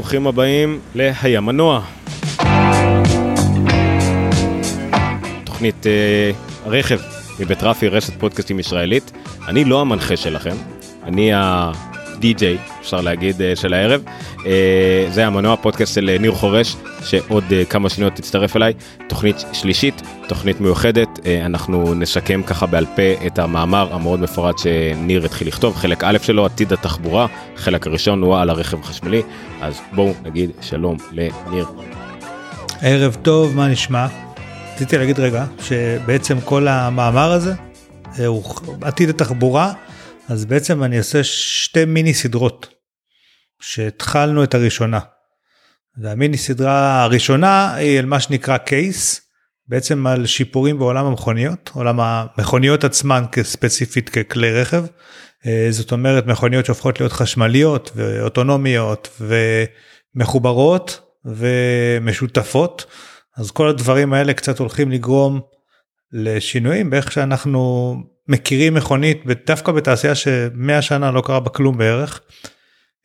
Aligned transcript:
ברוכים 0.00 0.26
הבאים 0.26 0.80
ל"היה 0.94 1.40
מנוע". 1.40 1.80
תוכנית 5.44 5.86
אה, 5.86 6.30
הרכב 6.64 6.98
מבית 7.40 7.62
רפי, 7.62 7.88
רשת 7.88 8.12
פודקאסטים 8.20 8.58
ישראלית. 8.58 9.12
אני 9.48 9.64
לא 9.64 9.80
המנחה 9.80 10.16
שלכם, 10.16 10.56
אני 11.04 11.30
הדי-ג'יי, 11.34 12.58
אפשר 12.80 13.00
להגיד, 13.00 13.42
אה, 13.42 13.56
של 13.56 13.74
הערב. 13.74 14.02
אה, 14.46 15.06
זה 15.10 15.26
המנוע 15.26 15.56
פודקאסט 15.56 15.94
של 15.94 16.08
אה, 16.08 16.18
ניר 16.18 16.32
חורש, 16.32 16.76
שעוד 17.04 17.44
כמה 17.68 17.88
שניות 17.88 18.14
תצטרף 18.14 18.56
אליי. 18.56 18.72
תוכנית 19.08 19.44
שלישית, 19.52 20.02
תוכנית 20.28 20.60
מיוחדת. 20.60 21.08
אנחנו 21.44 21.94
נשקם 21.94 22.42
ככה 22.42 22.66
בעל 22.66 22.86
פה 22.86 23.26
את 23.26 23.38
המאמר 23.38 23.94
המאוד 23.94 24.20
מפורט 24.20 24.58
שניר 24.58 25.24
התחיל 25.24 25.48
לכתוב. 25.48 25.76
חלק 25.76 26.04
א' 26.04 26.18
שלו, 26.22 26.46
עתיד 26.46 26.72
התחבורה. 26.72 27.26
חלק 27.56 27.86
הראשון 27.86 28.22
הוא 28.22 28.36
על 28.36 28.50
הרכב 28.50 28.80
החשמלי. 28.80 29.22
אז 29.62 29.80
בואו 29.92 30.12
נגיד 30.24 30.50
שלום 30.60 30.96
לניר. 31.12 31.66
ערב 32.82 33.16
טוב, 33.22 33.56
מה 33.56 33.68
נשמע? 33.68 34.06
רציתי 34.74 34.98
להגיד 34.98 35.20
רגע 35.20 35.44
שבעצם 35.62 36.40
כל 36.44 36.68
המאמר 36.68 37.32
הזה 37.32 37.54
הוא 38.26 38.44
עתיד 38.80 39.08
התחבורה, 39.08 39.72
אז 40.30 40.44
בעצם 40.44 40.82
אני 40.82 40.98
אעשה 40.98 41.24
שתי 41.24 41.84
מיני 41.84 42.14
סדרות 42.14 42.68
שהתחלנו 43.60 44.44
את 44.44 44.54
הראשונה. 44.54 45.00
והמיני 46.02 46.36
סדרה 46.36 47.02
הראשונה 47.02 47.74
היא 47.74 47.98
על 47.98 48.06
מה 48.06 48.20
שנקרא 48.20 48.56
קייס, 48.56 49.20
בעצם 49.66 50.06
על 50.06 50.26
שיפורים 50.26 50.78
בעולם 50.78 51.06
המכוניות, 51.06 51.70
עולם 51.74 52.00
המכוניות 52.00 52.84
עצמן 52.84 53.24
כספציפית 53.32 54.08
ככלי 54.08 54.60
רכב. 54.60 54.84
אה, 55.46 55.66
זאת 55.70 55.92
אומרת 55.92 56.26
מכוניות 56.26 56.66
שהופכות 56.66 57.00
להיות 57.00 57.12
חשמליות 57.12 57.90
ואוטונומיות 57.94 59.20
ומחוברות 60.16 61.00
ומשותפות. 61.24 62.86
אז 63.36 63.50
כל 63.50 63.68
הדברים 63.68 64.12
האלה 64.12 64.34
קצת 64.34 64.58
הולכים 64.58 64.90
לגרום 64.90 65.40
לשינויים 66.12 66.90
באיך 66.90 67.12
שאנחנו 67.12 67.94
מכירים 68.30 68.74
מכונית 68.74 69.22
דווקא 69.46 69.72
בתעשייה 69.72 70.14
שמאה 70.14 70.82
שנה 70.82 71.10
לא 71.10 71.20
קרה 71.20 71.40
בה 71.40 71.50
כלום 71.50 71.78
בערך. 71.78 72.20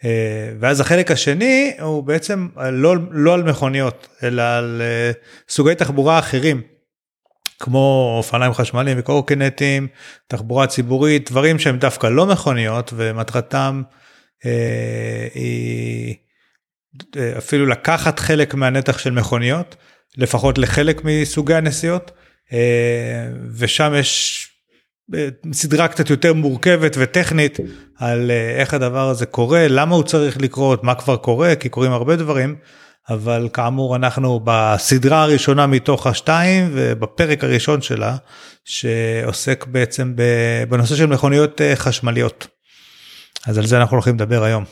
אה, 0.05 0.53
ואז 0.59 0.79
החלק 0.79 1.11
השני 1.11 1.73
הוא 1.81 2.03
בעצם 2.03 2.47
לא, 2.71 2.95
לא 3.11 3.33
על 3.33 3.43
מכוניות 3.43 4.07
אלא 4.23 4.41
על 4.41 4.81
אה, 4.81 5.11
סוגי 5.49 5.75
תחבורה 5.75 6.19
אחרים. 6.19 6.61
כמו 7.59 8.15
אופניים 8.17 8.53
חשמליים 8.53 8.99
וקורקינטים, 8.99 9.87
תחבורה 10.27 10.67
ציבורית, 10.67 11.31
דברים 11.31 11.59
שהם 11.59 11.77
דווקא 11.77 12.07
לא 12.07 12.25
מכוניות 12.25 12.93
ומטרתם 12.95 13.81
אה, 14.45 15.27
היא 15.33 16.15
אה, 17.17 17.37
אפילו 17.37 17.65
לקחת 17.65 18.19
חלק 18.19 18.53
מהנתח 18.53 18.97
של 18.97 19.11
מכוניות 19.11 19.75
לפחות 20.17 20.57
לחלק 20.57 21.01
מסוגי 21.03 21.53
הנסיעות 21.53 22.11
אה, 22.53 23.27
ושם 23.57 23.93
יש 23.99 24.47
סדרה 25.52 25.88
קצת 25.88 26.09
יותר 26.09 26.34
מורכבת 26.34 26.95
וטכנית 27.00 27.59
על 27.98 28.31
אה, 28.31 28.56
איך 28.59 28.73
הדבר 28.73 29.09
הזה 29.09 29.25
קורה 29.25 29.67
למה 29.67 29.95
הוא 29.95 30.03
צריך 30.03 30.42
לקרות 30.42 30.84
מה 30.84 30.95
כבר 30.95 31.17
קורה 31.17 31.56
כי 31.56 31.70
קורים 31.70 31.92
הרבה 31.92 32.16
דברים 32.16 32.56
אבל 33.09 33.50
כאמור 33.53 33.95
אנחנו 33.95 34.39
בסדרה 34.44 35.23
הראשונה 35.23 35.67
מתוך 35.67 36.08
השתיים 36.08 36.70
ובפרק 36.73 37.44
הראשון 37.44 37.81
שלה 37.81 38.16
שעוסק 38.66 39.66
בעצם 39.67 40.14
בנושא 40.70 40.95
של 40.95 41.06
מכוניות 41.06 41.61
חשמליות. 41.76 42.48
אז 43.48 43.58
על 43.58 43.66
זה 43.66 43.78
אנחנו 43.78 43.95
הולכים 43.95 44.16
לדבר 44.16 44.44
היום. 44.44 44.64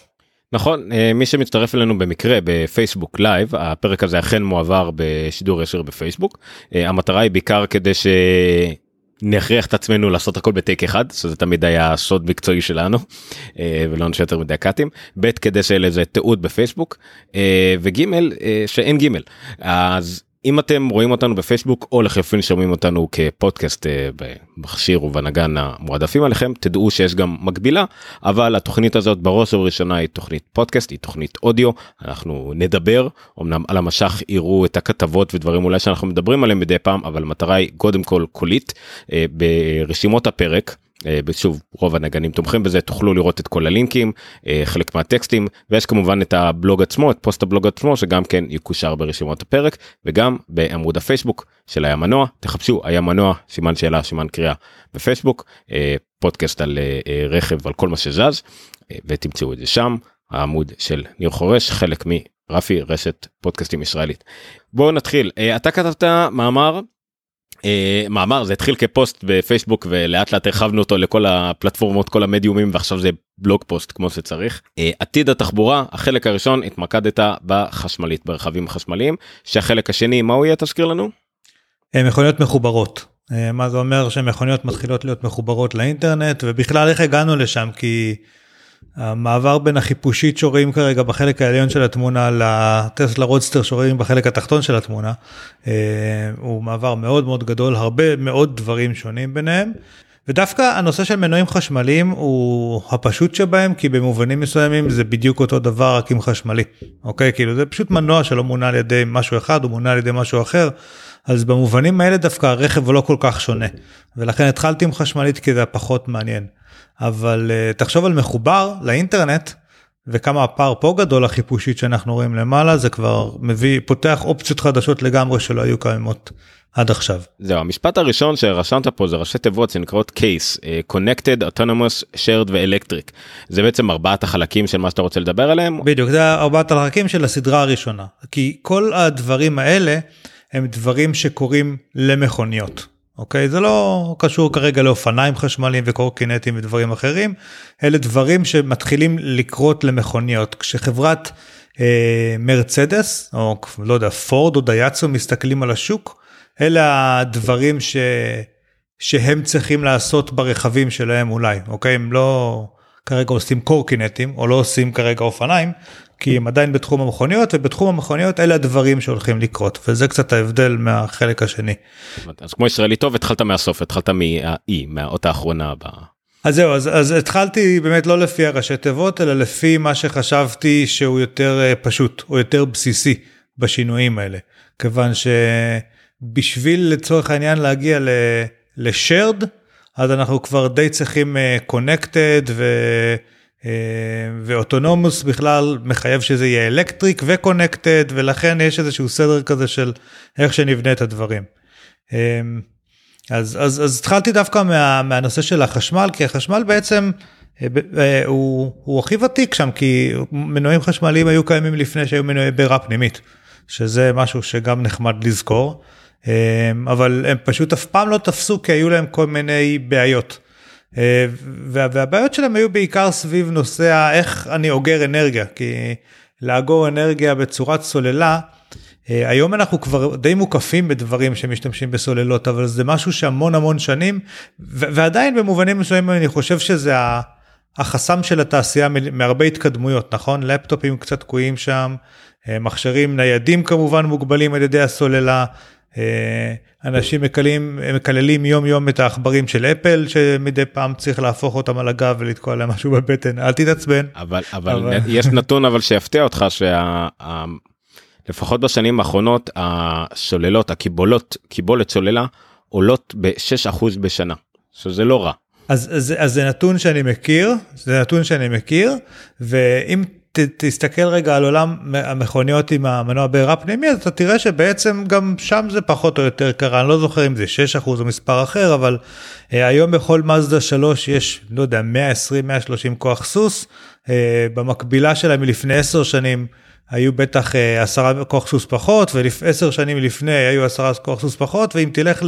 נכון 0.54 0.90
מי 1.16 1.26
שמצטרף 1.26 1.76
אלינו 1.76 1.98
במקרה 1.98 2.40
בפייסבוק 2.44 3.20
Live 3.20 3.56
הפרק 3.56 4.04
הזה 4.04 4.20
אכן 4.20 4.44
מועבר 4.44 4.90
בשידור 4.96 5.64
ישיר 5.64 5.82
בפייסבוק 5.82 6.38
המטרה 6.72 7.22
היא 7.22 7.32
בעיקר 7.32 7.66
כדי 7.66 7.94
שנכריח 9.22 9.66
את 9.66 9.74
עצמנו 9.74 10.10
לעשות 10.10 10.38
הכל 10.38 10.52
בטייק 10.52 10.84
אחד 10.84 11.12
שזה 11.12 11.36
תמיד 11.36 11.66
היה 11.66 11.98
סוד 11.98 12.30
מקצועי 12.30 12.62
שלנו 12.62 12.98
ולא 13.92 14.10
נשאר 14.10 14.24
יותר 14.24 14.38
מדי 14.38 14.58
קאטים 14.58 14.90
ב' 15.20 15.32
כדי 15.32 15.64
שיהיה 15.64 15.80
לזה 15.80 16.06
תיעוד 16.06 16.42
בפייסבוק 16.42 16.98
וג' 17.82 18.04
שאין 18.68 18.98
ג' 18.98 19.08
אז 19.60 20.24
אם 20.46 20.60
אתם 20.60 20.90
רואים 20.90 21.12
אותנו 21.12 21.36
בפייסבוק 21.36 21.88
או 21.92 22.02
לחלופין 22.02 22.42
שומעים 22.42 22.72
אותנו 22.72 23.08
כפודקאסט 23.12 23.86
במכשיר 24.16 25.04
ובנגן 25.04 25.58
המועדפים 25.58 26.24
עליכם 26.24 26.54
תדעו 26.60 26.92
שיש 26.92 27.16
גם 27.16 27.38
מקבילה 27.42 27.86
אבל 28.24 28.56
התוכנית 28.56 28.96
הזאת 28.96 29.20
בראש 29.20 29.54
ובראשונה 29.54 29.96
היא 29.96 30.08
תוכנית 30.14 30.44
פודקאסט 30.54 30.92
היא 30.92 31.00
תוכנית 31.00 31.38
אודיו 31.44 31.72
אנחנו 32.06 32.52
נדבר 32.56 33.08
אמנם 33.42 33.64
על 33.68 33.78
המשך 33.78 34.22
יראו 34.30 34.66
את 34.66 34.78
הכתבות 34.78 35.36
ודברים 35.36 35.66
אולי 35.66 35.80
שאנחנו 35.80 36.08
מדברים 36.08 36.44
עליהם 36.44 36.60
מדי 36.60 36.80
פעם 36.80 37.06
אבל 37.06 37.22
המטרה 37.22 37.56
היא 37.56 37.70
קודם 37.78 38.04
כל 38.04 38.26
קולית 38.32 38.74
ברשימות 39.32 40.28
הפרק. 40.28 40.83
שוב 41.32 41.62
רוב 41.72 41.96
הנגנים 41.96 42.32
תומכים 42.32 42.64
בזה 42.64 42.82
תוכלו 42.82 43.14
לראות 43.14 43.40
את 43.40 43.48
כל 43.48 43.68
הלינקים 43.68 44.12
חלק 44.66 44.96
מהטקסטים 44.96 45.48
ויש 45.70 45.86
כמובן 45.86 46.22
את 46.22 46.34
הבלוג 46.34 46.82
עצמו 46.82 47.12
את 47.12 47.18
פוסט 47.22 47.44
הבלוג 47.44 47.68
עצמו 47.68 47.98
שגם 47.98 48.24
כן 48.24 48.44
יקושר 48.50 48.96
ברשימות 48.96 49.42
הפרק 49.42 49.78
וגם 50.06 50.38
בעמוד 50.50 50.98
הפייסבוק 50.98 51.46
של 51.68 51.86
היה 51.86 51.96
מנוע 51.96 52.28
תחפשו 52.40 52.82
היה 52.84 53.02
מנוע 53.02 53.34
סימן 53.50 53.76
שאלה 53.76 54.04
סימן 54.04 54.28
קריאה 54.28 54.54
בפייסבוק 54.94 55.46
פודקאסט 56.20 56.62
על 56.62 56.80
רכב 57.30 57.58
ועל 57.64 57.74
כל 57.74 57.88
מה 57.88 57.98
שזז 57.98 58.42
ותמצאו 59.06 59.54
את 59.54 59.58
זה 59.58 59.66
שם 59.66 59.96
העמוד 60.32 60.72
של 60.78 61.04
ניר 61.20 61.30
חורש 61.30 61.72
חלק 61.72 62.04
מרפי 62.50 62.82
רשת 62.82 63.28
פודקאסטים 63.42 63.82
ישראלית. 63.82 64.24
בואו 64.74 64.92
נתחיל 64.92 65.32
אתה 65.56 65.72
כתבת 65.72 66.04
מאמר 66.32 66.80
מאמר 68.10 68.44
זה 68.44 68.54
התחיל 68.54 68.76
כפוסט 68.76 69.24
בפייסבוק 69.24 69.88
ולאט 69.90 70.32
לאט 70.32 70.48
הרחבנו 70.48 70.82
אותו 70.82 70.98
לכל 70.98 71.26
הפלטפורמות 71.26 72.10
כל 72.10 72.24
המדיומים 72.24 72.70
ועכשיו 72.74 73.00
זה 73.00 73.10
blog 73.38 73.64
post 73.68 73.92
כמו 73.96 74.10
שצריך 74.10 74.62
uh, 74.80 74.84
עתיד 75.00 75.30
התחבורה 75.30 75.86
החלק 75.92 76.28
הראשון 76.28 76.64
התמקדת 76.64 77.20
בחשמלית 77.46 78.22
ברכבים 78.26 78.68
חשמליים 78.68 79.16
שהחלק 79.44 79.90
השני 79.90 80.22
מה 80.22 80.34
הוא 80.34 80.46
יהיה 80.46 80.56
תזכיר 80.56 80.86
לנו. 80.86 81.10
מכוניות 81.96 82.40
מחוברות 82.40 83.06
מה 83.54 83.70
זה 83.70 83.78
אומר 83.78 84.10
שמכוניות 84.10 84.66
מתחילות 84.66 85.06
להיות 85.06 85.24
מחוברות 85.24 85.76
לאינטרנט 85.76 86.44
ובכלל 86.48 86.90
איך 86.90 87.00
הגענו 87.00 87.36
לשם 87.36 87.70
כי. 87.76 88.16
המעבר 88.96 89.58
בין 89.58 89.78
החיפושית 89.78 90.38
שרואים 90.38 90.72
כרגע 90.72 91.04
בחלק 91.04 91.42
העליון 91.42 91.70
של 91.70 91.84
התמונה 91.84 92.30
לטסלה 92.32 93.26
רודסטר 93.26 93.62
שרואים 93.62 93.98
בחלק 93.98 94.28
התחתון 94.28 94.62
של 94.62 94.76
התמונה 94.76 95.14
אה, 95.68 96.32
הוא 96.38 96.64
מעבר 96.64 96.96
מאוד 96.96 97.26
מאוד 97.26 97.44
גדול 97.44 97.76
הרבה 97.76 98.16
מאוד 98.16 98.58
דברים 98.58 98.96
שונים 98.96 99.34
ביניהם. 99.34 99.72
ודווקא 100.28 100.62
הנושא 100.62 101.04
של 101.04 101.16
מנועים 101.16 101.48
חשמליים 101.48 102.10
הוא 102.10 102.82
הפשוט 102.90 103.36
שבהם 103.36 103.74
כי 103.74 103.90
במובנים 103.90 104.40
מסוימים 104.40 104.90
זה 104.90 105.04
בדיוק 105.04 105.40
אותו 105.40 105.60
דבר 105.60 105.98
רק 105.98 106.12
עם 106.12 106.22
חשמלי 106.22 106.64
אוקיי 107.04 107.34
כאילו 107.34 107.56
זה 107.56 107.66
פשוט 107.66 107.92
מנוע 107.92 108.24
שלא 108.24 108.44
מונע 108.44 108.68
על 108.68 108.76
ידי 108.76 109.04
משהו 109.06 109.38
אחד 109.38 109.64
הוא 109.64 109.72
מונע 109.72 109.92
על 109.92 109.98
ידי 109.98 110.12
משהו 110.14 110.42
אחר 110.42 110.70
אז 111.26 111.46
במובנים 111.46 112.02
האלה 112.02 112.18
דווקא 112.18 112.46
הרכב 112.46 112.92
לא 112.92 113.02
כל 113.02 113.18
כך 113.20 113.42
שונה 113.42 113.66
ולכן 114.18 114.44
התחלתי 114.44 114.86
עם 114.86 114.94
חשמלית 114.94 115.40
כי 115.40 115.54
זה 115.54 115.66
פחות 115.66 116.08
מעניין. 116.08 116.46
אבל 117.08 117.52
uh, 117.52 117.78
תחשוב 117.78 118.06
על 118.06 118.14
מחובר 118.14 118.74
לאינטרנט 118.82 119.50
וכמה 120.08 120.44
הפער 120.44 120.74
פה 120.80 120.96
גדול 120.98 121.26
החיפושית 121.26 121.78
שאנחנו 121.78 122.14
רואים 122.14 122.36
למעלה 122.36 122.78
זה 122.78 122.90
כבר 122.90 123.32
מביא 123.40 123.80
פותח 123.86 124.26
אופציות 124.26 124.60
חדשות 124.60 125.02
לגמרי 125.02 125.40
שלא 125.40 125.62
היו 125.62 125.78
קיימות 125.78 126.32
עד 126.74 126.92
עכשיו. 126.92 127.22
זהו 127.40 127.58
המשפט 127.58 127.98
הראשון 127.98 128.36
שרשמת 128.36 128.88
פה 128.88 129.08
זה 129.08 129.16
ראשי 129.16 129.38
תיבות 129.38 129.70
שנקראות 129.70 130.12
case 130.20 130.58
uh, 130.58 130.96
connected 130.96 131.44
autonomous 131.44 132.04
shared 132.16 132.52
ואלקטריק 132.52 133.12
זה 133.50 133.62
בעצם 133.62 133.92
ארבעת 133.92 134.24
החלקים 134.24 134.68
של 134.68 134.78
מה 134.78 134.90
שאתה 134.90 135.02
רוצה 135.02 135.20
לדבר 135.20 135.52
עליהם 135.52 135.84
בדיוק 135.84 136.10
זה 136.10 136.34
ארבעת 136.34 136.72
החלקים 136.72 137.08
של 137.08 137.24
הסדרה 137.24 137.62
הראשונה 137.62 138.06
כי 138.32 138.58
כל 138.62 138.94
הדברים 138.94 139.60
האלה 139.60 140.00
הם 140.54 140.68
דברים 140.68 141.14
שקורים 141.14 141.78
למכוניות. 141.96 142.93
אוקיי? 143.18 143.50
זה 143.50 143.60
לא 143.60 144.16
קשור 144.20 144.54
כרגע 144.54 144.82
לאופניים 144.82 145.36
חשמליים 145.36 145.84
וקורקינטים 145.88 146.58
ודברים 146.58 146.92
אחרים. 146.92 147.34
אלה 147.84 147.98
דברים 147.98 148.46
שמתחילים 148.46 149.18
לקרות 149.20 149.84
למכוניות. 149.84 150.56
כשחברת 150.56 151.32
אה, 151.80 152.36
מרצדס 152.40 153.30
או 153.34 153.62
לא 153.80 153.94
יודע 153.94 154.10
פורד 154.10 154.56
או 154.56 154.62
דייצו 154.62 155.10
מסתכלים 155.10 155.64
על 155.64 155.72
השוק 155.72 156.24
אלה 156.62 157.20
הדברים 157.20 157.80
ש... 157.80 157.98
שהם 159.00 159.44
צריכים 159.44 159.84
לעשות 159.84 160.34
ברכבים 160.34 160.90
שלהם 160.90 161.32
אולי 161.32 161.60
אוקיי? 161.68 161.96
הם 161.96 162.14
לא 162.14 162.68
כרגע 163.06 163.30
עושים 163.30 163.62
קורקינטים 163.62 164.34
או 164.38 164.48
לא 164.48 164.56
עושים 164.56 164.92
כרגע 164.92 165.24
אופניים 165.26 165.72
כי 166.24 166.38
הם 166.38 166.48
עדיין 166.48 166.74
בתחום 166.74 167.02
המכוניות 167.02 167.54
ובתחום 167.54 167.90
המכוניות 167.90 168.40
אלה 168.40 168.56
הדברים 168.56 169.02
שהולכים 169.02 169.40
לקרות 169.40 169.80
וזה 169.88 170.08
קצת 170.08 170.34
ההבדל 170.34 170.76
מהחלק 170.80 171.44
השני. 171.44 171.74
אז 172.42 172.54
כמו 172.54 172.68
ישראלי 172.68 172.96
טוב 172.96 173.16
התחלת 173.16 173.42
מהסוף 173.42 173.82
התחלת 173.82 174.10
מהאי 174.10 174.86
מהאות 174.88 175.26
האחרונה. 175.26 175.74
ב... 175.76 175.84
אז 176.44 176.56
זהו, 176.56 176.72
אז, 176.74 176.88
אז 176.94 177.12
התחלתי 177.12 177.80
באמת 177.80 178.08
לא 178.08 178.20
לפי 178.20 178.46
הראשי 178.46 178.78
תיבות, 178.78 179.22
אלא 179.22 179.34
לפי 179.34 179.78
מה 179.78 179.96
שחשבתי 179.96 180.88
שהוא 180.88 181.20
יותר 181.20 181.60
אה, 181.62 181.76
פשוט, 181.76 182.24
או 182.30 182.38
יותר 182.38 182.66
בסיסי 182.66 183.20
בשינויים 183.58 184.20
האלה. 184.20 184.38
כיוון 184.80 185.12
שבשביל 185.14 186.94
לצורך 186.94 187.30
העניין 187.30 187.58
להגיע 187.58 188.00
ל-shared, 188.78 189.46
אז 189.98 190.12
אנחנו 190.12 190.42
כבר 190.42 190.68
די 190.68 190.90
צריכים 190.90 191.38
uh, 191.38 191.72
connected 191.72 192.50
ו... 192.50 192.64
uh, 193.64 193.66
ו-autonomous 194.44 195.24
בכלל 195.24 195.78
מחייב 195.84 196.22
שזה 196.22 196.48
יהיה 196.48 196.68
electric 196.68 197.22
ו-connected 197.26 198.06
ולכן 198.10 198.62
יש 198.62 198.80
איזשהו 198.80 199.10
סדר 199.10 199.42
כזה 199.42 199.68
של 199.68 199.94
איך 200.38 200.54
שנבנה 200.54 200.92
את 200.92 201.02
הדברים. 201.02 201.44
Um, 202.10 202.14
אז, 203.30 203.58
אז, 203.62 203.84
אז 203.84 204.00
התחלתי 204.00 204.32
דווקא 204.32 204.64
מה, 204.64 205.02
מהנושא 205.04 205.42
של 205.42 205.62
החשמל, 205.62 206.10
כי 206.14 206.26
החשמל 206.26 206.64
בעצם 206.68 207.12
אה, 207.62 207.68
אה, 207.98 208.26
הוא, 208.26 208.74
הוא 208.84 209.00
הכי 209.00 209.16
ותיק 209.16 209.54
שם, 209.54 209.70
כי 209.76 210.14
מנועים 210.32 210.82
חשמליים 210.82 211.28
היו 211.28 211.44
קיימים 211.44 211.76
לפני 211.76 212.08
שהיו 212.08 212.24
מנועי 212.24 212.52
בעירה 212.52 212.80
פנימית, 212.80 213.22
שזה 213.68 214.14
משהו 214.14 214.44
שגם 214.44 214.84
נחמד 214.84 215.24
לזכור, 215.24 215.82
אה, 216.28 216.72
אבל 216.88 217.26
הם 217.28 217.38
פשוט 217.44 217.74
אף 217.74 217.86
פעם 217.86 218.10
לא 218.10 218.18
תפסו 218.18 218.62
כי 218.62 218.72
היו 218.72 218.90
להם 218.90 219.06
כל 219.06 219.28
מיני 219.28 219.80
בעיות. 219.80 220.40
והבעיות 221.68 222.34
שלהם 222.34 222.56
היו 222.56 222.70
בעיקר 222.70 223.12
סביב 223.12 223.52
נושא 223.52 224.12
איך 224.14 224.48
אני 224.48 224.70
אוגר 224.70 225.06
אנרגיה, 225.06 225.46
כי 225.46 225.96
לאגור 226.42 226.88
אנרגיה 226.88 227.36
בצורת 227.36 227.82
סוללה, 227.82 228.40
אה, 229.10 229.30
היום 229.30 229.54
אנחנו 229.54 229.82
כבר 229.82 230.16
די 230.16 230.34
מוקפים 230.34 230.88
בדברים 230.88 231.36
שמשתמשים 231.36 231.92
בסוללות 231.92 232.48
אבל 232.48 232.68
זה 232.68 232.84
משהו 232.84 233.14
שהמון 233.14 233.56
המון 233.56 233.80
שנים 233.80 234.20
ועדיין 234.60 235.36
במובנים 235.36 235.80
מסוימים 235.80 236.10
אני 236.10 236.28
חושב 236.28 236.60
שזה 236.60 236.94
החסם 237.78 238.24
של 238.24 238.40
התעשייה 238.40 238.88
מהרבה 239.12 239.46
התקדמויות 239.46 240.14
נכון 240.14 240.44
לפטופים 240.44 240.98
קצת 240.98 241.20
תקועים 241.20 241.58
שם 241.58 241.96
אה, 242.50 242.60
מכשירים 242.60 243.16
ניידים 243.16 243.64
כמובן 243.64 244.06
מוגבלים 244.06 244.54
על 244.54 244.62
ידי 244.62 244.82
הסוללה. 244.82 245.46
אה, 245.98 246.54
אנשים 246.86 247.22
מקלים, 247.22 247.80
מקללים 247.96 248.46
יום 248.46 248.66
יום 248.66 248.90
את 248.90 249.00
העכברים 249.00 249.48
של 249.48 249.66
אפל 249.66 250.06
שמדי 250.08 250.66
פעם 250.66 250.94
צריך 250.98 251.20
להפוך 251.20 251.56
אותם 251.56 251.78
על 251.78 251.88
הגב 251.88 252.16
ולתקוע 252.20 252.56
להם 252.56 252.70
משהו 252.70 252.92
בבטן 252.92 253.40
אל 253.40 253.54
תתעצבן. 253.54 254.06
אבל, 254.16 254.44
אבל, 254.54 254.72
אבל... 254.72 255.00
יש 255.08 255.26
נתון 255.26 255.66
אבל 255.66 255.82
שיפתיע 255.82 256.24
אותך 256.24 256.46
שה... 256.50 257.08
לפחות 258.30 258.62
בשנים 258.62 259.00
האחרונות 259.00 259.50
השוללות 259.56 260.72
הקיבולות 260.72 261.38
קיבולת 261.48 261.92
סוללה 261.92 262.26
עולות 262.70 263.16
ב-6% 263.22 263.86
בשנה 264.02 264.34
שזה 264.72 265.06
לא 265.06 265.26
רע. 265.26 265.32
אז, 265.68 265.90
אז, 265.94 266.14
אז 266.18 266.34
זה 266.34 266.46
נתון 266.46 266.78
שאני 266.78 267.02
מכיר 267.02 267.54
זה 267.76 268.02
נתון 268.02 268.24
שאני 268.24 268.50
מכיר 268.50 268.94
ואם 269.42 270.04
ת, 270.38 270.40
תסתכל 270.58 271.02
רגע 271.06 271.36
על 271.36 271.44
עולם 271.44 271.78
המכוניות 271.94 272.72
עם 272.72 272.86
המנוע 272.86 273.28
בעירה 273.28 273.56
פנימי 273.56 273.90
אז 273.90 273.98
אתה 273.98 274.12
תראה 274.12 274.40
שבעצם 274.40 275.04
גם 275.08 275.36
שם 275.38 275.68
זה 275.72 275.82
פחות 275.82 276.18
או 276.18 276.24
יותר 276.24 276.52
קרה 276.52 276.82
אני 276.82 276.90
לא 276.90 277.00
זוכר 277.00 277.28
אם 277.28 277.36
זה 277.36 277.46
6% 277.84 277.88
או 277.88 278.06
מספר 278.06 278.44
אחר 278.44 278.74
אבל 278.74 278.98
uh, 279.02 279.54
היום 279.54 279.92
בכל 279.92 280.22
מזדה 280.22 280.62
3 280.62 281.08
יש 281.08 281.42
לא 281.50 281.62
יודע 281.62 281.82
120 281.82 282.48
130 282.48 282.96
כוח 282.96 283.26
סוס 283.26 283.68
uh, 284.06 284.10
במקבילה 284.54 285.16
שלה 285.16 285.38
מלפני 285.38 285.76
10 285.76 286.04
שנים. 286.04 286.48
היו 286.90 287.14
בטח 287.14 287.56
אה, 287.56 287.84
עשרה 287.84 288.26
כוח 288.26 288.48
סוס 288.48 288.66
פחות 288.66 289.12
ועשר 289.16 289.72
שנים 289.72 289.98
לפני 289.98 290.32
היו 290.32 290.66
עשרה 290.66 290.94
כוח 290.94 291.22
סוס 291.22 291.36
פחות 291.36 291.76
ואם 291.76 291.90
תלך 291.94 292.24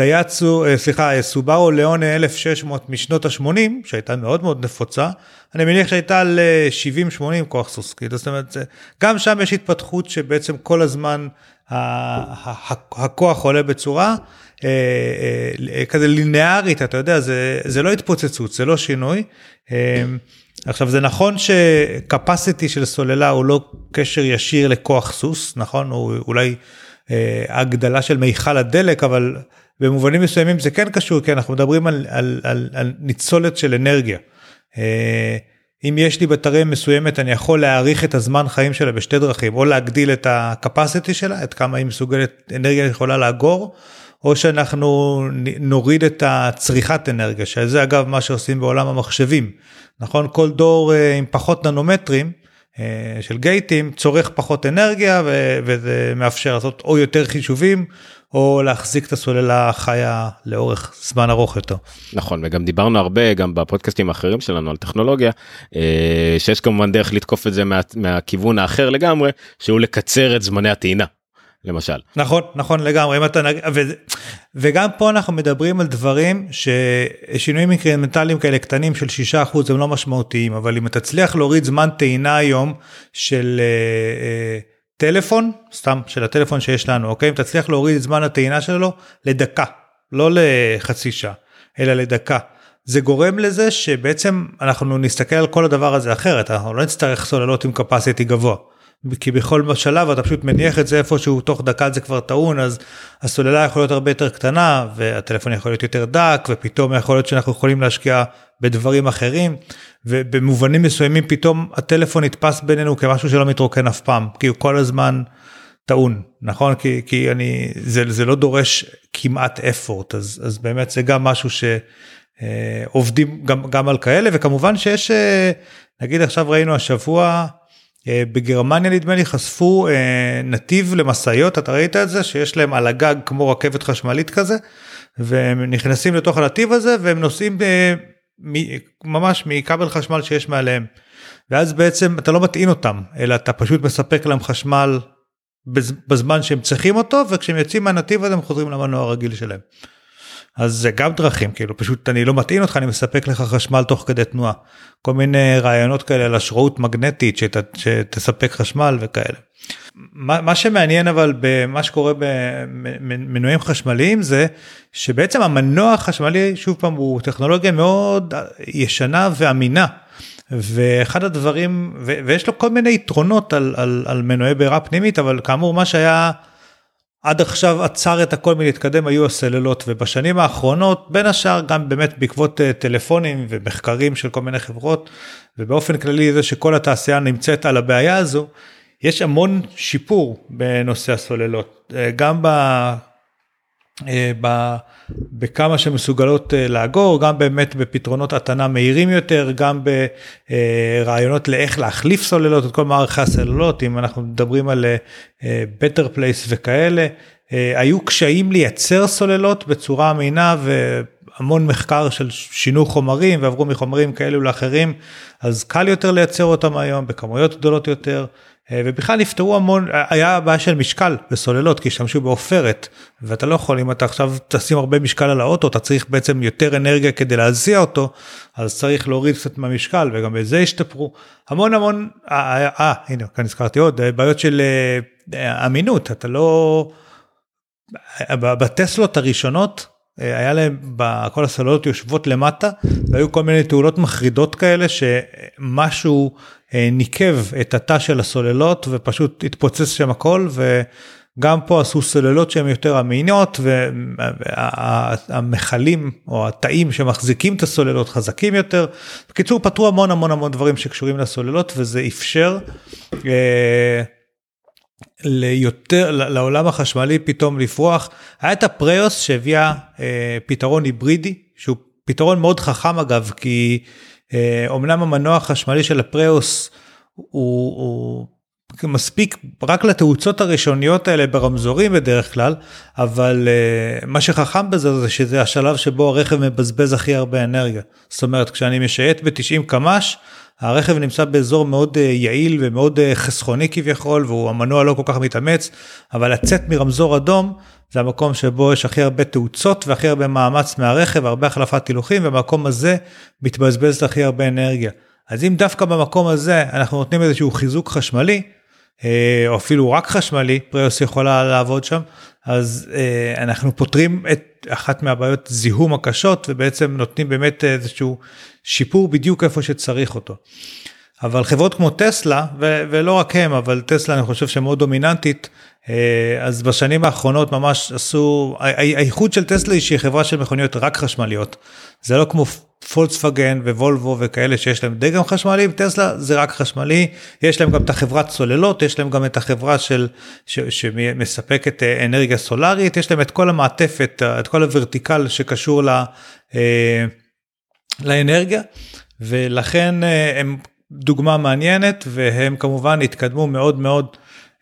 אה, 0.00 0.76
סליחה 0.76 1.16
אה, 1.16 1.22
סובארו 1.22 1.70
ליאונה 1.70 2.16
1600 2.16 2.90
משנות 2.90 3.24
ה-80 3.24 3.70
שהייתה 3.84 4.16
מאוד 4.16 4.42
מאוד 4.42 4.64
נפוצה. 4.64 5.10
אני 5.54 5.64
מניח 5.64 5.88
שהייתה 5.88 6.24
ל-70-80 6.24 7.44
כוח 7.48 7.68
סוס 7.68 7.94
כאילו 7.94 8.16
זאת 8.18 8.28
אומרת 8.28 8.56
גם 9.02 9.18
שם 9.18 9.38
יש 9.42 9.52
התפתחות 9.52 10.10
שבעצם 10.10 10.56
כל 10.62 10.82
הזמן 10.82 11.28
הכוח 12.92 13.44
עולה 13.44 13.62
בצורה 13.62 14.16
כזה 15.88 16.08
לינארית 16.08 16.82
אתה 16.82 16.96
יודע 16.96 17.20
זה 17.20 17.60
זה 17.64 17.82
לא 17.82 17.92
התפוצצות 17.92 18.52
זה 18.52 18.64
לא 18.64 18.76
שינוי. 18.76 19.22
עכשיו 20.66 20.90
זה 20.90 21.00
נכון 21.00 21.34
שקפסיטי 21.38 22.68
של 22.68 22.84
סוללה 22.84 23.28
הוא 23.28 23.44
לא 23.44 23.70
קשר 23.92 24.20
ישיר 24.20 24.68
לכוח 24.68 25.12
סוס 25.12 25.52
נכון? 25.56 25.90
הוא 25.90 26.14
אולי 26.26 26.54
אה, 27.10 27.44
הגדלה 27.48 28.02
של 28.02 28.16
מיכל 28.16 28.56
הדלק 28.56 29.04
אבל 29.04 29.36
במובנים 29.80 30.20
מסוימים 30.20 30.58
זה 30.58 30.70
כן 30.70 30.88
קשור 30.88 31.20
כי 31.20 31.32
אנחנו 31.32 31.54
מדברים 31.54 31.86
על, 31.86 32.06
על, 32.08 32.40
על, 32.44 32.70
על 32.72 32.92
ניצולת 33.00 33.56
של 33.56 33.74
אנרגיה. 33.74 34.18
אה, 34.78 35.36
אם 35.84 35.98
יש 35.98 36.20
לי 36.20 36.26
בטריה 36.26 36.64
מסוימת 36.64 37.18
אני 37.18 37.30
יכול 37.30 37.60
להאריך 37.60 38.04
את 38.04 38.14
הזמן 38.14 38.48
חיים 38.48 38.72
שלה 38.72 38.92
בשתי 38.92 39.18
דרכים 39.18 39.54
או 39.54 39.64
להגדיל 39.64 40.12
את 40.12 40.26
הקפסיטי 40.30 41.14
שלה 41.14 41.44
את 41.44 41.54
כמה 41.54 41.76
היא 41.76 41.86
מסוגלת 41.86 42.52
אנרגיה 42.56 42.86
יכולה 42.86 43.16
לאגור 43.16 43.74
או 44.24 44.36
שאנחנו 44.36 45.22
נוריד 45.60 46.04
את 46.04 46.22
הצריכת 46.26 47.08
אנרגיה 47.08 47.46
שזה 47.46 47.82
אגב 47.82 48.08
מה 48.08 48.20
שעושים 48.20 48.60
בעולם 48.60 48.86
המחשבים 48.86 49.50
נכון 50.00 50.28
כל 50.32 50.50
דור 50.50 50.94
אה, 50.94 51.14
עם 51.14 51.24
פחות 51.30 51.66
ננומטרים 51.66 52.32
אה, 52.78 53.18
של 53.20 53.38
גייטים 53.38 53.92
צורך 53.96 54.30
פחות 54.34 54.66
אנרגיה 54.66 55.22
וזה 55.64 56.12
מאפשר 56.16 56.54
לעשות 56.54 56.82
או 56.84 56.98
יותר 56.98 57.24
חישובים 57.24 57.84
או 58.34 58.62
להחזיק 58.62 59.06
את 59.06 59.12
הסוללה 59.12 59.72
חיה 59.72 60.28
לאורך 60.46 60.94
זמן 61.02 61.30
ארוך 61.30 61.56
יותר. 61.56 61.76
נכון 62.12 62.44
וגם 62.44 62.64
דיברנו 62.64 62.98
הרבה 62.98 63.34
גם 63.34 63.54
בפודקאסטים 63.54 64.08
האחרים 64.08 64.40
שלנו 64.40 64.70
על 64.70 64.76
טכנולוגיה 64.76 65.30
אה, 65.76 66.36
שיש 66.38 66.60
כמובן 66.60 66.92
דרך 66.92 67.12
לתקוף 67.12 67.46
את 67.46 67.54
זה 67.54 67.64
מה, 67.64 67.80
מהכיוון 67.96 68.58
האחר 68.58 68.90
לגמרי 68.90 69.30
שהוא 69.58 69.80
לקצר 69.80 70.36
את 70.36 70.42
זמני 70.42 70.70
הטעינה. 70.70 71.04
למשל. 71.64 71.98
נכון 72.16 72.42
נכון 72.54 72.80
לגמרי 72.80 73.16
אם 73.16 73.24
אתה 73.24 73.42
נג... 73.42 73.56
ו... 73.74 73.80
וגם 74.54 74.88
פה 74.98 75.10
אנחנו 75.10 75.32
מדברים 75.32 75.80
על 75.80 75.86
דברים 75.86 76.48
ששינויים 76.50 77.70
אינקרמנטליים 77.70 78.38
כאלה 78.38 78.58
קטנים 78.58 78.94
של 78.94 79.06
6% 79.52 79.58
הם 79.68 79.78
לא 79.78 79.88
משמעותיים 79.88 80.52
אבל 80.52 80.76
אם 80.76 80.86
אתה 80.86 81.00
תצליח 81.00 81.36
להוריד 81.36 81.64
זמן 81.64 81.88
טעינה 81.98 82.36
היום 82.36 82.74
של 83.12 83.60
uh, 83.60 84.62
uh, 84.64 84.77
טלפון 84.98 85.52
סתם 85.72 86.00
של 86.06 86.24
הטלפון 86.24 86.60
שיש 86.60 86.88
לנו 86.88 87.08
אוקיי 87.08 87.28
אם 87.28 87.34
תצליח 87.34 87.68
להוריד 87.68 87.96
את 87.96 88.02
זמן 88.02 88.22
הטעינה 88.22 88.60
שלו 88.60 88.92
לדקה 89.24 89.64
לא 90.12 90.30
לחצי 90.32 91.12
שעה 91.12 91.32
אלא 91.78 91.94
לדקה. 91.94 92.38
זה 92.84 93.00
גורם 93.00 93.38
לזה 93.38 93.70
שבעצם 93.70 94.46
אנחנו 94.60 94.98
נסתכל 94.98 95.36
על 95.36 95.46
כל 95.46 95.64
הדבר 95.64 95.94
הזה 95.94 96.12
אחרת 96.12 96.50
אנחנו 96.50 96.74
לא 96.74 96.82
נצטרך 96.82 97.24
סוללות 97.24 97.64
עם 97.64 97.72
capacity 97.78 98.22
גבוה. 98.22 98.56
כי 99.20 99.30
בכל 99.30 99.74
שלב 99.74 100.10
אתה 100.10 100.22
פשוט 100.22 100.44
מניח 100.44 100.78
את 100.78 100.86
זה 100.86 100.98
איפשהו 100.98 101.40
תוך 101.40 101.62
דקה 101.64 101.90
זה 101.90 102.00
כבר 102.00 102.20
טעון 102.20 102.60
אז 102.60 102.78
הסוללה 103.22 103.64
יכולה 103.64 103.82
להיות 103.82 103.90
הרבה 103.90 104.10
יותר 104.10 104.28
קטנה 104.28 104.86
והטלפון 104.96 105.52
יכול 105.52 105.72
להיות 105.72 105.82
יותר 105.82 106.04
דק 106.04 106.48
ופתאום 106.48 106.94
יכול 106.94 107.16
להיות 107.16 107.26
שאנחנו 107.26 107.52
יכולים 107.52 107.80
להשקיע 107.80 108.24
בדברים 108.60 109.06
אחרים 109.06 109.56
ובמובנים 110.06 110.82
מסוימים 110.82 111.24
פתאום 111.28 111.70
הטלפון 111.74 112.24
נתפס 112.24 112.60
בינינו 112.60 112.96
כמשהו 112.96 113.30
שלא 113.30 113.46
מתרוקן 113.46 113.86
אף 113.86 114.00
פעם 114.00 114.28
כי 114.40 114.46
הוא 114.46 114.56
כל 114.58 114.76
הזמן 114.76 115.22
טעון 115.86 116.22
נכון 116.42 116.74
כי, 116.74 117.02
כי 117.06 117.30
אני 117.30 117.72
זה, 117.76 118.02
זה 118.08 118.24
לא 118.24 118.34
דורש 118.34 118.84
כמעט 119.12 119.60
אפורט 119.60 120.14
אז, 120.14 120.40
אז 120.44 120.58
באמת 120.58 120.90
זה 120.90 121.02
גם 121.02 121.24
משהו 121.24 121.48
שעובדים 121.50 123.30
אה, 123.30 123.36
גם, 123.44 123.70
גם 123.70 123.88
על 123.88 123.98
כאלה 123.98 124.30
וכמובן 124.32 124.76
שיש 124.76 125.10
אה, 125.10 125.52
נגיד 126.02 126.22
עכשיו 126.22 126.50
ראינו 126.50 126.74
השבוע. 126.74 127.46
אה, 128.08 128.22
בגרמניה 128.32 128.90
נדמה 128.90 129.14
לי 129.14 129.24
חשפו 129.24 129.88
אה, 129.88 130.40
נתיב 130.44 130.94
למשאיות 130.94 131.58
אתה 131.58 131.72
ראית 131.72 131.96
את 131.96 132.08
זה 132.08 132.22
שיש 132.22 132.56
להם 132.56 132.74
על 132.74 132.86
הגג 132.86 133.14
כמו 133.26 133.50
רכבת 133.50 133.82
חשמלית 133.82 134.30
כזה 134.30 134.56
והם 135.18 135.70
נכנסים 135.70 136.14
לתוך 136.14 136.38
הנתיב 136.38 136.72
הזה 136.72 136.96
והם 137.00 137.20
נוסעים 137.20 137.58
אה, 137.62 137.94
ממש 139.04 139.44
מכבל 139.46 139.88
חשמל 139.88 140.22
שיש 140.22 140.48
מעליהם. 140.48 140.86
ואז 141.50 141.72
בעצם 141.72 142.18
אתה 142.18 142.32
לא 142.32 142.40
מטעין 142.40 142.68
אותם 142.68 143.00
אלא 143.18 143.34
אתה 143.34 143.52
פשוט 143.52 143.82
מספק 143.82 144.26
להם 144.26 144.40
חשמל 144.40 144.98
בזמן 146.08 146.42
שהם 146.42 146.60
צריכים 146.60 146.96
אותו 146.96 147.24
וכשהם 147.30 147.56
יוצאים 147.56 147.84
מהנתיב 147.84 148.24
הזה 148.24 148.34
הם 148.34 148.42
חוזרים 148.42 148.70
למנוע 148.70 149.00
הרגיל 149.00 149.34
שלהם. 149.34 149.60
אז 150.58 150.74
זה 150.74 150.90
גם 150.90 151.12
דרכים 151.12 151.50
כאילו 151.50 151.76
פשוט 151.76 152.08
אני 152.08 152.24
לא 152.24 152.34
מטעין 152.34 152.62
אותך 152.62 152.76
אני 152.76 152.86
מספק 152.86 153.28
לך 153.28 153.40
חשמל 153.40 153.82
תוך 153.82 154.04
כדי 154.06 154.24
תנועה 154.24 154.52
כל 155.02 155.14
מיני 155.14 155.58
רעיונות 155.58 156.02
כאלה 156.02 156.24
על 156.24 156.34
השראות 156.34 156.78
מגנטית 156.78 157.36
שת, 157.36 157.56
שתספק 157.76 158.52
חשמל 158.52 158.98
וכאלה. 159.00 159.38
מה, 160.12 160.40
מה 160.40 160.54
שמעניין 160.54 161.08
אבל 161.08 161.34
במה 161.40 161.82
שקורה 161.82 162.12
במנועים 162.98 163.60
חשמליים 163.60 164.22
זה 164.22 164.46
שבעצם 164.92 165.42
המנוע 165.42 165.92
החשמלי 165.92 166.56
שוב 166.56 166.76
פעם 166.80 166.94
הוא 166.94 167.20
טכנולוגיה 167.20 167.72
מאוד 167.72 168.34
ישנה 168.66 169.30
ואמינה. 169.36 169.86
ואחד 170.50 171.24
הדברים 171.24 171.94
ו, 172.00 172.14
ויש 172.24 172.46
לו 172.46 172.58
כל 172.58 172.70
מיני 172.70 172.94
יתרונות 172.94 173.52
על, 173.52 173.74
על, 173.76 174.04
על 174.06 174.22
מנועי 174.22 174.54
בעירה 174.54 174.80
פנימית 174.80 175.18
אבל 175.18 175.40
כאמור 175.44 175.74
מה 175.74 175.84
שהיה 175.84 176.30
עד 177.22 177.40
עכשיו 177.40 177.82
עצר 177.82 178.22
את 178.22 178.32
הכל 178.32 178.54
מלהתקדם 178.54 179.06
היו 179.06 179.26
הסוללות 179.26 179.84
ובשנים 179.86 180.38
האחרונות 180.38 181.06
בין 181.10 181.26
השאר 181.26 181.60
גם 181.68 181.88
באמת 181.88 182.18
בעקבות 182.18 182.60
אה, 182.60 182.72
טלפונים 182.72 183.46
ומחקרים 183.48 184.16
של 184.16 184.28
כל 184.28 184.40
מיני 184.42 184.58
חברות 184.58 185.10
ובאופן 185.58 185.96
כללי 185.96 186.32
זה 186.32 186.42
שכל 186.42 186.74
התעשייה 186.74 187.20
נמצאת 187.20 187.66
על 187.66 187.76
הבעיה 187.76 188.16
הזו 188.16 188.46
יש 189.02 189.22
המון 189.22 189.62
שיפור 189.76 190.46
בנושא 190.50 191.12
הסוללות 191.12 191.92
אה, 191.96 192.10
גם 192.16 192.38
ב... 192.42 192.48
אה. 194.06 194.76
בכמה 195.32 195.78
שמסוגלות 195.78 196.54
לאגור 196.68 197.20
גם 197.20 197.38
באמת 197.38 197.74
בפתרונות 197.76 198.32
התנה 198.32 198.68
מהירים 198.68 199.10
יותר 199.10 199.50
גם 199.54 199.80
ברעיונות 200.50 201.48
לאיך 201.48 201.78
להחליף 201.78 202.22
סוללות 202.22 202.66
את 202.66 202.72
כל 202.72 202.84
מערכי 202.84 203.20
הסוללות 203.20 203.82
אם 203.82 203.98
אנחנו 203.98 204.22
מדברים 204.22 204.68
על 204.68 204.84
better 205.80 206.16
place 206.16 206.46
וכאלה 206.48 207.06
אה, 207.52 207.80
היו 207.80 208.00
קשיים 208.00 208.52
לייצר 208.52 209.06
סוללות 209.06 209.66
בצורה 209.66 210.10
אמינה 210.10 210.56
והמון 210.62 211.66
מחקר 211.66 212.10
של 212.10 212.30
שינו 212.30 212.86
חומרים 212.86 213.42
ועברו 213.42 213.64
מחומרים 213.64 214.12
כאלו 214.12 214.40
לאחרים 214.40 214.92
אז 215.40 215.64
קל 215.64 215.88
יותר 215.88 216.10
לייצר 216.10 216.44
אותם 216.44 216.76
היום 216.76 217.06
בכמויות 217.06 217.56
גדולות 217.56 217.88
יותר 217.88 218.20
אה, 218.20 218.47
ובכלל 218.72 219.18
נפתרו 219.18 219.56
המון 219.56 219.88
היה 219.92 220.40
בעיה 220.40 220.58
של 220.58 220.74
משקל 220.74 221.16
בסוללות 221.30 221.80
כי 221.80 221.88
השתמשו 221.88 222.20
בעופרת 222.20 222.88
ואתה 223.22 223.46
לא 223.46 223.54
יכול 223.54 223.80
אם 223.80 223.90
אתה 223.90 224.04
עכשיו 224.04 224.32
תשים 224.48 224.78
הרבה 224.78 224.98
משקל 224.98 225.24
על 225.24 225.40
האוטו 225.40 225.68
אתה 225.68 225.78
צריך 225.78 226.06
בעצם 226.08 226.42
יותר 226.42 226.76
אנרגיה 226.76 227.12
כדי 227.12 227.36
להזיע 227.36 227.78
אותו 227.78 228.12
אז 228.56 228.78
צריך 228.78 229.08
להוריד 229.08 229.36
קצת 229.36 229.58
מהמשקל 229.58 230.10
וגם 230.12 230.32
בזה 230.32 230.58
השתפרו 230.58 231.12
המון 231.50 231.74
המון 231.74 232.08
אה, 232.30 232.68
אה 232.80 232.94
הנה 233.08 233.26
כאן 233.26 233.44
הזכרתי 233.44 233.78
עוד 233.78 234.00
בעיות 234.16 234.38
של 234.38 234.62
אמינות 235.66 236.10
אתה 236.10 236.28
לא. 236.28 236.90
בטסלות 238.30 239.16
הראשונות 239.16 239.86
אה, 239.86 239.97
היה 240.18 240.52
להם 240.52 240.76
כל 241.32 241.44
הסוללות 241.44 241.86
יושבות 241.86 242.26
למטה 242.26 242.70
והיו 243.08 243.32
כל 243.32 243.42
מיני 243.42 243.62
תאולות 243.62 243.98
מחרידות 243.98 244.54
כאלה 244.54 244.86
שמשהו 244.88 246.34
אה, 246.74 246.88
ניקב 246.92 247.36
את 247.60 247.74
התא 247.74 247.98
של 247.98 248.20
הסוללות 248.20 248.86
ופשוט 248.90 249.44
התפוצץ 249.44 249.88
שם 249.88 250.10
הכל 250.10 250.48
וגם 250.50 251.60
פה 251.66 251.80
עשו 251.80 252.02
סוללות 252.02 252.50
שהן 252.50 252.68
יותר 252.68 253.00
אמינות 253.00 253.60
והמכלים 255.28 256.10
או 256.28 256.48
התאים 256.48 256.92
שמחזיקים 256.92 257.56
את 257.56 257.62
הסוללות 257.62 258.08
חזקים 258.08 258.54
יותר. 258.54 258.86
בקיצור 259.30 259.60
פתרו 259.60 259.88
המון 259.88 260.10
המון 260.10 260.30
המון 260.30 260.50
דברים 260.50 260.76
שקשורים 260.76 261.18
לסוללות 261.18 261.72
וזה 261.76 262.04
אפשר. 262.06 262.58
אה, 265.02 265.06
ליותר 265.24 266.10
לעולם 266.10 266.66
החשמלי 266.66 267.18
פתאום 267.18 267.58
לפרוח. 267.58 268.10
היה 268.40 268.52
את 268.52 268.64
הפריוס 268.64 269.20
שהביאה 269.20 269.74
אה, 270.00 270.38
פתרון 270.46 270.84
היברידי 270.84 271.34
שהוא 271.56 271.76
פתרון 272.04 272.40
מאוד 272.40 272.60
חכם 272.60 272.98
אגב 272.98 273.32
כי 273.36 273.84
אה, 274.34 274.64
אומנם 274.68 275.02
המנוע 275.02 275.36
החשמלי 275.36 275.82
של 275.82 276.00
הפריוס 276.00 276.70
הוא, 277.14 277.76
הוא 277.76 278.26
מספיק 278.82 279.36
רק 279.62 279.84
לתאוצות 279.84 280.40
הראשוניות 280.40 281.08
האלה 281.08 281.26
ברמזורים 281.26 281.92
בדרך 281.92 282.34
כלל 282.34 282.54
אבל 282.98 283.48
uh, 283.48 284.06
מה 284.06 284.20
שחכם 284.20 284.70
בזה 284.70 285.00
זה 285.00 285.08
שזה 285.08 285.42
השלב 285.42 285.76
שבו 285.76 286.08
הרכב 286.08 286.36
מבזבז 286.36 286.92
הכי 286.92 287.14
הרבה 287.14 287.44
אנרגיה. 287.44 287.82
זאת 288.08 288.22
אומרת 288.22 288.50
כשאני 288.50 288.78
משייט 288.78 289.22
ב-90 289.22 289.62
קמ"ש 289.66 290.16
הרכב 290.60 290.98
נמצא 290.98 291.24
באזור 291.24 291.66
מאוד 291.66 291.96
uh, 291.96 292.00
יעיל 292.00 292.58
ומאוד 292.60 292.98
uh, 292.98 293.14
חסכוני 293.14 293.68
כביכול 293.68 294.24
והוא 294.26 294.50
המנוע 294.50 294.84
לא 294.84 294.94
כל 294.94 295.02
כך 295.04 295.16
מתאמץ 295.16 295.70
אבל 296.14 296.32
לצאת 296.32 296.68
מרמזור 296.68 297.16
אדום 297.16 297.52
זה 297.90 298.00
המקום 298.00 298.34
שבו 298.34 298.72
יש 298.72 298.84
הכי 298.84 299.02
הרבה 299.02 299.24
תאוצות 299.24 299.88
והכי 299.88 300.08
הרבה 300.08 300.26
מאמץ 300.28 300.78
מהרכב 300.78 301.26
הרבה 301.26 301.46
החלפת 301.46 301.88
הילוכים 301.88 302.22
ובמקום 302.24 302.66
הזה 302.66 302.96
מתבזבז 303.42 304.02
הכי 304.02 304.24
הרבה 304.24 304.48
אנרגיה. 304.48 304.90
אז 305.28 305.44
אם 305.44 305.54
דווקא 305.56 305.84
במקום 305.84 306.26
הזה 306.26 306.62
אנחנו 306.62 306.98
נותנים 306.98 307.22
איזשהו 307.22 307.50
חיזוק 307.50 307.88
חשמלי 307.88 308.42
אה, 309.04 309.44
או 309.48 309.56
אפילו 309.56 309.90
רק 309.90 310.06
חשמלי, 310.06 310.60
פריוס 310.60 311.00
יכולה 311.00 311.44
לעבוד 311.44 311.84
שם, 311.84 312.00
אז 312.46 312.88
אה, 312.94 313.42
אנחנו 313.42 313.76
פותרים 313.76 314.24
את 314.32 314.42
אחת 314.68 315.02
מהבעיות 315.02 315.48
זיהום 315.50 315.94
הקשות 315.94 316.46
ובעצם 316.50 316.96
נותנים 316.96 317.28
באמת 317.28 317.64
איזשהו 317.64 318.18
שיפור 318.64 319.08
בדיוק 319.08 319.44
איפה 319.44 319.62
שצריך 319.62 320.14
אותו. 320.14 320.36
אבל 321.22 321.44
חברות 321.44 321.74
כמו 321.74 321.90
טסלה 321.90 322.46
ו- 322.60 322.82
ולא 322.90 323.12
רק 323.12 323.36
הם 323.36 323.52
אבל 323.52 323.80
טסלה 323.80 324.14
אני 324.14 324.22
חושב 324.22 324.48
שמאוד 324.48 324.78
דומיננטית 324.78 325.48
אה, 325.88 326.38
אז 326.40 326.62
בשנים 326.62 327.04
האחרונות 327.04 327.52
ממש 327.52 327.92
עשו 327.92 328.56
האיחוד 328.60 329.32
של 329.32 329.44
טסלה 329.44 329.74
היא 329.74 329.80
שהיא 329.80 329.98
חברה 329.98 330.24
של 330.24 330.36
מכוניות 330.36 330.76
רק 330.76 330.96
חשמליות 330.96 331.56
זה 332.02 332.16
לא 332.16 332.26
כמו 332.30 332.44
פולקסווגן 332.92 333.60
ווולבו 333.64 334.16
וכאלה 334.20 334.56
שיש 334.56 334.84
להם 334.84 334.94
דגם 334.98 335.24
חשמלי 335.24 335.68
טסלה 335.72 336.18
זה 336.18 336.40
רק 336.40 336.50
חשמלי. 336.50 337.06
יש 337.42 337.60
להם 337.60 337.70
גם 337.70 337.82
את 337.82 337.90
החברת 337.90 338.28
סוללות 338.28 338.82
יש 338.82 338.98
להם 338.98 339.10
גם 339.10 339.24
את 339.24 339.36
החברה 339.36 339.78
של 339.78 340.08
ש, 340.46 340.58
שמספקת 340.60 341.82
אה, 341.82 342.04
אנרגיה 342.04 342.36
סולארית 342.36 342.96
יש 342.96 343.10
להם 343.10 343.20
את 343.20 343.30
כל 343.30 343.50
המעטפת 343.50 344.22
את 344.40 344.48
כל 344.48 344.62
ה-vertical 344.62 345.28
שקשור 345.28 345.82
ל, 345.82 345.88
אה, 346.54 347.04
לאנרגיה. 348.02 348.62
ולכן 349.20 349.94
הם 350.36 350.56
דוגמה 350.92 351.36
מעניינת 351.36 352.04
והם 352.06 352.56
כמובן 352.56 353.02
התקדמו 353.02 353.46
מאוד 353.46 353.80
מאוד 353.80 354.16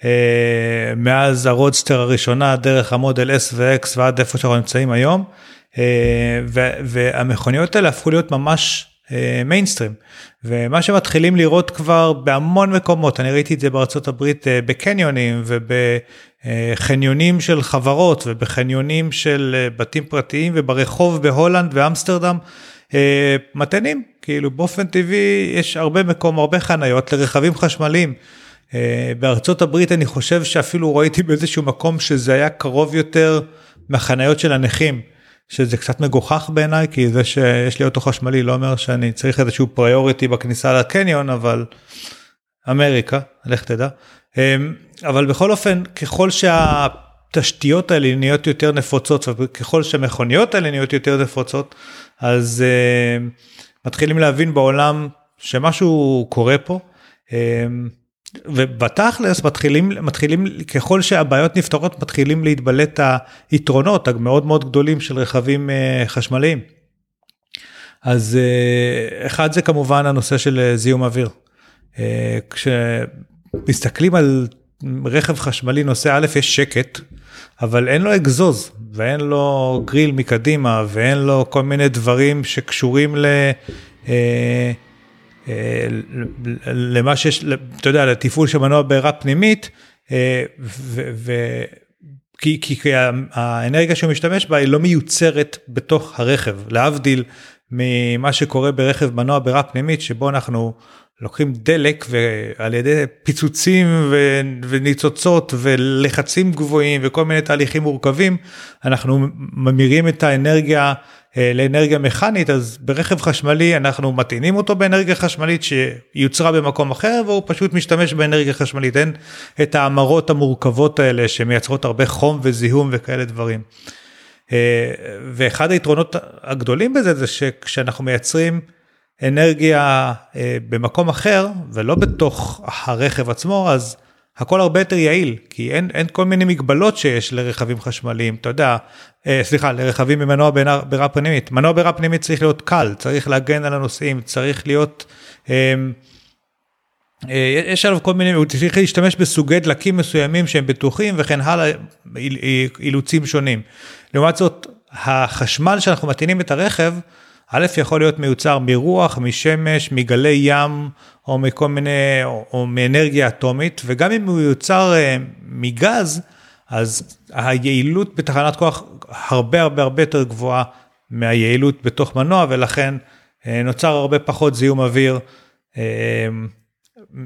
אה, 0.04 0.92
מאז 0.96 1.46
הרודסטר 1.46 2.00
הראשונה 2.00 2.56
דרך 2.56 2.92
ה-Model 2.92 3.30
S 3.36 3.54
ו-X 3.54 3.88
ועד 3.96 4.18
איפה 4.18 4.38
שאנחנו 4.38 4.56
נמצאים 4.56 4.90
היום. 4.90 5.24
אה, 5.30 5.55
והמכוניות 6.84 7.76
האלה 7.76 7.88
הפכו 7.88 8.10
להיות 8.10 8.30
ממש 8.30 8.86
מיינסטרים 9.44 9.90
אה, 9.90 10.06
ומה 10.44 10.82
שמתחילים 10.82 11.36
לראות 11.36 11.70
כבר 11.70 12.12
בהמון 12.12 12.72
מקומות 12.72 13.20
אני 13.20 13.30
ראיתי 13.30 13.54
את 13.54 13.60
זה 13.60 13.70
בארצות 13.70 14.08
הברית 14.08 14.48
אה, 14.48 14.60
בקניונים 14.62 15.42
ובחניונים 15.44 17.40
של 17.40 17.62
חברות 17.62 18.24
ובחניונים 18.26 19.12
של 19.12 19.56
אה, 19.58 19.70
בתים 19.70 20.04
פרטיים 20.04 20.52
וברחוב 20.56 21.22
בהולנד 21.22 21.70
ואמסטרדם. 21.74 22.38
אה, 22.94 23.36
נותנים 23.54 24.02
כאילו 24.22 24.50
באופן 24.50 24.86
טבעי 24.86 25.52
יש 25.54 25.76
הרבה 25.76 26.02
מקום 26.02 26.38
הרבה 26.38 26.60
חניות 26.60 27.12
לרכבים 27.12 27.54
חשמליים. 27.54 28.14
אה, 28.74 29.12
בארצות 29.18 29.62
הברית 29.62 29.92
אני 29.92 30.06
חושב 30.06 30.44
שאפילו 30.44 30.96
ראיתי 30.96 31.22
באיזשהו 31.22 31.62
מקום 31.62 32.00
שזה 32.00 32.32
היה 32.32 32.48
קרוב 32.48 32.94
יותר 32.94 33.40
מהחניות 33.88 34.40
של 34.40 34.52
הנכים. 34.52 35.15
שזה 35.48 35.76
קצת 35.76 36.00
מגוחך 36.00 36.50
בעיניי 36.54 36.86
כי 36.90 37.08
זה 37.08 37.24
שיש 37.24 37.78
לי 37.78 37.84
אוטו 37.84 38.00
חשמלי 38.00 38.42
לא 38.42 38.54
אומר 38.54 38.76
שאני 38.76 39.12
צריך 39.12 39.40
איזשהו 39.40 39.66
פריוריטי 39.66 40.28
בכניסה 40.28 40.80
לקניון 40.80 41.30
אבל 41.30 41.64
אמריקה 42.70 43.20
לך 43.46 43.64
תדע 43.64 43.88
אה, 44.38 44.56
אבל 45.02 45.26
בכל 45.26 45.50
אופן 45.50 45.84
ככל 45.84 46.30
שהתשתיות 46.30 47.90
האלה 47.90 48.14
נהיות 48.14 48.46
יותר 48.46 48.72
נפוצות 48.72 49.28
וככל 49.28 49.82
שהמכוניות 49.82 50.54
האלה 50.54 50.70
נהיות 50.70 50.92
יותר 50.92 51.22
נפוצות 51.22 51.74
אז 52.20 52.64
uh, 52.64 53.42
מתחילים 53.86 54.18
להבין 54.18 54.54
בעולם 54.54 55.08
שמשהו 55.38 56.26
קורה 56.30 56.58
פה. 56.58 56.78
Uh, 57.28 57.32
ובתכלס 58.44 59.44
מתחילים 59.44 59.88
מתחילים 59.88 60.46
ככל 60.74 61.02
שהבעיות 61.02 61.56
נפתרות 61.56 62.02
מתחילים 62.02 62.44
להתבלט 62.44 63.00
היתרונות 63.50 64.08
המאוד 64.08 64.46
מאוד 64.46 64.64
גדולים 64.64 65.00
של 65.00 65.18
רכבים 65.18 65.70
uh, 65.70 66.08
חשמליים. 66.08 66.60
אז 68.02 68.38
uh, 68.38 69.26
אחד 69.26 69.52
זה 69.52 69.62
כמובן 69.62 70.06
הנושא 70.06 70.38
של 70.38 70.72
זיהום 70.76 71.02
אוויר. 71.02 71.28
כשמסתכלים 72.50 74.14
על 74.14 74.48
רכב 75.04 75.38
חשמלי 75.38 75.84
נושא 75.84 76.12
א' 76.12 76.26
יש 76.36 76.56
שקט 76.56 77.00
אבל 77.62 77.88
אין 77.88 78.02
לו 78.02 78.14
אגזוז 78.14 78.70
ואין 78.92 79.20
לו 79.20 79.82
גריל 79.84 80.12
מקדימה 80.12 80.84
ואין 80.88 81.18
לו 81.18 81.46
כל 81.50 81.62
מיני 81.62 81.88
דברים 81.88 82.44
שקשורים 82.44 83.16
ל... 83.16 83.26
אה, 83.26 83.52
אה, 84.08 84.72
למה 86.66 87.16
שיש, 87.16 87.44
אתה 87.80 87.88
יודע, 87.88 88.06
לתפעול 88.06 88.48
של 88.48 88.58
מנוע 88.58 88.82
בעירה 88.82 89.12
פנימית, 89.12 89.70
אה, 90.12 90.44
ו, 90.60 91.10
ו, 91.14 91.32
כי, 92.38 92.60
כי, 92.60 92.76
כי 92.76 92.90
האנרגיה 93.32 93.96
שהוא 93.96 94.10
משתמש 94.10 94.46
בה 94.46 94.56
היא 94.56 94.68
לא 94.68 94.78
מיוצרת 94.78 95.58
בתוך 95.68 96.20
הרכב, 96.20 96.56
להבדיל 96.70 97.24
ממה 97.70 98.32
שקורה 98.32 98.72
ברכב 98.72 99.14
מנוע 99.14 99.38
בעירה 99.38 99.62
פנימית, 99.62 100.00
שבו 100.00 100.28
אנחנו 100.28 100.74
לוקחים 101.20 101.52
דלק 101.52 102.06
ועל 102.08 102.74
ידי 102.74 103.04
פיצוצים 103.22 104.12
וניצוצות 104.68 105.54
ולחצים 105.56 106.52
גבוהים 106.52 107.00
וכל 107.04 107.24
מיני 107.24 107.42
תהליכים 107.42 107.82
מורכבים 107.82 108.36
אנחנו 108.84 109.26
ממירים 109.52 110.08
את 110.08 110.22
האנרגיה 110.22 110.88
אה, 110.88 110.94
לאנרגיה 111.54 111.98
מכנית 111.98 112.50
אז 112.50 112.78
ברכב 112.80 113.20
חשמלי 113.20 113.76
אנחנו 113.76 114.12
מטעינים 114.12 114.56
אותו 114.56 114.74
באנרגיה 114.74 115.14
חשמלית 115.14 115.62
שיוצרה 115.62 116.52
במקום 116.52 116.90
אחר 116.90 117.22
והוא 117.26 117.42
פשוט 117.46 117.72
משתמש 117.72 118.14
באנרגיה 118.14 118.52
חשמלית 118.52 118.96
אין 118.96 119.12
את 119.62 119.74
ההמרות 119.74 120.30
המורכבות 120.30 120.98
האלה 120.98 121.28
שמייצרות 121.28 121.84
הרבה 121.84 122.06
חום 122.06 122.40
וזיהום 122.42 122.88
וכאלה 122.92 123.24
דברים. 123.24 123.62
אה, 124.52 124.92
ואחד 125.32 125.70
היתרונות 125.70 126.16
הגדולים 126.42 126.94
בזה 126.94 127.14
זה 127.14 127.26
שכשאנחנו 127.26 128.04
מייצרים 128.04 128.60
אנרגיה 129.22 130.12
אה, 130.36 130.56
במקום 130.68 131.08
אחר 131.08 131.48
ולא 131.72 131.94
בתוך 131.94 132.60
הרכב 132.66 133.30
עצמו 133.30 133.70
אז 133.70 133.96
הכל 134.38 134.60
הרבה 134.60 134.80
יותר 134.80 134.96
יעיל 134.96 135.36
כי 135.50 135.72
אין 135.72 135.90
אין 135.94 136.06
כל 136.12 136.24
מיני 136.24 136.44
מגבלות 136.44 136.96
שיש 136.96 137.32
לרכבים 137.32 137.80
חשמליים 137.80 138.36
אתה 138.40 138.48
יודע 138.48 138.76
אה, 139.26 139.40
סליחה 139.44 139.72
לרכבים 139.72 140.20
עם 140.22 140.28
מנוע 140.28 140.50
בירה 140.88 141.08
פנימית 141.08 141.52
מנוע 141.52 141.72
בירה 141.72 141.92
פנימית 141.92 142.20
צריך 142.20 142.42
להיות 142.42 142.62
קל 142.62 142.94
צריך 142.98 143.28
להגן 143.28 143.64
על 143.64 143.74
הנוסעים 143.74 144.20
צריך 144.20 144.66
להיות. 144.66 145.06
יש 147.68 147.84
עליו 147.84 148.02
כל 148.02 148.14
מיני, 148.14 148.32
הוא 148.32 148.44
צריך 148.44 148.76
להשתמש 148.76 149.16
בסוגי 149.16 149.60
דלקים 149.60 149.96
מסוימים 149.96 150.46
שהם 150.46 150.66
בטוחים 150.66 151.14
וכן 151.18 151.40
הלאה, 151.40 151.72
אילוצים 152.80 153.26
שונים. 153.26 153.62
לעומת 154.14 154.36
זאת, 154.36 154.66
החשמל 154.92 155.80
שאנחנו 155.80 156.08
מטעינים 156.08 156.40
את 156.40 156.50
הרכב, 156.50 156.94
א' 157.50 157.66
יכול 157.76 158.00
להיות 158.00 158.18
מיוצר 158.18 158.58
מרוח, 158.58 159.18
משמש, 159.18 159.92
מגלי 159.92 160.40
ים, 160.42 160.88
או 161.28 161.38
מכל 161.38 161.68
מיני, 161.68 162.24
או, 162.24 162.44
או 162.52 162.66
מאנרגיה 162.66 163.28
אטומית, 163.28 163.82
וגם 163.84 164.12
אם 164.12 164.26
הוא 164.26 164.40
יוצר 164.40 164.94
uh, 164.94 165.22
מגז, 165.42 166.20
אז 166.68 167.18
היעילות 167.32 168.14
בתחנת 168.14 168.56
כוח 168.56 168.82
הרבה 169.08 169.62
הרבה 169.62 169.82
הרבה 169.82 170.02
יותר 170.02 170.22
גבוהה 170.22 170.64
מהיעילות 171.10 171.82
בתוך 171.82 172.16
מנוע, 172.16 172.46
ולכן 172.48 172.94
uh, 173.42 173.46
נוצר 173.64 173.88
הרבה 173.88 174.18
פחות 174.18 174.54
זיהום 174.54 174.80
אוויר. 174.80 175.18
Uh, 175.74 175.78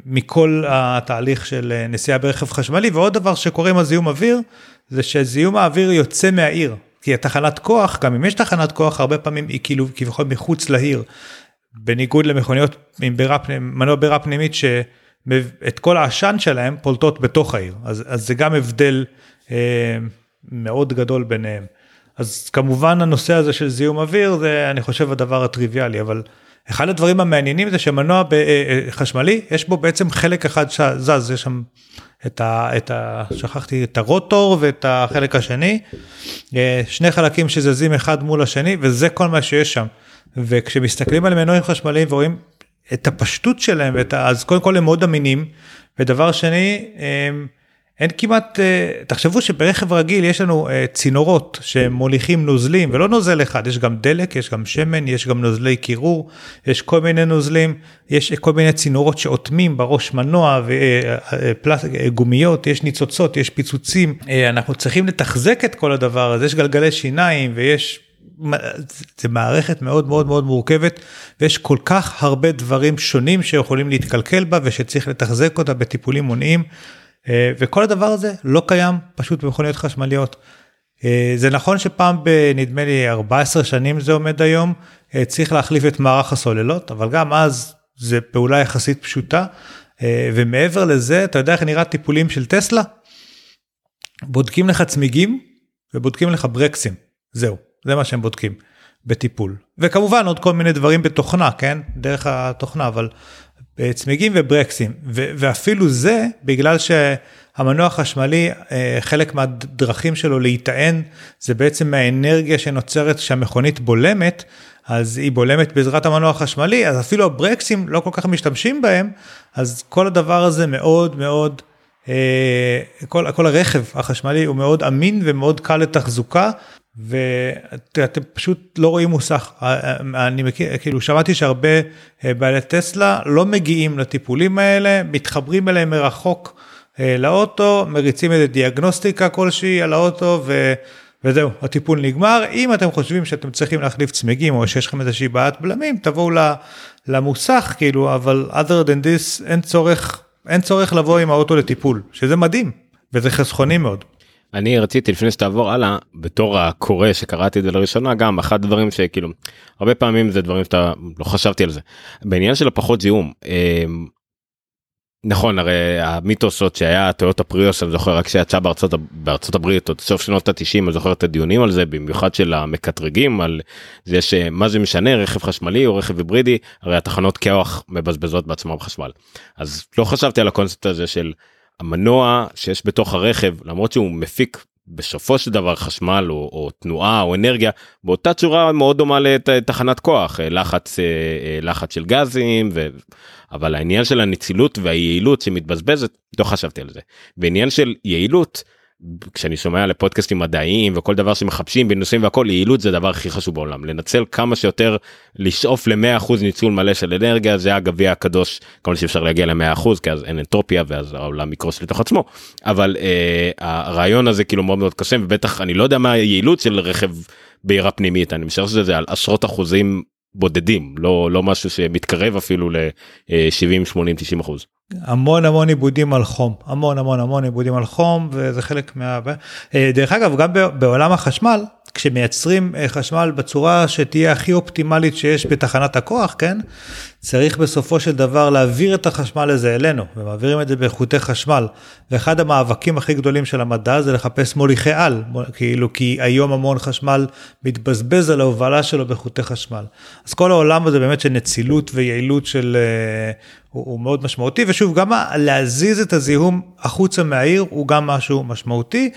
מכל 0.07 0.64
התהליך 0.69 1.47
של 1.47 1.87
נסיעה 1.88 2.19
ברכב 2.19 2.50
חשמלי 2.50 2.90
ועוד 2.90 3.14
דבר 3.14 3.35
שקורה 3.35 3.71
עם 3.71 3.76
הזיהום 3.76 4.07
אוויר 4.07 4.40
זה 4.88 5.02
שזיהום 5.02 5.57
האוויר 5.57 5.92
יוצא 5.92 6.30
מהעיר 6.30 6.76
כי 7.02 7.14
התחנת 7.14 7.59
כוח 7.59 7.99
גם 8.00 8.14
אם 8.14 8.25
יש 8.25 8.35
תחנת 8.35 8.73
כוח 8.73 9.00
הרבה 9.00 9.19
פעמים 9.19 9.49
היא 9.49 9.61
כאילו 9.62 9.87
כביכול 9.97 10.25
מחוץ 10.25 10.69
לעיר. 10.71 11.02
בניגוד 11.75 12.27
למכוניות 12.27 12.77
עם 13.03 13.17
בירה 13.17 13.39
פנימית 13.39 13.75
מנוע 13.75 13.95
בירה 13.95 14.19
פנימית 14.19 14.55
שאת 14.55 15.79
כל 15.81 15.97
העשן 15.97 16.37
שלהם 16.39 16.77
פולטות 16.83 17.21
בתוך 17.21 17.55
העיר. 17.55 17.75
אז, 17.85 18.05
אז 18.07 18.27
זה 18.27 18.35
גם 18.35 18.55
הבדל 18.55 19.05
אה, 19.50 19.99
מאוד 20.53 20.93
גדול 20.93 21.25
ביניהם. 21.25 21.67
אז 22.17 22.50
כמובן 22.53 23.03
הנושא 23.03 23.35
הזה 23.35 23.53
של 23.53 23.69
זיהום 23.69 23.99
אוויר 23.99 24.37
זה 24.37 24.71
אני 24.71 24.83
חושב 24.83 25.12
הדבר 25.12 25.45
הטריוויאלי 25.45 26.00
אבל 26.00 26.23
אחד 26.71 26.89
הדברים 26.89 27.21
המעניינים 27.21 27.71
זה 27.71 27.79
שמנוע 27.79 28.23
אה, 28.33 28.37
אה, 28.37 28.81
חשמלי 28.91 29.41
יש 29.50 29.69
בו 29.69 29.77
בעצם 29.77 30.11
חלק 30.11 30.45
אחד 30.45 30.71
שזז 30.71 31.31
יש 31.35 31.43
שם 31.43 31.62
את 32.27 32.41
ה... 32.41 32.77
את 32.77 32.91
ה 32.91 33.25
שכחתי 33.37 33.85
את 33.85 33.99
הרוטור 33.99 34.57
ואת 34.61 34.85
החלק 34.89 35.37
השני. 35.37 35.81
אה, 36.57 36.83
שני 36.89 37.11
חלקים 37.11 37.49
שזזים 37.49 37.93
אחד 37.93 38.25
מול 38.25 38.43
השני 38.43 38.77
וזה 38.81 39.09
כל 39.09 39.29
מה 39.29 39.43
שיש 39.43 39.73
שם 39.73 39.87
וכשמסתכלים 40.37 41.25
על 41.25 41.34
מנועים 41.34 41.62
חשמליים 41.62 42.08
ורואים 42.10 42.37
את 42.92 43.06
הפשטות 43.06 43.60
שלהם 43.60 43.94
ואת. 43.96 44.14
אז 44.14 44.44
קודם 44.44 44.60
כל 44.60 44.76
הם 44.76 44.84
מאוד 44.84 45.04
אמינים 45.04 45.44
ודבר 45.99 46.32
שני 46.32 46.88
הם 46.96 47.46
אין 48.00 48.10
כמעט, 48.18 48.60
אה, 48.60 48.92
תחשבו 49.06 49.40
שברכב 49.40 49.92
רגיל 49.92 50.25
יש 50.25 50.40
לנו 50.40 50.68
אה, 50.68 50.84
צינורות 50.92 51.58
שמוליכים 51.62 52.46
נוזלים 52.46 52.88
ולא 52.92 53.08
נוזל 53.08 53.42
אחד, 53.42 53.66
יש 53.66 53.78
גם 53.78 53.96
דלק, 53.96 54.37
יש 54.37 54.50
גם 54.50 54.66
שמן, 54.66 55.08
יש 55.08 55.28
גם 55.28 55.40
נוזלי 55.40 55.76
קירור, 55.76 56.28
יש 56.66 56.82
כל 56.82 57.00
מיני 57.00 57.25
נוזלים, 57.25 57.75
יש 58.10 58.32
כל 58.32 58.52
מיני 58.52 58.72
צינורות 58.72 59.18
שאוטמים 59.18 59.76
בראש 59.76 60.14
מנוע 60.14 60.62
וגומיות, 61.92 62.66
אה, 62.66 62.72
יש 62.72 62.82
ניצוצות, 62.82 63.37
יש 63.37 63.50
פיצוצים, 63.50 64.14
אנחנו 64.49 64.75
צריכים 64.75 65.06
לתחזק 65.06 65.64
את 65.64 65.75
כל 65.75 65.92
הדבר 65.92 66.32
הזה, 66.32 66.46
יש 66.46 66.54
גלגלי 66.54 66.92
שיניים 66.92 67.52
ויש 67.54 68.00
זה 69.21 69.29
מערכת 69.29 69.83
מאוד 69.83 70.09
מאוד 70.09 70.27
מאוד 70.27 70.45
מורכבת 70.45 71.00
ויש 71.41 71.59
כל 71.59 71.77
כך 71.85 72.23
הרבה 72.23 72.53
דברים 72.53 72.99
שונים 72.99 73.43
שיכולים 73.43 73.89
להתקלקל 73.89 74.45
בה 74.45 74.59
ושצריך 74.62 75.09
לתחזק 75.09 75.59
אותה 75.59 75.75
בטיפולים 75.75 76.25
מונעים. 76.25 76.63
אה, 77.28 77.52
וכל 77.59 77.83
הדבר 77.83 78.06
הזה 78.06 78.35
לא 78.45 78.63
קיים 78.67 78.95
פשוט 79.15 79.45
במכוניות 79.45 79.76
חשמליות. 79.76 80.37
אה, 81.04 81.33
זה 81.37 81.50
נכון 81.50 81.78
שפעם 81.78 82.25
בנדמה 82.25 82.85
לי 82.85 83.09
14 83.09 83.65
שנים 83.65 84.00
זה 84.00 84.13
עומד 84.13 84.43
היום, 84.43 84.75
אה, 85.15 85.25
צריך 85.25 85.52
להחליף 85.52 85.85
את 85.85 86.00
מערך 86.00 86.33
הסוללות, 86.33 86.91
אבל 86.91 87.09
גם 87.09 87.33
אז 87.33 87.75
זה 87.97 88.21
פעולה 88.21 88.59
יחסית 88.59 89.02
פשוטה. 89.02 89.47
ומעבר 90.35 90.85
לזה, 90.85 91.25
אתה 91.25 91.39
יודע 91.39 91.52
איך 91.52 91.63
נראה 91.63 91.85
טיפולים 91.85 92.30
של 92.30 92.47
טסלה? 92.47 92.83
בודקים 94.23 94.69
לך 94.69 94.83
צמיגים 94.83 95.41
ובודקים 95.95 96.30
לך 96.30 96.47
ברקסים, 96.52 96.95
זהו, 97.33 97.56
זה 97.84 97.95
מה 97.95 98.04
שהם 98.04 98.23
בודקים 98.23 98.54
בטיפול. 99.06 99.56
וכמובן 99.78 100.26
עוד 100.26 100.38
כל 100.38 100.52
מיני 100.52 100.73
דברים 100.73 101.02
בתוכנה, 101.02 101.50
כן? 101.52 101.78
דרך 101.97 102.26
התוכנה, 102.26 102.86
אבל 102.86 103.08
צמיגים 103.95 104.32
וברקסים 104.34 104.93
ואפילו 105.12 105.88
זה 105.88 106.26
בגלל 106.45 106.76
שהמנוע 106.78 107.86
החשמלי 107.86 108.50
אה, 108.73 108.99
חלק 109.00 109.34
מהדרכים 109.34 110.16
שלו 110.16 110.40
להיטען 110.40 111.02
זה 111.40 111.54
בעצם 111.54 111.90
מהאנרגיה 111.90 112.58
שנוצרת 112.58 113.19
שהמכונית 113.19 113.80
בולמת 113.80 114.45
אז 114.86 115.19
היא 115.19 115.32
בולמת 115.32 115.73
בעזרת 115.73 116.06
המנוע 116.06 116.30
החשמלי 116.30 116.88
אז 116.88 117.00
אפילו 117.00 117.25
הברקסים 117.25 117.88
לא 117.88 118.00
כל 118.00 118.10
כך 118.12 118.26
משתמשים 118.26 118.82
בהם 118.82 119.10
אז 119.54 119.84
כל 119.88 120.06
הדבר 120.06 120.45
הזה 120.45 120.66
מאוד 120.66 121.16
מאוד 121.16 121.62
אה, 122.08 122.80
כל, 123.08 123.32
כל 123.34 123.47
הרכב 123.47 123.84
החשמלי 123.95 124.45
הוא 124.45 124.56
מאוד 124.56 124.82
אמין 124.82 125.21
ומאוד 125.25 125.60
קל 125.60 125.76
לתחזוקה 125.76 126.50
ואתם 126.99 128.21
פשוט 128.33 128.79
לא 128.79 128.89
רואים 128.89 129.11
מוסך 129.11 129.53
אני 130.15 130.43
מכיר 130.43 130.79
כאילו 130.79 131.00
שמעתי 131.00 131.35
שהרבה 131.35 131.69
אה, 132.25 132.35
בעלי 132.35 132.61
טסלה 132.61 133.21
לא 133.26 133.47
מגיעים 133.47 133.99
לטיפולים 133.99 134.59
האלה 134.59 135.03
מתחברים 135.03 135.69
אליהם 135.69 135.91
מרחוק 135.91 136.61
אה, 137.00 137.17
לאוטו 137.19 137.87
מריצים 137.89 138.33
איזה 138.33 138.47
דיאגנוסטיקה 138.47 139.29
כלשהי 139.29 139.83
על 139.83 139.93
האוטו 139.93 140.43
ו... 140.47 140.75
וזהו 141.25 141.50
הטיפול 141.63 142.00
נגמר 142.00 142.45
אם 142.53 142.75
אתם 142.75 142.91
חושבים 142.91 143.25
שאתם 143.25 143.50
צריכים 143.50 143.81
להחליף 143.81 144.11
צמיגים 144.11 144.55
או 144.55 144.69
שיש 144.69 144.87
לכם 144.87 145.00
איזושהי 145.00 145.29
בעיית 145.29 145.61
בלמים 145.61 145.97
תבואו 146.03 146.31
למוסך 147.07 147.75
כאילו 147.79 148.15
אבל 148.15 148.50
other 148.50 148.87
than 148.87 149.05
this 149.05 149.47
אין 149.47 149.61
צורך 149.61 150.23
אין 150.49 150.61
צורך 150.61 150.93
לבוא 150.93 151.19
עם 151.19 151.31
האוטו 151.31 151.57
לטיפול 151.57 152.03
שזה 152.13 152.37
מדהים 152.37 152.71
וזה 153.13 153.31
חסכוני 153.31 153.79
מאוד. 153.79 154.05
אני 154.54 154.78
רציתי 154.78 155.13
לפני 155.13 155.30
שתעבור 155.30 155.71
הלאה 155.71 155.99
בתור 156.15 156.58
הקורא 156.58 157.13
שקראתי 157.13 157.58
את 157.58 157.65
זה 157.65 157.71
לראשונה 157.71 158.15
גם 158.15 158.39
אחד 158.39 158.65
הדברים 158.65 158.91
שכאילו 158.91 159.28
הרבה 159.80 159.95
פעמים 159.95 160.30
זה 160.30 160.43
דברים 160.43 160.65
שאתה 160.65 160.93
לא 161.19 161.25
חשבתי 161.25 161.65
על 161.65 161.71
זה 161.71 161.80
בעניין 162.25 162.54
של 162.54 162.69
הפחות 162.69 163.00
זיהום. 163.00 163.32
אה, 163.47 163.84
נכון 165.25 165.58
הרי 165.58 166.00
המיתוס 166.00 166.63
עוד 166.63 166.76
שהיה 166.76 167.13
טויוטה 167.13 167.45
פריוס 167.45 167.82
אני 167.82 167.91
זוכר 167.91 168.17
רק 168.17 168.28
שיצא 168.28 168.58
בארצות 168.58 168.95
בארצות 169.10 169.54
הברית 169.54 169.89
עוד 169.89 170.00
סוף 170.00 170.23
שנות 170.23 170.49
ה-90 170.49 170.84
אני 170.84 170.93
זוכר 170.93 171.13
את 171.13 171.23
הדיונים 171.23 171.63
על 171.63 171.71
זה 171.71 171.86
במיוחד 171.86 172.34
של 172.34 172.54
המקטרגים 172.54 173.41
על 173.41 173.60
זה 174.04 174.23
שמה 174.23 174.69
זה 174.69 174.78
משנה 174.78 175.17
רכב 175.17 175.43
חשמלי 175.43 175.86
או 175.86 175.97
רכב 175.97 176.19
היברידי 176.19 176.58
הרי 176.82 176.97
התחנות 176.97 177.39
כוח 177.39 177.84
מבזבזות 177.89 178.47
בעצמם 178.47 178.80
חשמל 178.80 179.10
אז 179.56 179.86
לא 179.99 180.04
חשבתי 180.04 180.41
על 180.41 180.49
הקונספט 180.49 180.86
הזה 180.86 181.06
של 181.06 181.32
המנוע 181.80 182.47
שיש 182.54 182.82
בתוך 182.84 183.14
הרכב 183.14 183.54
למרות 183.64 183.93
שהוא 183.93 184.10
מפיק 184.10 184.64
בסופו 184.88 185.38
של 185.38 185.50
דבר 185.50 185.75
חשמל 185.75 186.26
או, 186.30 186.50
או 186.52 186.71
תנועה 186.78 187.23
או 187.23 187.34
אנרגיה 187.34 187.71
באותה 188.04 188.34
צורה 188.34 188.73
מאוד 188.73 188.99
דומה 188.99 189.21
לתחנת 189.21 190.00
כוח 190.00 190.40
אה, 190.40 190.49
לחץ 190.49 190.99
אה, 190.99 191.04
אה, 191.04 191.58
לחץ 191.62 191.95
של 191.95 192.04
גזים 192.04 192.71
ו... 192.73 192.88
אבל 193.52 193.75
העניין 193.75 194.04
של 194.04 194.21
הנצילות 194.21 194.78
והיעילות 194.82 195.43
שמתבזבזת 195.43 196.10
לא 196.38 196.45
חשבתי 196.45 196.80
על 196.80 196.90
זה. 196.90 197.00
בעניין 197.36 197.71
של 197.71 197.95
יעילות 198.04 198.62
כשאני 199.34 199.56
שומע 199.56 199.86
לפודקאסטים 199.86 200.39
מדעיים 200.39 200.93
וכל 200.97 201.15
דבר 201.15 201.34
שמחפשים 201.34 201.89
בנושאים 201.89 202.23
והכל 202.23 202.47
יעילות 202.49 202.80
זה 202.80 202.89
הדבר 202.89 203.08
הכי 203.08 203.30
חשוב 203.30 203.54
בעולם. 203.54 203.84
לנצל 203.84 204.25
כמה 204.32 204.56
שיותר 204.56 204.97
לשאוף 205.36 205.86
ל-100% 205.86 206.32
ניצול 206.43 206.73
מלא 206.73 206.95
של 206.95 207.15
אנרגיה 207.15 207.58
זה 207.58 207.75
הגביע 207.75 208.13
הקדוש. 208.13 208.60
כל 208.82 208.97
שאפשר 208.97 209.23
להגיע 209.23 209.47
ל-100% 209.47 209.89
כי 210.02 210.10
אז 210.10 210.25
אין 210.25 210.39
אנטרופיה 210.39 210.82
ואז 210.86 211.15
העולם 211.15 211.52
יקרוס 211.52 211.82
לתוך 211.82 212.00
עצמו. 212.00 212.25
אבל 212.65 212.97
אה, 213.00 213.50
הרעיון 213.58 214.28
הזה 214.28 214.45
כאילו 214.45 214.63
מאוד 214.63 214.78
מאוד 214.78 214.95
קשה 214.95 215.17
ובטח 215.21 215.60
אני 215.60 215.75
לא 215.75 215.82
יודע 215.82 215.99
מה 215.99 216.13
היעילות 216.13 216.60
של 216.60 216.80
רכב 216.80 217.10
בעירה 217.65 217.91
פנימית. 217.91 218.32
אני 218.32 218.45
משער 218.45 218.67
שזה 218.67 218.97
על 218.97 219.04
עשרות 219.08 219.45
אחוזים 219.45 220.02
בודדים 220.34 220.95
לא 220.99 221.30
לא 221.30 221.43
משהו 221.43 221.71
שמתקרב 221.71 222.36
אפילו 222.36 222.71
ל-70 222.71 223.84
80 223.84 224.17
90 224.17 224.41
אחוז. 224.41 224.67
המון 225.03 225.45
המון 225.45 225.69
עיבודים 225.69 226.15
על 226.15 226.25
חום 226.25 226.55
המון 226.67 226.99
המון 226.99 227.21
המון 227.21 227.45
עיבודים 227.45 227.75
על 227.75 227.85
חום 227.85 228.29
וזה 228.33 228.63
חלק 228.63 228.97
מה... 228.97 229.21
אה, 229.75 229.91
דרך 229.95 230.13
אגב 230.13 230.37
גם 230.37 230.53
בעולם 230.79 231.13
החשמל 231.13 231.65
כשמייצרים 231.95 232.75
אה, 232.76 232.89
חשמל 232.89 233.33
בצורה 233.37 233.89
שתהיה 233.89 234.33
הכי 234.33 234.53
אופטימלית 234.53 235.17
שיש 235.17 235.47
בתחנת 235.47 235.97
הכוח, 235.97 236.35
כן? 236.39 236.59
צריך 237.21 237.59
בסופו 237.59 238.00
של 238.00 238.13
דבר 238.13 238.50
להעביר 238.50 238.95
את 238.95 239.07
החשמל 239.07 239.50
הזה 239.50 239.75
אלינו, 239.75 240.05
ומעבירים 240.17 240.61
את 240.61 240.69
זה 240.69 240.76
באיכותי 240.76 241.19
חשמל. 241.19 241.67
ואחד 242.11 242.41
המאבקים 242.41 242.99
הכי 242.99 243.15
גדולים 243.15 243.45
של 243.45 243.61
המדע 243.61 244.03
זה 244.03 244.13
לחפש 244.13 244.57
מוליכי 244.57 244.93
על, 244.93 245.23
כאילו 245.55 245.93
כי 245.93 246.17
היום 246.21 246.53
המון 246.53 246.79
חשמל 246.79 247.26
מתבזבז 247.65 248.31
על 248.31 248.41
ההובלה 248.41 248.83
שלו 248.83 249.07
באיכותי 249.07 249.43
חשמל. 249.43 249.85
אז 250.26 250.35
כל 250.35 250.50
העולם 250.50 250.87
הזה 250.87 250.99
באמת 250.99 251.21
של 251.21 251.29
נצילות 251.29 251.91
ויעילות 251.95 252.47
של... 252.47 252.76
אה, 252.76 253.33
הוא, 253.71 253.85
הוא 253.87 254.00
מאוד 254.00 254.25
משמעותי, 254.25 254.65
ושוב, 254.69 254.99
גם 254.99 255.13
להזיז 255.37 256.00
את 256.00 256.13
הזיהום 256.13 256.61
החוצה 256.79 257.23
מהעיר 257.23 257.65
הוא 257.71 257.89
גם 257.89 258.07
משהו 258.07 258.45
משמעותי. 258.45 259.11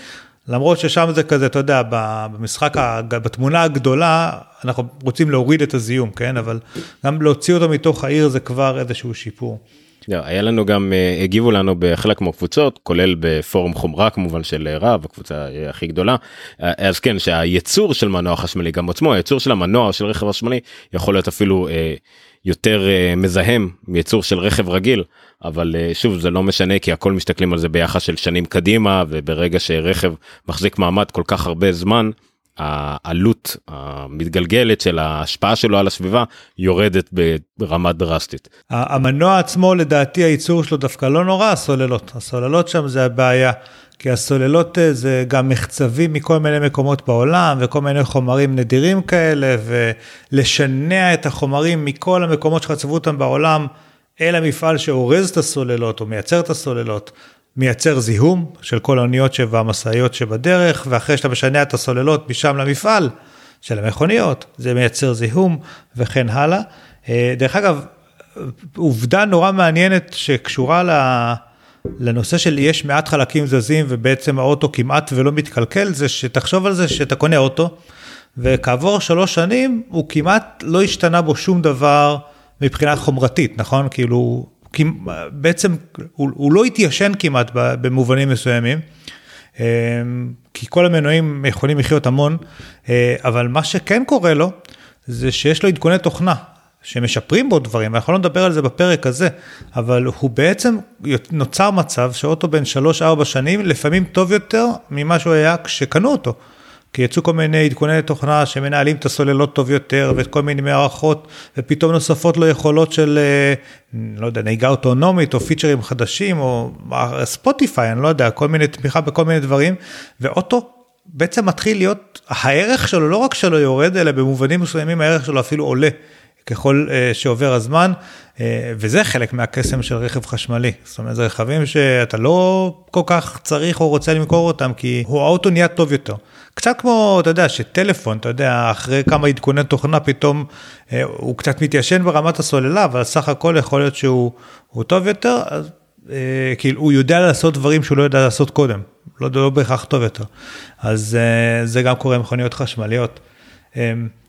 למרות 0.48 0.78
ששם 0.78 1.08
זה 1.14 1.22
כזה, 1.22 1.46
אתה 1.46 1.58
יודע, 1.58 1.82
במשחק, 1.90 2.74
בתמונה 3.08 3.62
הגדולה, 3.62 4.32
אנחנו 4.64 4.84
רוצים 5.02 5.30
להוריד 5.30 5.62
את 5.62 5.74
הזיהום, 5.74 6.10
כן? 6.10 6.36
אבל 6.36 6.58
גם 7.06 7.22
להוציא 7.22 7.54
אותו 7.54 7.68
מתוך 7.68 8.04
העיר 8.04 8.28
זה 8.28 8.40
כבר 8.40 8.78
איזשהו 8.78 9.14
שיפור. 9.14 9.58
לא, 10.08 10.18
היה 10.24 10.42
לנו 10.42 10.66
גם 10.66 10.92
אה, 10.92 11.22
הגיבו 11.22 11.50
לנו 11.50 11.74
בחלק 11.78 12.20
מהקבוצות 12.20 12.80
כולל 12.82 13.14
בפורום 13.20 13.74
חומרה 13.74 14.10
כמובן 14.10 14.44
של 14.44 14.68
רב 14.80 15.04
הקבוצה 15.04 15.46
הכי 15.68 15.86
גדולה 15.86 16.16
אז 16.58 17.00
כן 17.00 17.18
שהייצור 17.18 17.94
של 17.94 18.08
מנוע 18.08 18.36
חשמלי 18.36 18.70
גם 18.70 18.90
עצמו 18.90 19.14
הייצור 19.14 19.40
של 19.40 19.52
המנוע 19.52 19.92
של 19.92 20.06
רכב 20.06 20.28
חשמלי 20.28 20.60
יכול 20.92 21.14
להיות 21.14 21.28
אפילו 21.28 21.68
אה, 21.68 21.94
יותר 22.44 22.88
אה, 22.88 23.14
מזהם 23.16 23.68
מייצור 23.88 24.22
של 24.22 24.38
רכב 24.38 24.68
רגיל 24.68 25.04
אבל 25.44 25.76
אה, 25.78 25.90
שוב 25.94 26.20
זה 26.20 26.30
לא 26.30 26.42
משנה 26.42 26.78
כי 26.78 26.92
הכל 26.92 27.12
מסתכלים 27.12 27.52
על 27.52 27.58
זה 27.58 27.68
ביחס 27.68 28.02
של 28.02 28.16
שנים 28.16 28.44
קדימה 28.44 29.04
וברגע 29.08 29.60
שרכב 29.60 30.12
מחזיק 30.48 30.78
מעמד 30.78 31.10
כל 31.10 31.22
כך 31.26 31.46
הרבה 31.46 31.72
זמן 31.72 32.10
העלות 32.58 33.56
המתגלגלת 33.68 34.80
של 34.80 34.98
ההשפעה 34.98 35.56
שלו 35.56 35.78
על 35.78 35.86
הסביבה 35.86 36.24
יורדת 36.58 37.10
ברמה 37.58 37.92
דרסטית. 37.92 38.48
המנוע 38.70 39.38
עצמו 39.38 39.74
לדעתי 39.74 40.22
הייצור 40.22 40.64
שלו 40.64 40.76
דווקא 40.76 41.06
לא 41.06 41.24
נורא 41.24 41.50
הסוללות 41.50 42.12
הסוללות 42.14 42.68
שם 42.68 42.88
זה 42.88 43.04
הבעיה. 43.04 43.52
כי 44.04 44.10
הסוללות 44.10 44.78
אה, 44.78 44.92
זה 44.92 45.24
גם 45.28 45.48
מחצבים 45.48 46.12
מכל 46.12 46.38
מיני 46.38 46.66
מקומות 46.66 47.06
בעולם 47.06 47.58
וכל 47.60 47.80
מיני 47.80 48.04
חומרים 48.04 48.56
נדירים 48.56 49.02
כאלה 49.02 49.56
ולשנע 50.32 51.14
את 51.14 51.26
החומרים 51.26 51.84
מכל 51.84 52.24
המקומות 52.24 52.62
שחצבו 52.62 52.94
אותם 52.94 53.18
בעולם 53.18 53.66
אל 54.20 54.34
המפעל 54.34 54.78
שאורז 54.78 55.30
את 55.30 55.36
הסוללות 55.36 56.00
או 56.00 56.06
מייצר 56.06 56.40
את 56.40 56.50
הסוללות. 56.50 57.12
מייצר 57.56 58.00
זיהום 58.00 58.52
של 58.62 58.78
כל 58.78 58.98
האוניות 58.98 59.36
והמשאיות 59.50 60.14
שבדרך 60.14 60.86
ואחרי 60.90 61.16
שאתה 61.16 61.28
משנע 61.28 61.62
את 61.62 61.74
הסוללות 61.74 62.30
משם 62.30 62.56
למפעל 62.56 63.10
של 63.60 63.78
המכוניות 63.78 64.44
זה 64.56 64.74
מייצר 64.74 65.12
זיהום 65.12 65.58
וכן 65.96 66.28
הלאה. 66.28 66.60
אה, 67.08 67.34
דרך 67.38 67.56
אגב 67.56 67.84
עובדה 68.76 69.24
נורא 69.24 69.52
מעניינת 69.52 70.12
שקשורה 70.12 70.82
ל... 70.82 70.90
לנושא 72.00 72.38
של 72.38 72.58
יש 72.58 72.84
מעט 72.84 73.08
חלקים 73.08 73.46
זזים 73.46 73.86
ובעצם 73.88 74.38
האוטו 74.38 74.72
כמעט 74.72 75.10
ולא 75.14 75.32
מתקלקל, 75.32 75.92
זה 75.92 76.08
שתחשוב 76.08 76.66
על 76.66 76.72
זה 76.72 76.88
שאתה 76.88 77.16
קונה 77.16 77.36
אוטו, 77.36 77.76
וכעבור 78.38 79.00
שלוש 79.00 79.34
שנים 79.34 79.82
הוא 79.88 80.08
כמעט 80.08 80.62
לא 80.66 80.82
השתנה 80.82 81.22
בו 81.22 81.36
שום 81.36 81.62
דבר 81.62 82.16
מבחינה 82.60 82.96
חומרתית, 82.96 83.58
נכון? 83.58 83.88
כאילו, 83.90 84.46
בעצם 85.32 85.76
הוא, 86.12 86.30
הוא 86.34 86.52
לא 86.52 86.64
התיישן 86.64 87.12
כמעט 87.18 87.50
במובנים 87.54 88.28
מסוימים. 88.28 88.78
אמ, 89.60 89.64
כי 90.54 90.66
כל 90.70 90.86
המנועים 90.86 91.44
יכולים 91.48 91.78
לחיות 91.78 92.06
המון, 92.06 92.36
אה, 92.88 93.16
אבל 93.24 93.48
מה 93.48 93.64
שכן 93.64 94.02
קורה 94.06 94.34
לו, 94.34 94.50
זה 95.06 95.32
שיש 95.32 95.62
לו 95.62 95.68
עדכוני 95.68 95.98
תוכנה. 95.98 96.34
שמשפרים 96.84 97.48
בו 97.48 97.58
דברים, 97.58 97.94
אנחנו 97.94 98.12
לא 98.12 98.18
נדבר 98.18 98.44
על 98.44 98.52
זה 98.52 98.62
בפרק 98.62 99.06
הזה, 99.06 99.28
אבל 99.76 100.04
הוא 100.04 100.30
בעצם 100.30 100.76
נוצר 101.32 101.70
מצב 101.70 102.12
שאוטו 102.12 102.48
בן 102.48 102.62
3-4 103.20 103.24
שנים 103.24 103.66
לפעמים 103.66 104.04
טוב 104.04 104.32
יותר 104.32 104.66
ממה 104.90 105.18
שהוא 105.18 105.32
היה 105.32 105.56
כשקנו 105.64 106.12
אותו. 106.12 106.34
כי 106.92 107.02
יצאו 107.02 107.22
כל 107.22 107.32
מיני 107.32 107.64
עדכוני 107.64 108.02
תוכנה 108.02 108.46
שמנהלים 108.46 108.96
את 108.96 109.04
הסוללות 109.04 109.54
טוב 109.54 109.70
יותר 109.70 110.12
וכל 110.16 110.42
מיני 110.42 110.62
מערכות 110.62 111.28
ופתאום 111.56 111.92
נוספות 111.92 112.36
לו 112.36 112.46
יכולות 112.46 112.92
של 112.92 113.18
אה, 113.18 113.54
לא 114.16 114.26
יודע 114.26 114.42
נהיגה 114.42 114.68
אוטונומית 114.68 115.34
או 115.34 115.40
פיצ'רים 115.40 115.82
חדשים 115.82 116.38
או 116.38 116.70
ספוטיפיי 117.24 117.92
אני 117.92 118.02
לא 118.02 118.08
יודע 118.08 118.30
כל 118.30 118.48
מיני 118.48 118.66
תמיכה 118.66 119.00
בכל 119.00 119.24
מיני 119.24 119.40
דברים 119.40 119.74
ואוטו 120.20 120.70
בעצם 121.06 121.46
מתחיל 121.46 121.76
להיות 121.76 122.20
הערך 122.28 122.88
שלו 122.88 123.08
לא 123.08 123.16
רק 123.16 123.34
שלו 123.34 123.58
יורד 123.58 123.96
אלא 123.96 124.12
במובנים 124.12 124.60
מסוימים 124.60 125.00
הערך 125.00 125.26
שלו 125.26 125.40
אפילו 125.40 125.64
עולה. 125.64 125.88
ככל 126.46 126.86
uh, 126.88 127.14
שעובר 127.14 127.52
הזמן, 127.52 127.92
uh, 128.36 128.40
וזה 128.76 129.04
חלק 129.04 129.32
מהקסם 129.32 129.82
של 129.82 129.96
רכב 129.96 130.26
חשמלי. 130.26 130.72
זאת 130.84 130.98
אומרת, 130.98 131.16
זה 131.16 131.26
רכבים 131.26 131.66
שאתה 131.66 132.16
לא 132.16 132.74
כל 132.90 133.02
כך 133.06 133.40
צריך 133.42 133.80
או 133.80 133.88
רוצה 133.88 134.14
למכור 134.14 134.46
אותם, 134.46 134.72
כי 134.76 135.04
הוא 135.06 135.20
האוטו 135.20 135.50
נהיה 135.50 135.68
טוב 135.68 135.92
יותר. 135.92 136.14
קצת 136.54 136.76
כמו, 136.78 137.18
אתה 137.20 137.30
יודע, 137.30 137.48
שטלפון, 137.48 138.18
אתה 138.18 138.28
יודע, 138.28 138.70
אחרי 138.70 139.02
כמה 139.10 139.28
עדכוני 139.28 139.64
תוכנה 139.64 140.00
פתאום 140.00 140.44
uh, 140.88 140.92
הוא 141.06 141.36
קצת 141.36 141.62
מתיישן 141.62 142.04
ברמת 142.04 142.38
הסוללה, 142.38 142.84
אבל 142.84 143.04
סך 143.04 143.28
הכל 143.28 143.56
יכול 143.58 143.80
להיות 143.80 143.96
שהוא 143.96 144.32
טוב 144.86 145.06
יותר, 145.06 145.38
אז 145.46 145.70
כאילו 146.58 146.80
הוא 146.80 146.92
יודע 146.92 147.20
לעשות 147.20 147.54
דברים 147.54 147.82
שהוא 147.82 147.98
לא 147.98 148.02
יודע 148.02 148.20
לעשות 148.24 148.50
קודם, 148.50 148.80
לא, 149.20 149.30
לא 149.34 149.50
בהכרח 149.50 149.84
טוב 149.84 150.02
יותר. 150.02 150.24
אז 150.82 151.18
זה 151.64 151.82
גם 151.82 151.94
קורה 151.94 152.16
עם 152.16 152.20
מכוניות 152.20 152.54
חשמליות. 152.54 153.20
Um, 153.74 153.78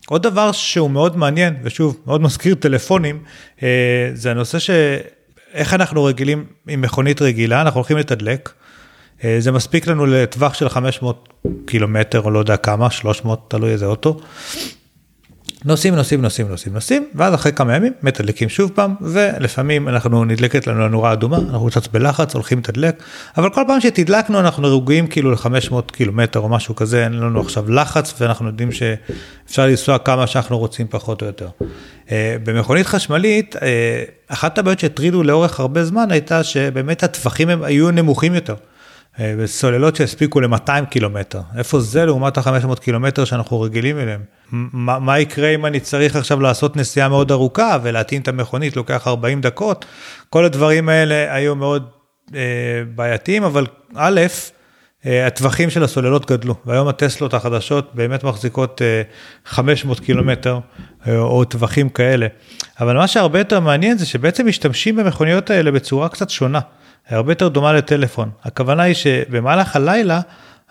עוד 0.07 0.23
דבר 0.23 0.51
שהוא 0.51 0.91
מאוד 0.91 1.17
מעניין, 1.17 1.55
ושוב, 1.63 1.99
מאוד 2.07 2.21
מזכיר 2.21 2.55
טלפונים, 2.55 3.23
אה, 3.63 4.09
זה 4.13 4.31
הנושא 4.31 4.59
שאיך 4.59 5.73
אנחנו 5.73 6.03
רגילים 6.03 6.45
עם 6.67 6.81
מכונית 6.81 7.21
רגילה, 7.21 7.61
אנחנו 7.61 7.77
הולכים 7.77 7.97
לתדלק, 7.97 8.49
אה, 9.23 9.35
זה 9.39 9.51
מספיק 9.51 9.87
לנו 9.87 10.05
לטווח 10.05 10.53
של 10.53 10.69
500 10.69 11.29
קילומטר 11.65 12.21
או 12.21 12.31
לא 12.31 12.39
יודע 12.39 12.57
כמה, 12.57 12.91
300, 12.91 13.45
תלוי 13.47 13.71
איזה 13.71 13.85
אוטו. 13.85 14.19
נוסעים, 15.65 15.95
נוסעים, 15.95 16.21
נוסעים, 16.21 16.47
נוסעים, 16.47 16.73
נוסעים, 16.73 17.07
ואז 17.15 17.33
אחרי 17.33 17.51
כמה 17.51 17.75
ימים 17.75 17.93
מתדלקים 18.03 18.49
שוב 18.49 18.71
פעם, 18.75 18.95
ולפעמים 19.01 19.89
אנחנו 19.89 20.25
נדלקת 20.25 20.67
לנו 20.67 20.85
הנורה 20.85 21.13
אדומה, 21.13 21.37
אנחנו 21.37 21.67
קצת 21.67 21.87
בלחץ, 21.87 22.33
הולכים 22.33 22.59
לתדלק, 22.59 23.03
אבל 23.37 23.49
כל 23.49 23.61
פעם 23.67 23.81
שתדלקנו 23.81 24.39
אנחנו 24.39 24.77
רגועים 24.77 25.07
כאילו 25.07 25.31
ל-500 25.31 25.91
קילומטר 25.91 26.39
או 26.39 26.49
משהו 26.49 26.75
כזה, 26.75 27.03
אין 27.03 27.13
לנו 27.13 27.41
עכשיו 27.41 27.69
לחץ, 27.69 28.13
ואנחנו 28.19 28.47
יודעים 28.47 28.69
שאפשר 28.71 29.65
לנסוע 29.65 29.97
כמה 29.97 30.27
שאנחנו 30.27 30.57
רוצים 30.57 30.87
פחות 30.89 31.21
או 31.21 31.27
יותר. 31.27 31.47
אה, 32.11 32.35
במכונית 32.43 32.85
חשמלית, 32.85 33.55
אה, 33.61 34.03
אחת 34.27 34.57
הבעיות 34.57 34.79
שהטרידו 34.79 35.23
לאורך 35.23 35.59
הרבה 35.59 35.83
זמן 35.85 36.11
הייתה 36.11 36.43
שבאמת 36.43 37.03
הטווחים 37.03 37.49
הם 37.49 37.63
היו 37.63 37.91
נמוכים 37.91 38.35
יותר. 38.35 38.55
בסוללות 39.19 39.95
שהספיקו 39.95 40.41
ל-200 40.41 40.85
קילומטר. 40.89 41.41
איפה 41.57 41.79
זה 41.79 42.05
לעומת 42.05 42.37
ה-500 42.37 42.79
קילומטר 42.79 43.25
שאנחנו 43.25 43.61
רגילים 43.61 43.99
אליהם? 43.99 44.21
מה, 44.51 44.99
מה 44.99 45.19
יקרה 45.19 45.49
אם 45.49 45.65
אני 45.65 45.79
צריך 45.79 46.15
עכשיו 46.15 46.39
לעשות 46.39 46.77
נסיעה 46.77 47.09
מאוד 47.09 47.31
ארוכה 47.31 47.77
ולהטעין 47.83 48.21
את 48.21 48.27
המכונית, 48.27 48.75
לוקח 48.75 49.07
40 49.07 49.41
דקות? 49.41 49.85
כל 50.29 50.45
הדברים 50.45 50.89
האלה 50.89 51.33
היו 51.33 51.55
מאוד 51.55 51.89
אה, 52.35 52.39
בעייתיים, 52.95 53.43
אבל 53.43 53.65
א', 53.95 54.21
אה, 55.05 55.27
הטווחים 55.27 55.69
של 55.69 55.83
הסוללות 55.83 56.31
גדלו, 56.31 56.55
והיום 56.65 56.87
הטסלות 56.87 57.33
החדשות 57.33 57.91
באמת 57.93 58.23
מחזיקות 58.23 58.81
אה, 58.81 59.01
500 59.45 59.99
קילומטר 59.99 60.59
אה, 61.07 61.17
או 61.17 61.43
טווחים 61.45 61.89
כאלה. 61.89 62.27
אבל 62.79 62.97
מה 62.97 63.07
שהרבה 63.07 63.39
יותר 63.39 63.59
מעניין 63.59 63.97
זה 63.97 64.05
שבעצם 64.05 64.47
משתמשים 64.47 64.95
במכוניות 64.95 65.49
האלה 65.49 65.71
בצורה 65.71 66.09
קצת 66.09 66.29
שונה. 66.29 66.59
הרבה 67.09 67.31
יותר 67.31 67.47
דומה 67.47 67.73
לטלפון. 67.73 68.29
הכוונה 68.43 68.83
היא 68.83 68.93
שבמהלך 68.93 69.75
הלילה 69.75 70.21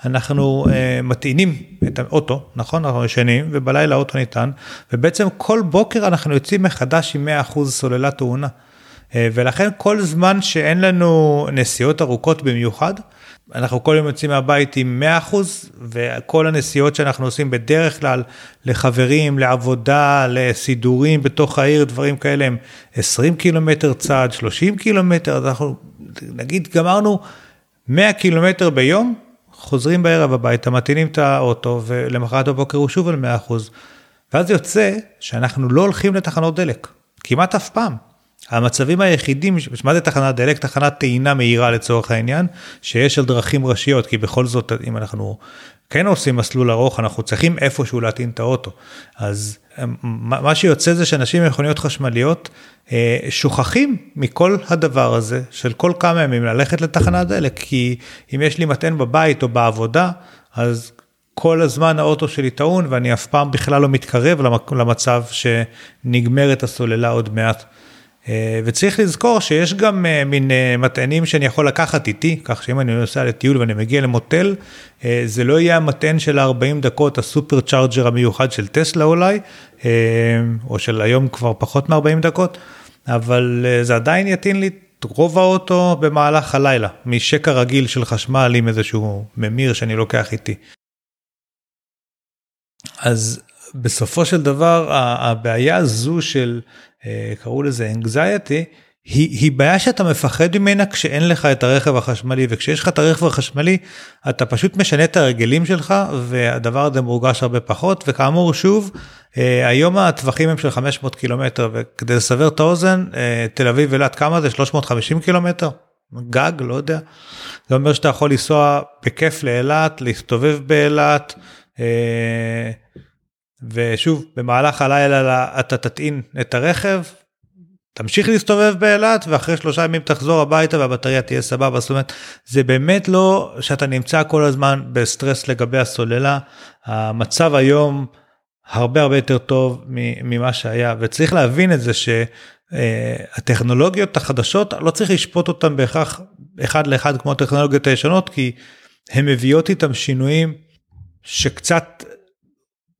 אנחנו 0.05 0.65
uh, 0.67 0.71
מטעינים 1.03 1.55
את 1.87 1.99
האוטו, 1.99 2.47
נכון? 2.57 2.85
אנחנו 2.85 3.05
ישנים 3.05 3.49
ובלילה 3.51 3.95
האוטו 3.95 4.19
ניתן, 4.19 4.51
ובעצם 4.93 5.29
כל 5.37 5.63
בוקר 5.63 6.07
אנחנו 6.07 6.35
יוצאים 6.35 6.63
מחדש 6.63 7.17
עם 7.17 7.29
100% 7.53 7.65
סוללה 7.65 8.11
טעונה. 8.11 8.47
Uh, 9.11 9.15
ולכן 9.33 9.69
כל 9.77 10.01
זמן 10.01 10.43
שאין 10.43 10.81
לנו 10.81 11.47
נסיעות 11.53 12.03
ארוכות 12.03 12.43
במיוחד, 12.43 12.95
אנחנו 13.55 13.85
כל 13.85 13.95
יום 13.97 14.07
יוצאים 14.07 14.31
מהבית 14.31 14.77
עם 14.77 15.03
100% 15.33 15.37
וכל 15.83 16.47
הנסיעות 16.47 16.95
שאנחנו 16.95 17.25
עושים 17.25 17.51
בדרך 17.51 18.01
כלל 18.01 18.23
לחברים, 18.65 19.39
לעבודה, 19.39 20.27
לסידורים 20.29 21.23
בתוך 21.23 21.59
העיר, 21.59 21.85
דברים 21.85 22.17
כאלה 22.17 22.45
הם 22.45 22.57
20 22.95 23.37
קילומטר 23.37 23.93
צעד, 23.93 24.33
30 24.33 24.77
קילומטר, 24.77 25.37
אז 25.37 25.47
אנחנו 25.47 25.77
נגיד 26.23 26.69
גמרנו 26.75 27.21
100 27.89 28.13
קילומטר 28.13 28.71
ביום, 28.71 29.15
חוזרים 29.53 30.03
בערב 30.03 30.33
הביתה, 30.33 30.71
מטעינים 30.71 31.07
את 31.07 31.19
האוטו 31.19 31.83
ולמחרת 31.87 32.49
בבוקר 32.49 32.79
הוא 32.79 32.89
שוב 32.89 33.09
על 33.09 33.17
100 33.17 33.37
אחוז. 33.37 33.71
ואז 34.33 34.51
יוצא 34.51 34.97
שאנחנו 35.21 35.69
לא 35.69 35.83
הולכים 35.83 36.15
לתחנות 36.15 36.57
דלק, 36.57 36.89
כמעט 37.25 37.55
אף 37.55 37.71
פעם. 37.71 37.97
המצבים 38.49 39.01
היחידים, 39.01 39.57
מה 39.85 39.95
זה 39.95 40.01
תחנת 40.01 40.35
דלק? 40.35 40.59
תחנת 40.59 40.99
טעינה 40.99 41.35
מהירה 41.35 41.71
לצורך 41.71 42.11
העניין, 42.11 42.47
שיש 42.83 43.19
על 43.19 43.25
דרכים 43.25 43.67
ראשיות, 43.67 44.07
כי 44.07 44.19
בכל 44.19 44.47
זאת, 44.47 44.73
אם 44.87 44.97
אנחנו 44.97 45.39
כן 45.91 46.07
עושים 46.07 46.37
מסלול 46.37 46.71
ארוך, 46.71 47.01
אנחנו 47.01 47.23
צריכים 47.23 47.59
איפשהו 47.59 48.01
להטעין 48.01 48.31
את 48.31 48.41
האוטו. 48.41 48.71
אז 49.17 49.59
מה 50.03 50.55
שיוצא 50.55 50.95
זה 50.95 51.07
שאנשים 51.07 51.43
עם 51.43 51.49
מכוניות 51.49 51.79
חשמליות 51.79 52.49
אה, 52.93 53.19
שוכחים 53.31 53.97
מכל 54.17 54.57
הדבר 54.69 55.15
הזה 55.15 55.43
של 55.51 55.73
כל 55.73 55.93
כמה 56.01 56.23
ימים 56.23 56.45
ללכת 56.45 56.81
לתחנת 56.81 57.27
דלק, 57.27 57.53
כי 57.57 57.97
אם 58.35 58.43
יש 58.43 58.59
לי 58.59 58.65
מטען 58.65 58.99
בבית 58.99 59.43
או 59.43 59.49
בעבודה, 59.49 60.11
אז 60.55 60.93
כל 61.35 61.63
הזמן 61.63 61.99
האוטו 61.99 62.29
שלי 62.29 62.51
טעון 62.51 62.87
ואני 62.89 63.13
אף 63.13 63.27
פעם 63.27 63.51
בכלל 63.51 63.83
לא 63.83 63.89
מתקרב 63.89 64.41
למצב 64.73 65.25
שנגמרת 65.31 66.63
הסוללה 66.63 67.09
עוד 67.09 67.35
מעט. 67.35 67.65
אה, 68.29 68.61
וצריך 68.65 69.01
לזכור 69.01 69.41
שיש 69.41 69.75
גם 69.75 70.07
אה, 70.07 70.25
מין 70.25 70.51
אה, 70.51 70.77
מטענים 70.77 71.27
שאני 71.27 71.47
יכול 71.47 71.69
לקחת 71.69 72.09
איתי, 72.09 72.41
כך 72.45 72.63
שאם 72.63 72.81
אני 72.81 72.95
נוסע 72.95 73.25
לטיול 73.25 73.57
ואני 73.59 73.75
מגיע 73.75 74.01
למוטל, 74.01 74.55
זה 75.25 75.45
לא 75.45 75.61
יהיה 75.61 75.77
המטען 75.77 76.19
של 76.19 76.39
40 76.39 76.81
דקות, 76.81 77.19
הסופר 77.19 77.61
צ'ארג'ר 77.61 78.07
המיוחד 78.07 78.53
של 78.53 78.67
טסלה 78.67 79.05
אולי, 79.05 79.41
או 80.69 80.79
של 80.79 81.01
היום 81.01 81.29
כבר 81.29 81.53
פחות 81.59 81.89
מ-40 81.89 82.21
דקות, 82.21 82.59
אבל 83.07 83.67
זה 83.83 83.95
עדיין 83.95 84.27
יטעין 84.27 84.61
לי 84.61 84.67
את 84.67 85.05
רוב 85.05 85.39
האוטו 85.39 85.97
במהלך 86.01 86.55
הלילה, 86.55 86.89
משקע 87.07 87.53
רגיל 87.53 87.87
של 87.87 88.05
חשמל 88.05 88.53
עם 88.57 88.69
איזשהו 88.69 89.25
ממיר 89.37 89.73
שאני 89.73 89.97
לוקח 89.97 90.33
איתי. 90.33 90.55
אז 92.99 93.43
בסופו 93.75 94.25
של 94.25 94.43
דבר 94.43 94.93
הבעיה 94.93 95.77
הזו 95.77 96.23
של 96.23 96.61
קראו 97.43 97.63
לזה 97.63 97.93
anxiety 97.95 98.65
היא, 99.05 99.39
היא 99.41 99.53
בעיה 99.53 99.79
שאתה 99.79 100.05
מפחד 100.05 100.59
ממנה 100.59 100.87
כשאין 100.87 101.29
לך 101.29 101.47
את 101.47 101.63
הרכב 101.63 101.97
החשמלי 101.97 102.47
וכשיש 102.51 102.81
לך 102.81 102.89
את 102.89 102.99
הרכב 102.99 103.27
החשמלי 103.27 103.79
אתה 104.29 104.47
פשוט 104.47 104.77
משנה 104.77 105.05
את 105.05 105.17
הרגלים 105.17 105.67
שלך 105.67 105.95
והדבר 106.29 106.85
הזה 106.85 107.01
מורגש 107.01 107.43
הרבה 107.43 107.61
פחות 107.61 108.05
וכאמור 108.07 108.55
שוב 108.55 108.91
אה, 109.39 109.69
היום 109.69 109.99
הטווחים 109.99 110.49
הם 110.49 110.59
של 110.59 110.71
500 110.71 111.15
קילומטר 111.15 111.71
וכדי 111.73 112.17
לסבר 112.17 112.49
את 112.49 112.61
האוזן 112.61 113.05
אה, 113.15 113.47
תל 113.55 113.69
אביב 113.69 113.93
אילת 113.93 114.15
כמה 114.15 114.41
זה 114.41 114.51
350 114.51 115.21
קילומטר 115.21 115.69
גג 116.31 116.53
לא 116.61 116.75
יודע 116.75 116.99
זה 117.69 117.75
אומר 117.75 117.93
שאתה 117.93 118.09
יכול 118.09 118.31
לנסוע 118.31 118.81
בכיף 119.07 119.43
לאילת 119.43 120.01
להסתובב 120.01 120.59
באילת. 120.67 121.35
ושוב 123.73 124.25
במהלך 124.37 124.83
הלילה 124.83 125.61
אתה 125.61 125.77
תטעין 125.77 126.23
את 126.41 126.55
הרכב 126.55 127.03
תמשיך 127.95 128.29
להסתובב 128.29 128.75
באילת 128.79 129.25
ואחרי 129.29 129.57
שלושה 129.57 129.85
ימים 129.85 130.03
תחזור 130.03 130.41
הביתה 130.41 130.79
והבטריה 130.79 131.23
תהיה 131.23 131.43
סבבה. 131.43 131.81
זאת 131.81 131.91
אומרת 131.91 132.13
זה 132.47 132.63
באמת 132.63 133.09
לא 133.09 133.55
שאתה 133.61 133.87
נמצא 133.87 134.23
כל 134.29 134.45
הזמן 134.45 134.83
בסטרס 134.93 135.49
לגבי 135.49 135.79
הסוללה. 135.79 136.39
המצב 136.85 137.55
היום 137.55 138.07
הרבה 138.67 139.03
הרבה 139.03 139.17
יותר 139.17 139.39
טוב 139.39 139.85
ממה 140.23 140.53
שהיה. 140.53 140.95
וצריך 141.01 141.33
להבין 141.33 141.73
את 141.73 141.81
זה 141.81 141.93
שהטכנולוגיות 142.73 144.17
החדשות 144.17 144.75
לא 144.81 144.91
צריך 144.91 145.11
לשפוט 145.11 145.49
אותן 145.49 145.77
בהכרח 145.77 146.21
אחד 146.65 146.87
לאחד 146.87 147.21
כמו 147.21 147.33
הטכנולוגיות 147.33 147.87
הישנות 147.87 148.29
כי 148.29 148.53
הן 149.11 149.27
מביאות 149.27 149.71
איתם 149.71 149.95
שינויים 149.95 150.55
שקצת 151.23 152.05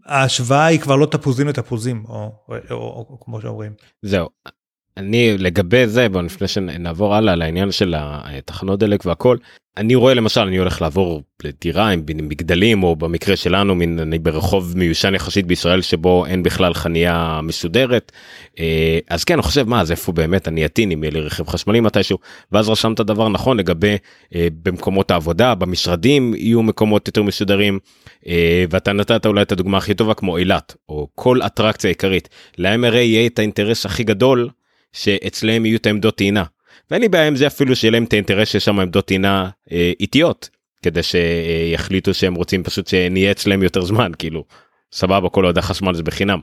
ההשוואה 0.05 0.67
היא 0.67 0.81
כבר 0.81 0.97
לא 0.97 1.07
תפוזים 1.07 1.49
לתפוזים 1.49 2.05
או, 2.09 2.33
או, 2.49 2.55
או, 2.71 3.07
או 3.11 3.21
כמו 3.21 3.41
שאומרים. 3.41 3.73
זהו. 4.03 4.29
אני 4.97 5.39
לגבי 5.39 5.87
זה 5.87 6.09
בוא 6.09 6.23
לפני 6.23 6.49
שנעבור 6.49 7.15
הלאה 7.15 7.35
לעניין 7.35 7.71
של 7.71 7.95
התחנות 7.99 8.79
דלק 8.79 9.07
והכל 9.07 9.37
אני 9.77 9.95
רואה 9.95 10.15
למשל 10.15 10.41
אני 10.41 10.57
הולך 10.57 10.83
לעבור 10.83 11.23
לדירה 11.45 11.89
עם 11.89 12.03
מגדלים 12.07 12.83
או 12.83 12.97
במקרה 12.97 13.37
שלנו 13.37 13.75
מן 13.75 13.99
אני 13.99 14.19
ברחוב 14.19 14.73
מיושן 14.77 15.15
יחסית 15.15 15.47
בישראל 15.47 15.83
שבו 15.83 16.27
אין 16.27 16.43
בכלל 16.43 16.75
חניה 16.75 17.41
מסודרת. 17.43 18.13
אה, 18.59 18.99
אז 19.11 19.25
כן 19.25 19.35
אני 19.35 19.43
חושב 19.43 19.69
מה 19.69 19.81
אז 19.81 19.91
איפה 19.91 20.13
באמת 20.13 20.49
אני 20.49 20.67
אטין 20.67 20.91
אם 20.91 21.05
יהיה 21.05 21.13
לי 21.13 21.21
רכב 21.21 21.49
חשמלי 21.49 21.81
מתישהו? 21.81 22.19
ואז 22.53 22.69
רשמת 22.69 23.01
דבר 23.01 23.29
נכון 23.29 23.57
לגבי 23.57 23.97
אה, 24.35 24.49
במקומות 24.63 25.11
העבודה 25.11 25.55
במשרדים 25.55 26.35
יהיו 26.35 26.63
מקומות 26.63 27.09
יותר 27.09 27.23
מסודרים 27.23 27.79
אה, 28.27 28.65
ואתה 28.71 28.93
נתת 28.93 29.27
אולי 29.27 29.43
את 29.43 29.53
הדוגמה 29.53 29.79
הכי 29.79 29.95
טובה 29.95 30.15
כמו 30.15 30.37
אילת 30.37 30.75
או 30.89 31.09
כל 31.15 31.43
אטרקציה 31.47 31.91
עיקרית. 31.91 32.29
הרי 32.59 33.05
יהיה 33.05 33.27
את 33.27 33.39
האינטרס 33.39 33.87
הכי 33.87 34.05
גדול 34.05 34.49
שאצלם 34.95 35.67
יהיו 35.67 35.77
את 35.77 35.87
העמדות 35.87 36.17
טעינה. 36.17 36.45
ואין 36.91 37.03
לי 37.03 37.09
בעיה 37.09 37.29
עם 37.29 37.37
זה 37.37 37.47
אפילו 37.47 37.77
שיהיה 37.77 37.93
להם 37.93 38.05
את 38.05 38.13
האינטרס 38.13 38.49
שיש 38.49 38.65
שם 38.65 38.81
עמדות 38.81 39.07
טעינה 39.07 39.51
אה, 39.73 39.93
איטיות 40.01 40.49
כדי 40.83 41.01
שיחליטו 41.03 42.15
שהם 42.15 42.35
רוצים 42.35 42.63
פשוט 42.63 42.87
שנהיה 42.87 43.31
אצלם 43.31 43.63
יותר 43.63 43.85
זמן 43.85 44.13
כאילו. 44.19 44.45
סבבה 44.93 45.29
כל 45.29 45.45
עוד 45.45 45.59
החשמל 45.59 45.95
זה 45.95 46.03
בחינם. 46.03 46.39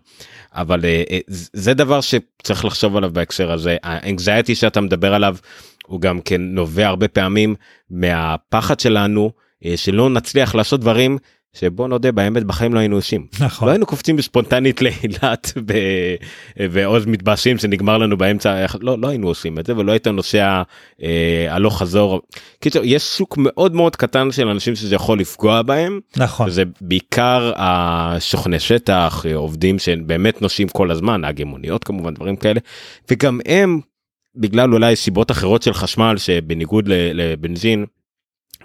אבל 0.53 0.85
אה, 0.85 1.03
אה, 1.11 1.19
זה 1.27 1.73
דבר 1.73 2.01
שצריך 2.01 2.65
לחשוב 2.65 2.97
עליו 2.97 3.09
בהקשר 3.13 3.51
הזה. 3.51 3.77
האנגזייטי 3.83 4.55
שאתה 4.55 4.81
מדבר 4.81 5.13
עליו 5.13 5.35
הוא 5.85 6.01
גם 6.01 6.21
כן 6.21 6.41
נובע 6.41 6.87
הרבה 6.87 7.07
פעמים 7.07 7.55
מהפחד 7.89 8.79
שלנו 8.79 9.31
שלא 9.75 10.09
נצליח 10.09 10.55
לעשות 10.55 10.79
דברים 10.79 11.17
שבוא 11.53 11.87
נודה 11.87 12.11
באמת 12.11 12.43
בחיים 12.43 12.73
לא 12.73 12.79
היינו 12.79 12.95
עושים. 12.95 13.25
נכון. 13.39 13.67
לא 13.67 13.71
היינו 13.71 13.85
קופצים 13.85 14.21
ספונטנית 14.21 14.81
לאילת 14.81 15.53
ב... 15.65 15.73
ועוז 16.69 17.05
מתבאסים 17.05 17.57
שנגמר 17.57 17.97
לנו 17.97 18.17
באמצע 18.17 18.65
לא 18.81 18.97
לא 18.99 19.07
היינו 19.07 19.27
עושים 19.27 19.59
את 19.59 19.65
זה 19.65 19.77
ולא 19.77 19.91
היית 19.91 20.07
נוסע 20.07 20.61
אה, 21.03 21.47
הלוך 21.49 21.79
חזור. 21.79 22.21
קיצור 22.59 22.81
יש 22.85 23.03
שוק 23.03 23.37
מאוד 23.37 23.75
מאוד 23.75 23.95
קטן 23.95 24.31
של 24.31 24.47
אנשים 24.47 24.75
שזה 24.75 24.95
יכול 24.95 25.19
לפגוע 25.19 25.61
בהם. 25.61 25.99
נכון. 26.17 26.49
זה 26.49 26.63
בעיקר 26.81 27.51
השוכני 27.55 28.59
שטח 28.59 29.25
עובדים 29.35 29.79
שבאמת 29.79 30.41
נוסעים 30.41 30.67
כל 30.67 30.91
הזמן 30.91 31.21
נהגי 31.21 31.43
מוניות 31.43 31.83
כמובן 31.83 32.13
דברים 32.13 32.35
כאלה 32.35 32.59
וגם 33.11 33.39
הם 33.45 33.79
בגלל 34.35 34.73
אולי 34.73 34.95
סיבות 34.95 35.31
אחרות 35.31 35.63
של 35.63 35.73
חשמל 35.73 36.17
שבניגוד 36.17 36.85
לבנזין. 36.89 37.85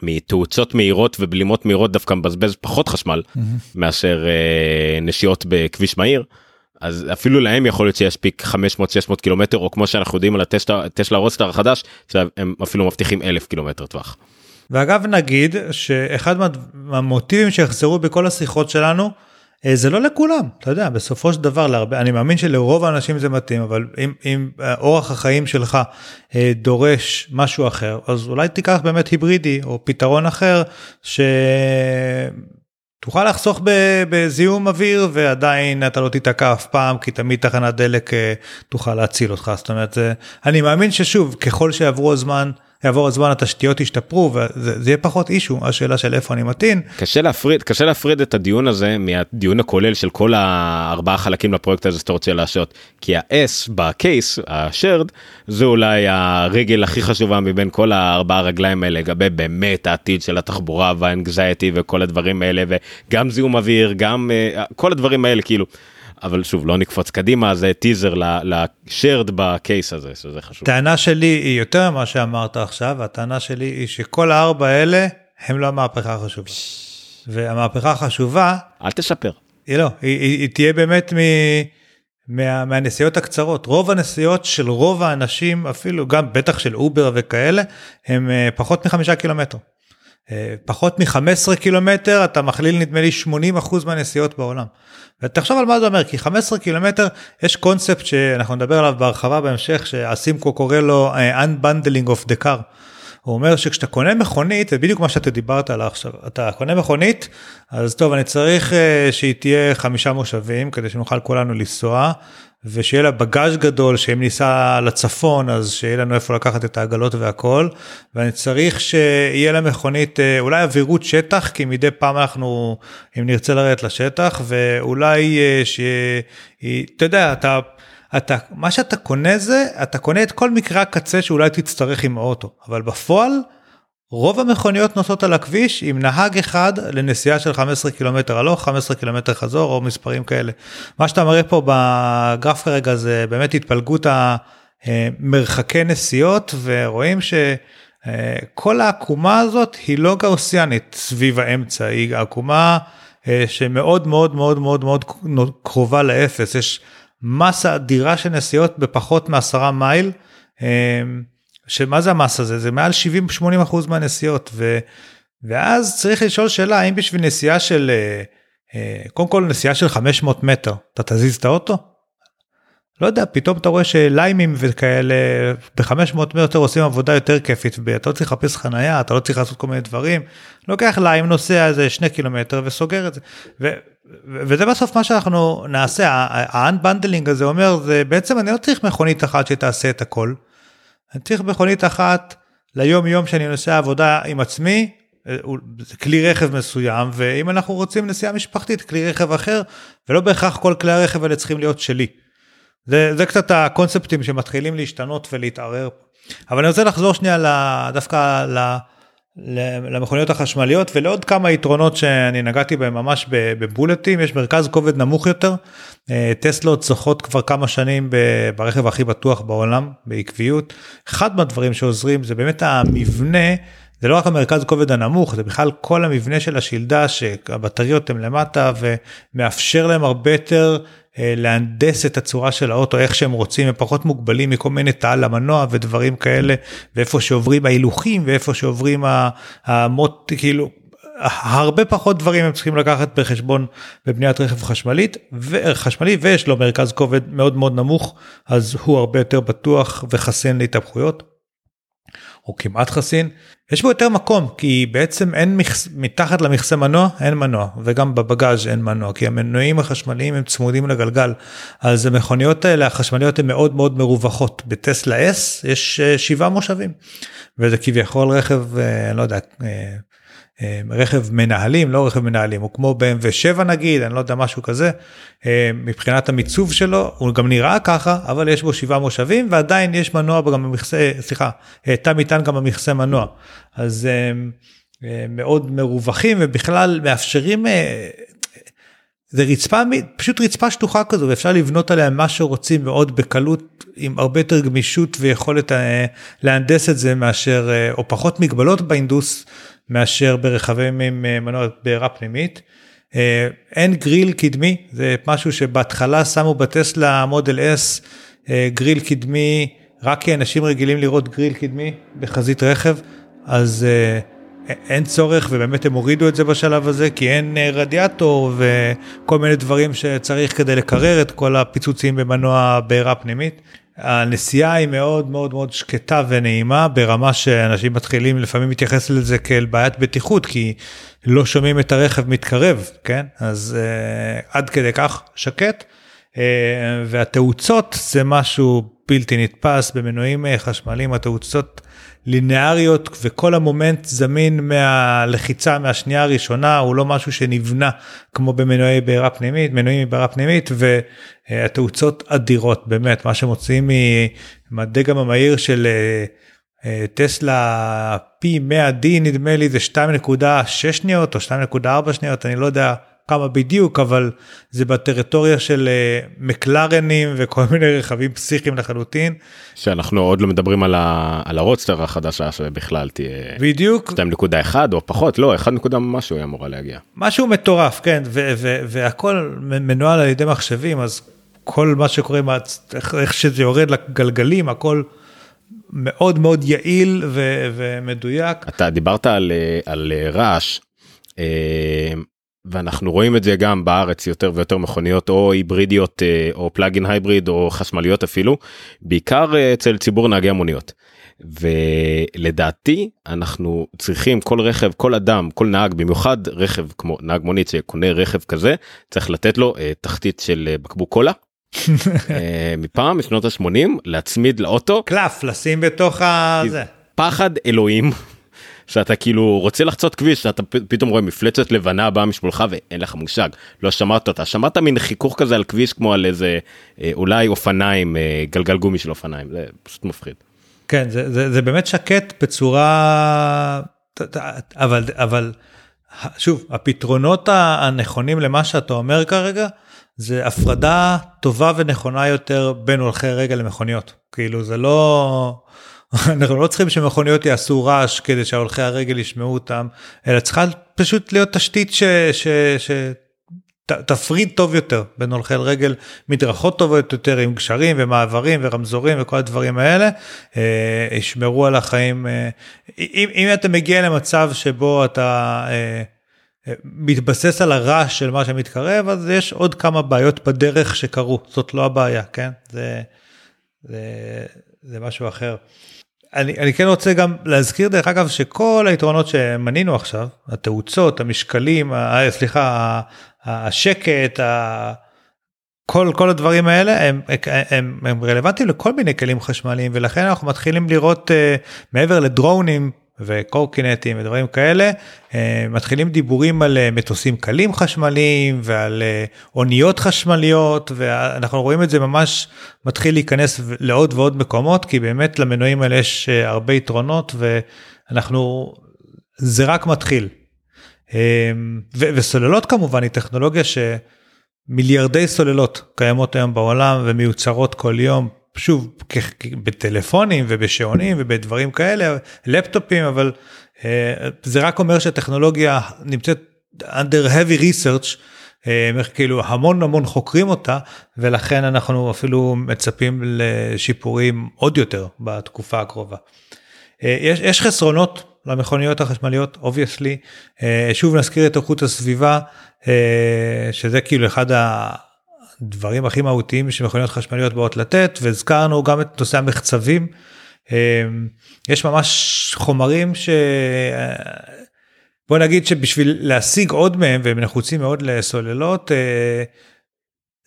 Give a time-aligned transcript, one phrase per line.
[0.03, 3.41] מתאוצות מהירות ובלימות מהירות דווקא מבזבז פחות חשמל mm-hmm.
[3.75, 6.25] מאשר אה, נשיאות בכביש מהיר.
[6.81, 8.43] אז אפילו להם יכול להיות שיספיק
[9.11, 11.85] 500-600 קילומטר או כמו שאנחנו יודעים על הטסלה רוסטר החדש
[12.37, 14.17] הם אפילו מבטיחים אלף קילומטר טווח.
[14.71, 16.37] ואגב נגיד שאחד
[16.75, 19.11] מהמוטיבים שיחזרו בכל השיחות שלנו
[19.75, 23.63] זה לא לכולם, אתה יודע, בסופו של דבר, להרבה, אני מאמין שלרוב האנשים זה מתאים,
[23.63, 25.79] אבל אם, אם אורח החיים שלך
[26.35, 30.63] אה, דורש משהו אחר, אז אולי תיקח באמת היברידי או פתרון אחר,
[31.03, 31.25] שתוכל
[33.25, 33.61] לחסוך
[34.11, 38.33] בזיהום אוויר ועדיין אתה לא תיתקע אף פעם, כי תמיד תחנת דלק אה,
[38.69, 39.99] תוכל להציל אותך, זאת אומרת,
[40.47, 42.51] אני מאמין ששוב, ככל שיעברו הזמן,
[42.85, 46.83] יעבור הזמן התשתיות ישתפרו וזה יהיה פחות אישו השאלה של איפה אני מתאים.
[46.97, 51.99] קשה להפריד קשה להפריד את הדיון הזה מהדיון הכולל של כל הארבעה חלקים לפרויקט הזה
[51.99, 55.07] שאתה רוצה לעשות כי ה-S בקייס השרד
[55.47, 60.93] זה אולי הרגל הכי חשובה מבין כל הארבעה רגליים האלה לגבי באמת העתיד של התחבורה
[60.99, 65.67] והאנגזייטי וכל הדברים האלה וגם זיהום אוויר גם uh, כל הדברים האלה כאילו.
[66.23, 70.67] אבל שוב לא נקפוץ קדימה זה טיזר לשרד בקייס הזה שזה חשוב.
[70.67, 75.07] טענה שלי היא יותר ממה שאמרת עכשיו הטענה שלי היא שכל הארבע האלה
[75.47, 76.51] הם לא המהפכה החשובה.
[77.27, 79.31] והמהפכה החשובה אל תשפר.
[79.67, 81.19] היא לא היא, היא, היא תהיה באמת מ...
[82.29, 87.63] מה, מהנסיעות הקצרות רוב הנסיעות של רוב האנשים אפילו גם בטח של אובר וכאלה
[88.07, 89.59] הם אה, פחות מחמישה קילומטר.
[90.31, 93.11] אה, פחות מ-15 קילומטר אתה מכליל נדמה לי
[93.59, 94.65] 80% מהנסיעות בעולם.
[95.23, 97.07] ותחשוב על מה זה אומר כי 15 קילומטר
[97.43, 102.59] יש קונספט שאנחנו נדבר עליו בהרחבה בהמשך שהסימקו קורא לו uh, unbundling of the car.
[103.23, 107.29] הוא אומר שכשאתה קונה מכונית זה בדיוק מה שאתה דיברת עליו עכשיו אתה קונה מכונית
[107.71, 112.13] אז טוב אני צריך uh, שהיא תהיה חמישה מושבים כדי שנוכל כולנו לנסוע
[112.73, 117.69] ושיהיה לה בגאז' גדול שאם ניסע לצפון אז שיהיה לנו איפה לקחת את העגלות והכל
[118.15, 122.77] ואני צריך שיהיה לה מכונית אה, אולי אווירות שטח כי מדי פעם אנחנו
[123.19, 127.61] אם נרצה לרדת לשטח ואולי אה, שיהיה אתה יודע אתה.
[128.17, 132.51] אתה מה שאתה קונה זה אתה קונה את כל מקרה הקצה שאולי תצטרך עם האוטו
[132.69, 133.33] אבל בפועל
[134.11, 139.35] רוב המכוניות נוסעות על הכביש עם נהג אחד לנסיעה של 15 קילומטר הלוך 15 קילומטר
[139.35, 140.53] חזור או מספרים כאלה.
[140.99, 144.07] מה שאתה מראה פה בגרף כרגע זה באמת התפלגות
[144.85, 152.79] המרחקי נסיעות ורואים שכל העקומה הזאת היא לא גאוסיאנית סביב האמצע היא עקומה
[153.47, 154.85] שמאוד מאוד מאוד מאוד
[155.23, 156.81] מאוד קרובה לאפס יש
[157.23, 160.13] מסה אדירה של נסיעות בפחות מעשרה מייל.
[161.67, 162.91] שמה זה המס הזה זה מעל
[163.41, 164.79] 70-80 אחוז מהנסיעות ו,
[165.43, 168.23] ואז צריך לשאול שאלה האם בשביל נסיעה של אה,
[168.75, 171.79] אה, קודם כל נסיעה של 500 מטר אתה תזיז את האוטו?
[173.01, 175.15] לא יודע פתאום אתה רואה שליימים וכאלה
[175.79, 179.59] ב-500 מטר עושים עבודה יותר כיפית ואתה לא צריך לחפש חנייה אתה לא צריך לעשות
[179.59, 180.23] כל מיני דברים
[180.69, 183.21] לוקח ליים נוסע איזה שני קילומטר וסוגר את זה.
[183.61, 183.73] ו-
[184.25, 189.47] וזה בסוף מה שאנחנו נעשה ה-unbundling הזה אומר זה בעצם אני לא צריך מכונית אחת
[189.47, 190.35] שתעשה את הכל.
[191.15, 192.35] אני צריך מכונית אחת
[192.75, 194.91] ליום יום שאני נוסע עבודה עם עצמי,
[195.29, 195.37] אה,
[196.03, 199.63] כלי רכב מסוים, ואם אנחנו רוצים נסיעה משפחתית, כלי רכב אחר,
[200.09, 202.07] ולא בהכרח כל כלי הרכב האלה צריכים להיות שלי.
[202.87, 205.89] זה, זה קצת הקונספטים שמתחילים להשתנות ולהתערער.
[206.51, 208.47] אבל אני רוצה לחזור שנייה דווקא
[209.91, 214.21] למכוניות החשמליות ולעוד כמה יתרונות שאני נגעתי בהם ממש בבולטים.
[214.21, 215.55] יש מרכז כובד נמוך יותר.
[216.11, 218.11] אה, טסלות זוכות כבר כמה שנים
[218.57, 220.75] ברכב הכי בטוח בעולם בעקביות.
[221.09, 223.55] אחד מהדברים שעוזרים זה באמת המבנה.
[224.01, 228.73] זה לא רק המרכז כובד הנמוך זה בכלל כל המבנה של השלדה שהבטריות הן למטה
[229.35, 230.79] ומאפשר להם הרבה יותר
[231.19, 235.67] להנדס את הצורה של האוטו איך שהם רוצים הם פחות מוגבלים מכל מיני תעל המנוע
[235.71, 236.55] ודברים כאלה
[236.97, 239.05] ואיפה שעוברים ההילוכים ואיפה שעוברים
[239.65, 240.71] המוט כאילו
[241.43, 243.67] הרבה פחות דברים הם צריכים לקחת בחשבון
[244.07, 248.15] בבניית רכב חשמלית וחשמלי ויש לו מרכז כובד מאוד מאוד נמוך
[248.47, 251.36] אז הוא הרבה יותר בטוח וחסין להתהפכויות.
[252.47, 253.29] או כמעט חסין
[253.73, 258.69] יש בו יותר מקום כי בעצם אין מכס, מתחת למכסה מנוע אין מנוע וגם בבגאז'
[258.69, 261.33] אין מנוע כי המנועים החשמליים הם צמודים לגלגל.
[261.81, 264.63] אז המכוניות האלה החשמליות הן מאוד מאוד מרווחות.
[264.67, 266.93] בטסלה S יש אה, שבעה מושבים
[267.59, 269.97] וזה כביכול רכב אה, לא יודע אה,
[270.91, 274.91] רכב מנהלים לא רכב מנהלים הוא כמו ב-M7 7 נגיד אני לא יודע משהו כזה.
[275.47, 280.15] אה, מבחינת המיצוב שלו הוא גם נראה ככה אבל יש בו שבעה מושבים ועדיין יש
[280.15, 281.51] מנוע גם במכסה סליחה
[281.89, 283.27] אה, תא מטען גם במכסה מנוע.
[283.77, 284.09] אז
[285.29, 287.67] מאוד מרווחים ובכלל מאפשרים
[289.29, 289.83] זה רצפה
[290.17, 295.17] פשוט רצפה שטוחה כזו ואפשר לבנות עליה מה שרוצים מאוד בקלות עם הרבה יותר גמישות
[295.21, 295.73] ויכולת
[296.43, 299.45] להנדס את זה מאשר או פחות מגבלות באינדוס
[299.91, 302.63] מאשר ברכבים עם אה, מנוע בעירה פנימית.
[303.15, 308.03] אה, אין גריל קדמי זה משהו שבהתחלה שמו בטסלה מודל S
[308.51, 309.69] אה, גריל קדמי
[310.03, 312.97] רק כי אנשים רגילים לראות גריל קדמי בחזית רכב
[313.47, 313.87] אז
[314.89, 319.95] אין צורך ובאמת הם הורידו את זה בשלב הזה כי אין רדיאטור וכל מיני דברים
[319.95, 323.61] שצריך כדי לקרר את כל הפיצוצים במנוע בעירה פנימית.
[323.97, 329.99] הנסיעה היא מאוד מאוד מאוד שקטה ונעימה ברמה שאנשים מתחילים לפעמים להתייחס לזה כאל בעיית
[329.99, 330.75] בטיחות כי
[331.27, 333.27] לא שומעים את הרכב מתקרב כן?
[333.39, 335.85] אז uh, עד כדי כך שקט.
[336.35, 336.39] uh,
[337.07, 341.81] והתאוצות זה משהו בלתי נתפס במנועים אה, חשמליים התאוצות
[342.27, 347.91] לינאריות וכל המומנט זמין מהלחיצה מהשנייה הראשונה הוא לא משהו שנבנה
[348.35, 350.71] כמו במנועי בעירה פנימית מנועים מבעירה פנימית
[351.51, 353.25] והתאוצות אדירות באמת.
[353.25, 353.91] מה שמוציאים
[354.71, 356.25] מהדגם המהיר של אה,
[356.85, 361.41] אה, טסלה פי 100 d נדמה לי זה 2.6 שניות או
[361.75, 362.95] 2.4 שניות אני לא יודע
[363.29, 364.31] כמה בדיוק אבל
[364.71, 369.35] זה בטריטוריה של uh, מקלרנים וכל מיני רכבים פסיכיים לחלוטין.
[369.75, 371.43] שאנחנו עוד לא מדברים על, ה...
[371.45, 373.29] על הרודסטר החדשה שבכלל תהיה
[373.61, 374.13] בדיוק
[374.73, 376.99] 2.1 או פחות לא 1 נקודה משהו היא אמורה להגיע.
[377.17, 381.21] משהו מטורף כן ו- ו- והכל מנוהל על ידי מחשבים אז
[381.65, 382.41] כל מה שקורה
[382.95, 385.03] איך, איך שזה יורד לגלגלים הכל
[385.93, 388.59] מאוד מאוד יעיל ו- ומדויק.
[388.69, 390.81] אתה דיברת על, אה, על אה, רעש.
[392.67, 396.23] אה, ואנחנו רואים את זה גם בארץ יותר ויותר מכוניות או היברידיות
[396.55, 398.57] או פלאגין הייבריד או חשמליות אפילו
[399.03, 400.93] בעיקר אצל ציבור נהגי המוניות.
[401.41, 408.13] ולדעתי אנחנו צריכים כל רכב כל אדם כל נהג במיוחד רכב כמו נהג מונית שקונה
[408.13, 408.75] רכב כזה
[409.11, 411.33] צריך לתת לו תחתית של בקבוק קולה
[412.31, 415.03] אה, מפעם משנות ה-80 להצמיד לאוטו.
[415.03, 418.11] קלף לשים בתוך הזה פחד אלוהים
[418.87, 423.49] שאתה כאילו רוצה לחצות כביש שאתה פתאום רואה מפלצת לבנה באה משמאלך ואין לך מושג
[423.83, 426.59] לא שמעת אותה שמעת מין חיכוך כזה על כביש כמו על איזה
[427.03, 430.35] אה, אולי אופניים אה, גלגל גומי של אופניים זה פשוט מפחיד.
[430.89, 433.81] כן זה, זה, זה באמת שקט בצורה
[434.77, 435.53] אבל אבל
[436.39, 439.67] שוב הפתרונות הנכונים למה שאתה אומר כרגע
[440.17, 444.15] זה הפרדה טובה ונכונה יותר בין הולכי רגל למכוניות.
[444.33, 445.63] כאילו זה לא,
[446.33, 449.89] אנחנו לא צריכים שמכוניות יעשו רעש כדי שההולכי הרגל ישמעו אותם,
[450.27, 452.03] אלא צריכה פשוט להיות תשתית ש...
[452.33, 452.49] ש,
[452.79, 452.91] ש
[454.07, 455.95] תפריד טוב יותר בין הולכי רגל,
[456.29, 460.11] מדרכות טובות יותר עם גשרים ומעברים ורמזורים וכל הדברים האלה,
[460.57, 462.27] אה, ישמרו על החיים.
[462.27, 462.49] אה,
[462.99, 466.03] אם, אם אתה מגיע למצב שבו אתה אה,
[466.85, 471.85] מתבסס על הרעש של מה שמתקרב אז יש עוד כמה בעיות בדרך שקרו זאת לא
[471.85, 473.03] הבעיה כן זה
[473.83, 474.01] זה,
[474.83, 475.57] זה משהו אחר.
[476.37, 482.31] אני, אני כן רוצה גם להזכיר דרך אגב שכל היתרונות שמנינו עכשיו התאוצות המשקלים ה,
[482.31, 483.01] סליחה
[483.45, 484.93] השקט ה,
[485.87, 487.21] כל כל הדברים האלה הם,
[487.71, 491.35] הם, הם רלוונטיים לכל מיני כלים חשמליים ולכן אנחנו מתחילים לראות uh,
[491.93, 492.91] מעבר לדרונים
[493.21, 494.91] וקורקינטים ודברים כאלה
[495.35, 501.91] אה, מתחילים דיבורים על אה, מטוסים קלים חשמליים ועל אה, אוניות חשמליות ואנחנו רואים את
[501.91, 502.49] זה ממש
[502.85, 508.73] מתחיל להיכנס לעוד ועוד מקומות כי באמת למנועים האלה יש הרבה יתרונות ואנחנו
[509.39, 510.29] זה רק מתחיל.
[511.97, 518.93] וסוללות כמובן היא טכנולוגיה שמיליארדי סוללות קיימות היום בעולם ומיוצרות כל יום שוב
[519.63, 523.33] בטלפונים ובשעונים ובדברים כאלה לפטופים אבל
[523.85, 526.41] אה, זה רק אומר שהטכנולוגיה נמצאת
[526.83, 528.17] under heavy research
[528.67, 530.79] אה, כאילו המון המון חוקרים אותה
[531.19, 536.17] ולכן אנחנו אפילו מצפים לשיפורים עוד יותר בתקופה הקרובה.
[537.05, 540.17] אה, יש, יש חסרונות למכוניות החשמליות obviously
[540.93, 542.41] שוב נזכיר את איכות הסביבה
[543.73, 544.47] שזה כאילו אחד
[545.63, 550.07] הדברים הכי מהותיים שמכוניות חשמליות באות לתת והזכרנו גם את נושא המחצבים.
[550.73, 551.29] אמ,
[551.69, 553.29] יש ממש חומרים ש...
[555.29, 559.45] בוא נגיד שבשביל להשיג עוד מהם והם נחוצים מאוד לסוללות אה,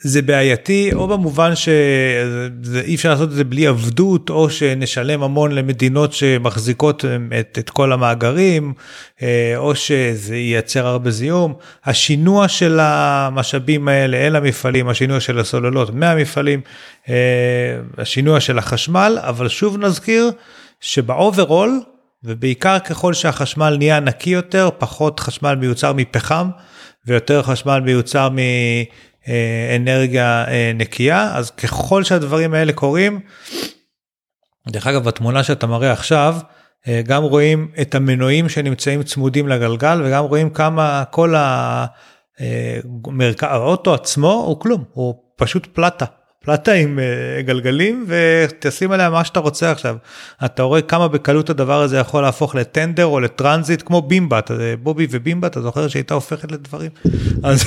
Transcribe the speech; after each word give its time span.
זה 0.01 0.21
בעייתי 0.21 0.89
או 0.93 1.07
במובן 1.07 1.55
שאי 1.55 2.95
אפשר 2.95 3.09
לעשות 3.09 3.29
את 3.29 3.35
זה 3.35 3.43
בלי 3.43 3.67
עבדות 3.67 4.29
או 4.29 4.49
שנשלם 4.49 5.23
המון 5.23 5.51
למדינות 5.51 6.13
שמחזיקות 6.13 7.05
את, 7.39 7.57
את 7.59 7.69
כל 7.69 7.91
המאגרים 7.91 8.73
אה, 9.21 9.53
או 9.57 9.75
שזה 9.75 10.35
ייצר 10.35 10.87
הרבה 10.87 11.11
זיהום. 11.11 11.53
השינוע 11.85 12.47
של 12.47 12.79
המשאבים 12.81 13.87
האלה 13.87 14.17
אל 14.17 14.35
המפעלים, 14.35 14.89
השינוע 14.89 15.19
של 15.19 15.39
הסוללות 15.39 15.93
מהמפעלים, 15.93 16.61
אה, 17.09 17.15
השינוע 17.97 18.39
של 18.39 18.57
החשמל, 18.57 19.17
אבל 19.21 19.47
שוב 19.47 19.77
נזכיר 19.77 20.31
שבאוברול 20.81 21.81
ובעיקר 22.23 22.79
ככל 22.79 23.13
שהחשמל 23.13 23.75
נהיה 23.77 23.99
נקי 23.99 24.29
יותר, 24.29 24.69
פחות 24.77 25.19
חשמל 25.19 25.55
מיוצר 25.55 25.93
מפחם 25.93 26.49
ויותר 27.05 27.43
חשמל 27.43 27.79
מיוצר 27.79 28.29
מ... 28.29 28.37
אה, 29.29 29.75
אנרגיה 29.75 30.45
אה, 30.47 30.71
נקייה 30.75 31.35
אז 31.35 31.51
ככל 31.51 32.03
שהדברים 32.03 32.53
האלה 32.53 32.73
קורים. 32.73 33.19
דרך 34.67 34.87
אגב 34.87 35.03
בתמונה 35.03 35.43
שאתה 35.43 35.67
מראה 35.67 35.91
עכשיו 35.91 36.35
אה, 36.87 37.01
גם 37.05 37.23
רואים 37.23 37.71
את 37.81 37.95
המנועים 37.95 38.49
שנמצאים 38.49 39.03
צמודים 39.03 39.47
לגלגל 39.47 40.01
וגם 40.03 40.23
רואים 40.23 40.49
כמה 40.49 41.03
כל 41.11 41.33
המרכז 42.39 43.49
האוטו 43.51 43.93
עצמו 43.93 44.31
הוא 44.31 44.59
כלום 44.59 44.83
הוא 44.93 45.15
פשוט 45.35 45.67
פלטה 45.73 46.05
פלטה 46.45 46.71
עם 46.71 46.99
uh, 46.99 47.41
גלגלים 47.41 48.05
ותשים 48.07 48.91
עליה 48.91 49.09
מה 49.09 49.25
שאתה 49.25 49.39
רוצה 49.39 49.71
עכשיו. 49.71 49.97
אתה 50.45 50.63
רואה 50.63 50.81
כמה 50.81 51.07
בקלות 51.07 51.49
הדבר 51.49 51.81
הזה 51.81 51.97
יכול 51.97 52.23
להפוך 52.23 52.55
לטנדר 52.55 53.05
או 53.05 53.19
לטרנזיט 53.19 53.81
כמו 53.85 54.01
בימבה, 54.01 54.39
בובי 54.83 55.07
ובימבה, 55.11 55.47
אתה 55.47 55.61
זוכר 55.61 55.87
שהייתה 55.87 56.13
הופכת 56.13 56.51
לדברים? 56.51 56.91
אז 57.43 57.63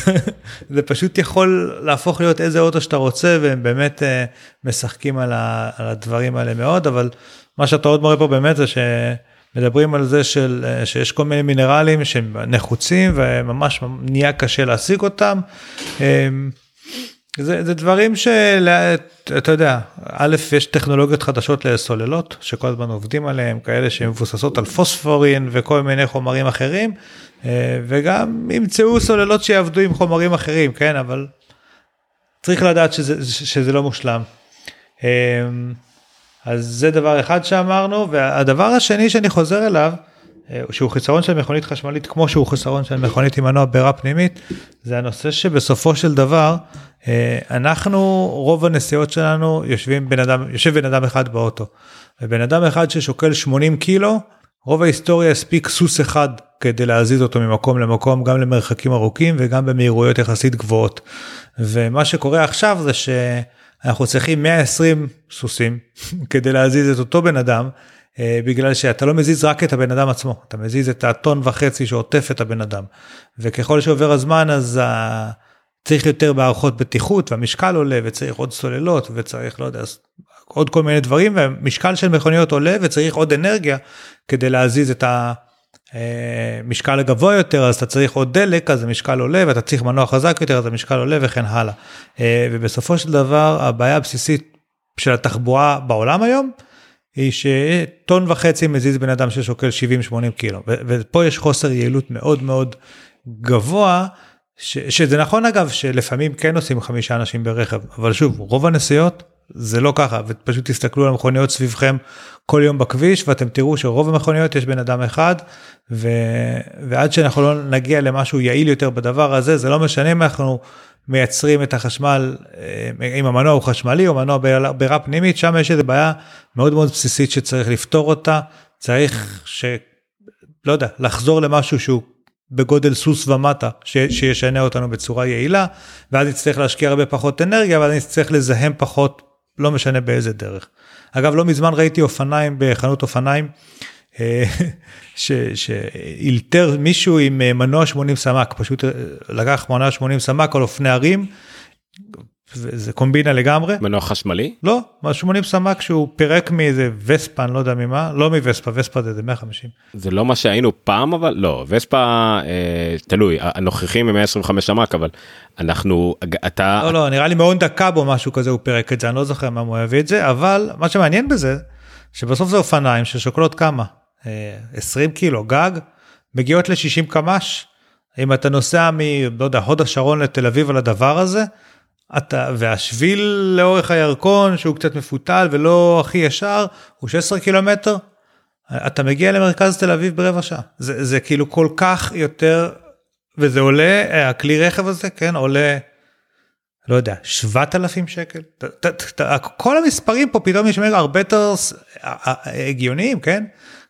זה 0.71 0.83
פשוט 0.83 1.19
יכול 1.19 1.81
להפוך 1.83 2.21
להיות 2.21 2.41
איזה 2.41 2.61
אוטו 2.61 2.81
שאתה 2.81 2.97
רוצה 2.97 3.39
והם 3.41 3.63
באמת 3.63 4.03
uh, 4.03 4.69
משחקים 4.69 5.19
על, 5.19 5.33
ה, 5.33 5.71
על 5.77 5.87
הדברים 5.87 6.37
האלה 6.37 6.55
מאוד, 6.55 6.87
אבל 6.87 7.11
מה 7.59 7.67
שאתה 7.67 7.89
עוד 7.89 8.03
מראה 8.03 8.17
פה 8.17 8.27
באמת 8.27 8.57
זה 8.57 8.67
ש... 8.67 8.79
מדברים 9.57 9.95
על 9.95 10.05
זה 10.05 10.25
של, 10.25 10.65
אה, 10.69 10.87
שיש 10.87 11.13
כל 11.13 11.25
מיני 11.25 11.43
מינרלים 11.43 12.05
שהם 12.05 12.37
נחוצים 12.47 13.13
וממש 13.15 13.81
נהיה 14.03 14.33
קשה 14.33 14.65
להשיג 14.65 15.01
אותם. 15.01 15.41
זה, 17.37 17.65
זה 17.65 17.75
דברים 17.75 18.17
שאתה 18.17 19.53
יודע, 19.53 19.79
א', 20.13 20.37
יש 20.53 20.67
טכנולוגיות 20.67 21.23
חדשות 21.23 21.65
לסוללות 21.65 22.37
שכל 22.41 22.69
הזמן 22.69 22.91
עובדים 22.91 23.27
עליהם, 23.27 23.61
כאלה 23.61 23.91
שמבוססות 23.91 24.59
על 24.59 24.65
פוספורין 24.65 25.49
וכל 25.53 25.83
מיני 25.83 26.07
חומרים 26.07 26.47
אחרים, 26.47 26.95
אה, 27.45 27.81
וגם 27.87 28.51
ימצאו 28.51 29.01
סוללות 29.01 29.43
שיעבדו 29.43 29.81
עם 29.81 29.95
חומרים 29.95 30.33
אחרים, 30.33 30.73
כן, 30.73 30.97
אבל 30.97 31.27
צריך 32.43 32.63
לדעת 32.63 32.93
שזה, 32.93 33.25
שזה 33.47 33.73
לא 33.73 33.83
מושלם. 33.83 34.23
אה, 35.05 35.09
אז 36.45 36.67
זה 36.67 36.91
דבר 36.91 37.21
אחד 37.21 37.45
שאמרנו, 37.45 38.11
והדבר 38.11 38.65
השני 38.65 39.11
שאני 39.11 39.29
חוזר 39.29 39.67
אליו, 39.67 39.93
שהוא 40.71 40.91
חיסרון 40.91 41.23
של 41.23 41.35
מכונית 41.35 41.65
חשמלית 41.65 42.07
כמו 42.07 42.29
שהוא 42.29 42.47
חיסרון 42.47 42.85
של 42.85 42.97
מכונית 42.97 43.39
עם 43.39 43.45
מנוע 43.45 43.65
בעירה 43.65 43.93
פנימית, 43.93 44.41
זה 44.83 44.99
הנושא 44.99 45.31
שבסופו 45.31 45.97
של 45.97 46.15
דבר 46.15 46.57
אה, 47.09 47.39
אנחנו 47.51 48.29
רוב 48.33 48.65
הנסיעות 48.65 49.11
שלנו 49.11 49.63
יושבים 49.67 50.09
בן 50.09 50.19
אדם 50.19 50.45
יושב 50.51 50.75
בן 50.75 50.85
אדם 50.85 51.05
אחד 51.05 51.29
באוטו 51.29 51.67
ובן 52.23 52.41
אדם 52.41 52.65
אחד 52.65 52.91
ששוקל 52.91 53.33
80 53.33 53.77
קילו 53.77 54.21
רוב 54.65 54.83
ההיסטוריה 54.83 55.31
הספיק 55.31 55.69
סוס 55.69 56.01
אחד 56.01 56.29
כדי 56.61 56.87
להזיז 56.87 57.23
אותו 57.23 57.41
ממקום 57.41 57.79
למקום 57.79 58.25
גם 58.25 58.41
למרחקים 58.41 58.93
ארוכים 58.93 59.37
וגם 59.39 59.67
במהירויות 59.67 60.19
יחסית 60.19 60.57
גבוהות. 60.57 61.01
ומה 61.59 62.05
שקורה 62.05 62.45
עכשיו 62.45 62.79
זה 62.83 62.93
אנחנו 63.85 64.07
צריכים 64.07 64.43
120 64.43 65.09
סוסים 65.31 65.79
כדי 66.31 66.53
להזיז 66.53 66.91
את 66.91 66.99
אותו 66.99 67.23
בן 67.23 67.37
אדם, 67.37 67.65
אה, 67.65 67.71
בגלל 68.21 68.75
שאתה 68.75 69.07
לא 69.07 69.15
מזיז 69.15 69.45
רק 69.45 69.65
את 69.65 69.73
הבן 69.73 69.91
אדם 69.91 70.09
עצמו, 70.09 70.43
אתה 70.49 70.57
מזיז 70.57 70.89
את 70.89 71.05
הטון 71.05 71.41
וחצי 71.45 71.87
שעוטף 71.87 72.31
את 72.31 72.41
הבן 72.41 72.61
אדם. 72.61 72.85
וככל 73.39 73.81
שעובר 73.81 74.11
הזמן 74.11 74.51
אז 74.51 74.81
ה... 74.83 75.31
צריך 75.85 76.07
יותר 76.07 76.33
מערכות 76.33 76.77
בטיחות 76.77 77.33
והמשקל 77.33 77.77
עולה 77.77 78.01
וצריך 78.05 78.37
עוד 78.37 78.53
סוללות 78.53 79.09
וצריך 79.15 79.61
לא 79.61 79.65
יודע 79.65 79.83
עוד 80.45 80.71
כל 80.71 80.83
מיני 80.83 81.01
דברים 81.01 81.37
והמשקל 81.37 81.95
של 81.95 82.09
מכוניות 82.09 82.53
עולה 82.53 82.77
וצריך 82.81 83.15
עוד 83.15 83.33
אנרגיה 83.33 83.77
כדי 84.29 84.51
להזיז 84.51 84.91
את 84.91 85.05
המשקל 85.93 86.99
הגבוה 86.99 87.35
יותר 87.35 87.65
אז 87.65 87.77
אתה 87.77 87.87
צריך 87.87 88.13
עוד 88.13 88.39
דלק 88.39 88.71
אז 88.71 88.83
המשקל 88.83 89.21
עולה 89.21 89.45
ואתה 89.47 89.61
צריך 89.61 89.83
מנוע 89.83 90.07
חזק 90.07 90.39
יותר 90.41 90.59
אז 90.59 90.67
המשקל 90.67 90.99
עולה 90.99 91.19
וכן 91.21 91.45
הלאה. 91.45 91.75
אה, 92.21 92.49
ובסופו 92.53 92.99
של 92.99 93.13
דבר 93.13 93.59
הבעיה 93.61 93.97
הבסיסית 93.97 94.57
של 95.01 95.13
התחבורה 95.13 95.81
בעולם 95.81 96.23
היום 96.23 96.51
היא 97.17 97.33
שטון 97.33 98.31
וחצי 98.31 98.67
מזיז 98.67 98.99
בן 98.99 99.09
אדם 99.09 99.31
ששוקל 99.31 99.69
70-80 100.11 100.13
קילו 100.37 100.63
ופה 100.67 101.25
יש 101.27 101.39
חוסר 101.39 101.73
יעילות 101.73 102.11
מאוד 102.11 102.43
מאוד 102.43 102.77
גבוה. 103.41 104.07
ש, 104.57 104.79
שזה 104.79 105.19
נכון 105.19 105.47
אגב 105.47 105.69
שלפעמים 105.69 106.35
כן 106.35 106.57
עושים 106.57 106.81
חמישה 106.81 107.17
אנשים 107.17 107.45
ברכב 107.45 107.81
אבל 107.99 108.13
שוב 108.13 108.41
רוב 108.41 108.67
הנסיעות 108.67 109.23
זה 109.55 109.81
לא 109.81 109.93
ככה 109.97 110.21
ופשוט 110.27 110.71
תסתכלו 110.71 111.03
על 111.03 111.09
המכוניות 111.09 111.51
סביבכם 111.51 111.97
כל 112.47 112.63
יום 112.65 112.79
בכביש 112.79 113.29
ואתם 113.29 113.49
תראו 113.49 113.77
שרוב 113.77 114.09
המכוניות 114.09 114.55
יש 114.55 114.67
בן 114.67 114.79
אדם 114.79 115.03
אחד 115.03 115.35
ו... 115.91 116.09
ועד 116.89 117.13
שאנחנו 117.13 117.43
לא 117.43 117.65
נגיע 117.65 118.01
למשהו 118.01 118.41
יעיל 118.41 118.69
יותר 118.69 118.91
בדבר 118.91 119.35
הזה 119.35 119.57
זה 119.57 119.69
לא 119.69 119.79
משנה 119.79 120.13
אם 120.13 120.23
אנחנו 120.23 120.61
מייצרים 121.09 121.63
את 121.63 121.75
החשמל 121.75 122.37
אה, 123.01 123.19
אם 123.19 123.27
המנוע 123.27 123.53
הוא 123.53 123.63
חשמלי 123.63 124.09
או 124.09 124.15
מנוע 124.15 124.39
בעירה 124.73 124.99
פנימית 124.99 125.37
שם 125.37 125.55
יש 125.61 125.71
איזה 125.71 125.83
בעיה 125.83 126.13
מאוד 126.57 126.73
מאוד 126.73 126.91
בסיסית 126.91 127.31
שצריך 127.31 127.69
לפתור 127.69 128.09
אותה 128.09 128.41
צריך 128.79 129.43
ש... 129.45 129.65
לא 130.65 130.73
יודע 130.73 130.87
לחזור 130.99 131.43
למשהו 131.43 131.81
שהוא 131.81 132.03
בגודל 132.51 132.95
סוס 132.95 133.29
ומטה 133.29 133.71
ש, 133.85 133.97
שישנה 134.11 134.61
אותנו 134.61 134.91
בצורה 134.91 135.27
יעילה 135.27 135.67
ואז 136.13 136.29
נצטרך 136.29 136.59
להשקיע 136.59 136.89
הרבה 136.89 137.07
פחות 137.07 137.43
אנרגיה 137.43 137.81
ואז 137.81 137.93
נצטרך 137.93 138.33
לזהם 138.33 138.73
פחות 138.77 139.23
לא 139.59 139.71
משנה 139.71 140.01
באיזה 140.01 140.33
דרך. 140.33 140.69
אגב 141.13 141.35
לא 141.35 141.45
מזמן 141.45 141.75
ראיתי 141.75 142.01
אופניים 142.01 142.57
בחנות 142.59 143.03
אופניים 143.03 143.49
שאילתר 145.15 146.77
מישהו 146.79 147.19
עם 147.19 147.41
אה, 147.41 147.53
מנוע 147.53 147.87
80 147.87 148.17
סמ"ק 148.17 148.55
פשוט 148.59 148.85
אה, 148.85 148.91
לקח 149.29 149.67
מנוע 149.71 149.91
80 149.91 150.21
סמ"ק 150.21 150.57
על 150.57 150.63
אופני 150.63 150.89
הרים 150.89 151.27
זה 152.55 152.93
קומבינה 152.93 153.33
לגמרי. 153.33 153.77
מנוע 153.81 154.01
חשמלי? 154.01 154.55
לא, 154.63 154.81
80 155.13 155.43
סמ"ק 155.43 155.81
שהוא 155.81 156.09
פירק 156.17 156.51
מאיזה 156.51 156.91
וספה, 157.05 157.45
אני 157.45 157.55
לא 157.55 157.59
יודע 157.59 157.75
ממה, 157.75 158.13
לא 158.15 158.31
מווספה, 158.31 158.71
וספה 158.75 159.03
זה 159.03 159.23
150. 159.23 159.71
זה 159.95 160.11
לא 160.11 160.25
מה 160.25 160.37
שהיינו 160.37 160.85
פעם 160.85 161.15
אבל 161.15 161.35
לא, 161.37 161.65
וספה 161.69 161.99
אה, 162.45 162.97
תלוי, 163.09 163.39
הנוכחים 163.41 164.09
הם 164.09 164.15
125 164.15 164.67
סמ"ק 164.67 164.95
אבל 164.95 165.09
אנחנו, 165.59 166.15
אתה... 166.47 166.81
לא, 166.85 166.93
לא, 166.93 167.09
נראה 167.09 167.29
לי 167.29 167.35
מאוד 167.35 167.65
דקה 167.65 167.91
בו 167.91 168.05
משהו 168.05 168.33
כזה 168.33 168.51
הוא 168.51 168.59
פירק 168.63 168.93
את 168.93 169.01
זה, 169.01 169.09
אני 169.09 169.17
לא 169.17 169.25
זוכר 169.25 169.51
מה 169.51 169.61
הוא 169.61 169.77
הביא 169.77 170.01
את 170.01 170.09
זה, 170.09 170.31
אבל 170.31 170.71
מה 170.79 170.89
שמעניין 170.89 171.29
בזה, 171.29 171.57
שבסוף 172.13 172.49
זה 172.49 172.57
אופניים 172.57 173.05
ששוקלות 173.05 173.55
כמה? 173.55 173.85
20 174.75 175.11
אה, 175.11 175.15
קילו 175.15 175.45
גג, 175.45 175.71
מגיעות 176.35 176.69
ל-60 176.69 177.07
קמ"ש. 177.09 177.67
אם 178.19 178.33
אתה 178.33 178.49
נוסע 178.49 178.91
מ... 178.91 178.99
לא 179.39 179.45
יודע, 179.45 179.59
הוד 179.59 179.81
השרון 179.81 180.23
לתל 180.23 180.47
אביב 180.47 180.71
על 180.71 180.77
הדבר 180.77 181.19
הזה, 181.19 181.45
אתה, 182.17 182.51
והשביל 182.57 183.21
לאורך 183.57 183.91
הירקון 183.91 184.57
שהוא 184.57 184.77
קצת 184.77 184.95
מפותל 184.95 185.49
ולא 185.51 186.03
הכי 186.05 186.19
ישר 186.19 186.67
הוא 186.99 187.09
16 187.09 187.41
קילומטר. 187.41 187.97
אתה 188.77 189.03
מגיע 189.03 189.33
למרכז 189.33 189.79
תל 189.79 189.91
אביב 189.91 190.17
ברבע 190.17 190.43
שעה 190.43 190.61
זה, 190.79 191.05
זה 191.05 191.21
כאילו 191.21 191.51
כל 191.51 191.69
כך 191.77 192.13
יותר 192.15 192.73
וזה 193.39 193.61
עולה 193.61 194.29
הכלי 194.31 194.67
רכב 194.67 194.87
הזה 194.87 195.11
כן 195.11 195.37
עולה 195.37 195.79
לא 196.89 196.95
יודע 196.95 197.15
7,000 197.23 198.09
שקל 198.09 198.41
ת, 198.59 198.65
ת, 198.65 199.21
ת, 199.21 199.41
כל 199.57 199.77
המספרים 199.77 200.29
פה 200.29 200.41
פתאום 200.41 200.67
נשמעים 200.67 200.95
הרבה 200.95 201.21
יותר 201.21 201.55
הגיוניים 202.45 203.21
כן 203.21 203.45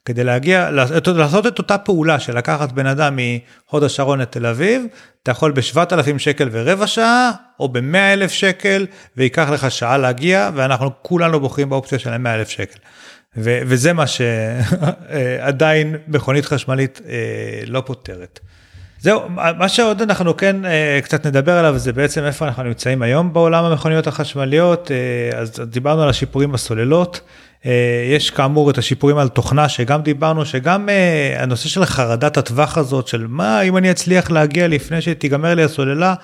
כדי 0.05 0.25
להגיע 0.25 0.71
לעשות 0.71 1.47
את 1.47 1.59
אותה 1.59 1.79
פעולה 1.79 2.21
של 2.21 2.39
לקחת 2.39 2.73
בן 2.73 2.87
אדם 2.87 3.17
מהוד 3.17 3.85
השרון 3.85 4.21
לתל 4.21 4.47
אביב 4.47 4.85
אתה 5.23 5.31
יכול 5.31 5.53
ב-7,000 5.53 6.19
שקל 6.19 6.49
ורבע 6.53 6.87
שעה 6.87 7.31
או 7.61 7.69
ב-100 7.69 7.97
אלף 7.97 8.33
שקל 8.33 8.87
וייקח 9.17 9.49
לך 9.51 9.71
שעה 9.71 9.99
להגיע 9.99 10.51
ואנחנו 10.55 10.91
כולנו 11.03 11.41
בוחרים 11.41 11.69
באופציה 11.69 11.99
של 11.99 12.17
100 12.17 12.35
אלף 12.35 12.49
שקל. 12.49 12.79
ו- 13.37 13.61
וזה 13.67 13.93
מה 13.93 14.05
שעדיין 14.07 15.97
מכונית 16.09 16.45
חשמלית 16.45 17.01
אה, 17.09 17.63
לא 17.67 17.83
פותרת. 17.87 18.41
זהו, 19.01 19.29
מה 19.29 19.69
שעוד 19.69 20.03
אנחנו 20.03 20.37
כן 20.37 20.65
אה, 20.65 21.01
קצת 21.03 21.27
נדבר 21.27 21.53
עליו 21.53 21.79
זה 21.79 21.93
בעצם 21.93 22.25
איפה 22.25 22.45
אנחנו 22.45 22.63
נמצאים 22.63 23.03
היום 23.03 23.33
בעולם 23.33 23.65
המכוניות 23.65 24.07
החשמליות, 24.07 24.91
אה, 24.91 25.39
אז 25.39 25.61
דיברנו 25.67 26.03
על 26.03 26.09
השיפורים 26.09 26.53
בסוללות, 26.53 27.21
יש 28.11 28.31
כאמור 28.31 28.71
את 28.71 28.79
השיפורים 28.79 29.19
על 29.19 29.29
תוכנה 29.29 29.69
שגם 29.69 30.03
דיברנו 30.03 30.47
שגם 30.47 30.89
אה, 30.89 31.43
הנושא 31.43 31.69
של 31.69 31.85
חרדת 31.85 32.37
הטווח 32.37 32.79
הזאת 32.79 33.09
של 33.09 33.27
מה 33.29 33.61
אם 33.61 33.77
אני 33.77 33.91
אצליח 33.91 34.31
להגיע 34.31 34.69
לפני 34.69 35.03
שתיגמר 35.03 35.55
לי 35.55 35.63
הסוללה 35.63 36.15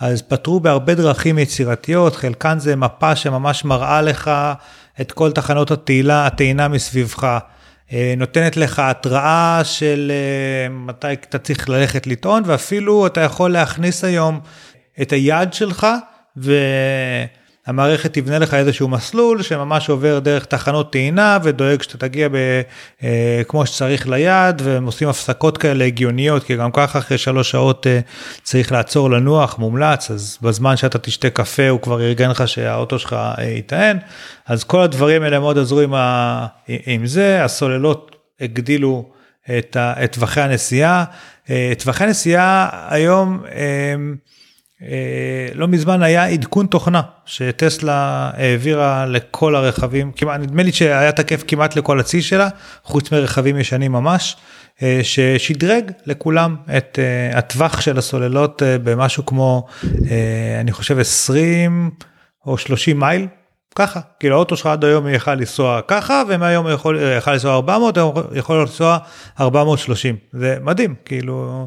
אז 0.00 0.22
פתרו 0.22 0.60
בהרבה 0.60 0.94
דרכים 0.94 1.38
יצירתיות 1.38 2.16
חלקן 2.16 2.58
זה 2.58 2.76
מפה 2.76 3.16
שממש 3.16 3.64
מראה 3.64 4.02
לך 4.02 4.30
את 5.00 5.12
כל 5.12 5.32
תחנות 5.32 5.70
התהילה 5.70 6.26
הטעינה 6.26 6.68
מסביבך. 6.68 7.38
אה, 7.92 8.14
נותנת 8.16 8.56
לך 8.56 8.78
התראה 8.78 9.60
של 9.64 10.12
מתי 10.70 11.12
אתה 11.12 11.38
צריך 11.38 11.68
ללכת 11.68 12.06
לטעון 12.06 12.42
ואפילו 12.46 13.06
אתה 13.06 13.20
יכול 13.20 13.50
להכניס 13.50 14.04
היום 14.04 14.40
את 15.02 15.12
היד 15.12 15.52
שלך. 15.52 15.86
ו... 16.36 16.52
המערכת 17.66 18.12
תבנה 18.12 18.38
לך 18.38 18.54
איזשהו 18.54 18.88
מסלול 18.88 19.42
שממש 19.42 19.88
עובר 19.88 20.18
דרך 20.18 20.44
תחנות 20.44 20.92
טעינה 20.92 21.38
ודואג 21.42 21.82
שאתה 21.82 21.98
תגיע 21.98 22.28
ב, 22.28 22.34
אה, 23.02 23.42
כמו 23.48 23.66
שצריך 23.66 24.08
ליד 24.08 24.62
והם 24.64 24.86
עושים 24.86 25.08
הפסקות 25.08 25.58
כאלה 25.58 25.84
הגיוניות 25.84 26.44
כי 26.44 26.56
גם 26.56 26.72
ככה 26.72 26.98
אחרי 26.98 27.18
שלוש 27.18 27.50
שעות 27.50 27.86
אה, 27.86 28.00
צריך 28.42 28.72
לעצור 28.72 29.10
לנוח 29.10 29.58
מומלץ 29.58 30.10
אז 30.10 30.38
בזמן 30.42 30.76
שאתה 30.76 30.98
תשתה 30.98 31.30
קפה 31.30 31.68
הוא 31.68 31.80
כבר 31.80 32.00
ארגן 32.00 32.30
לך 32.30 32.48
שהאוטו 32.48 32.98
שלך 32.98 33.12
אה, 33.12 33.44
יטען 33.44 33.98
אז 34.46 34.64
כל 34.64 34.80
הדברים 34.80 35.22
האלה 35.22 35.40
מאוד 35.40 35.58
עזרו 35.58 35.80
עם, 35.80 35.94
ה, 35.94 36.46
עם 36.68 37.06
זה 37.06 37.44
הסוללות 37.44 38.16
הגדילו 38.40 39.08
את 39.58 39.76
טווחי 40.12 40.40
הנסיעה 40.40 41.04
אה, 41.50 41.72
טווחי 41.78 42.04
הנסיעה 42.04 42.68
היום. 42.88 43.42
אה, 43.44 43.50
אה, 43.52 43.94
לא 45.54 45.68
מזמן 45.68 46.02
היה 46.02 46.24
עדכון 46.26 46.66
תוכנה 46.66 47.02
שטסלה 47.26 48.30
העבירה 48.34 49.06
לכל 49.06 49.56
הרכבים, 49.56 50.12
כמעט, 50.12 50.40
נדמה 50.40 50.62
לי 50.62 50.72
שהיה 50.72 51.12
תקף 51.12 51.44
כמעט 51.46 51.76
לכל 51.76 52.00
הצי 52.00 52.22
שלה, 52.22 52.48
חוץ 52.82 53.12
מרכבים 53.12 53.58
ישנים 53.58 53.92
ממש, 53.92 54.36
אה, 54.82 55.00
ששדרג 55.02 55.92
לכולם 56.06 56.56
את 56.76 56.98
אה, 56.98 57.38
הטווח 57.38 57.80
של 57.80 57.98
הסוללות 57.98 58.62
במשהו 58.84 59.26
כמו, 59.26 59.66
אני 60.60 60.72
חושב 60.72 60.98
20 60.98 61.90
או 62.46 62.58
30 62.58 63.00
מייל, 63.00 63.26
ככה, 63.74 64.00
כאילו 64.20 64.36
האוטו 64.36 64.56
שלך 64.56 64.66
עד 64.66 64.84
היום 64.84 65.08
יכל 65.08 65.34
לנסוע 65.34 65.80
ככה, 65.88 66.22
ומהיום 66.28 66.66
יכול, 66.68 66.98
יכל 67.18 67.32
לנסוע 67.32 67.54
400, 67.54 67.98
יכול 68.34 68.60
לנסוע 68.60 68.98
430, 69.40 70.16
זה 70.32 70.56
מדהים, 70.60 70.94
כאילו... 71.04 71.66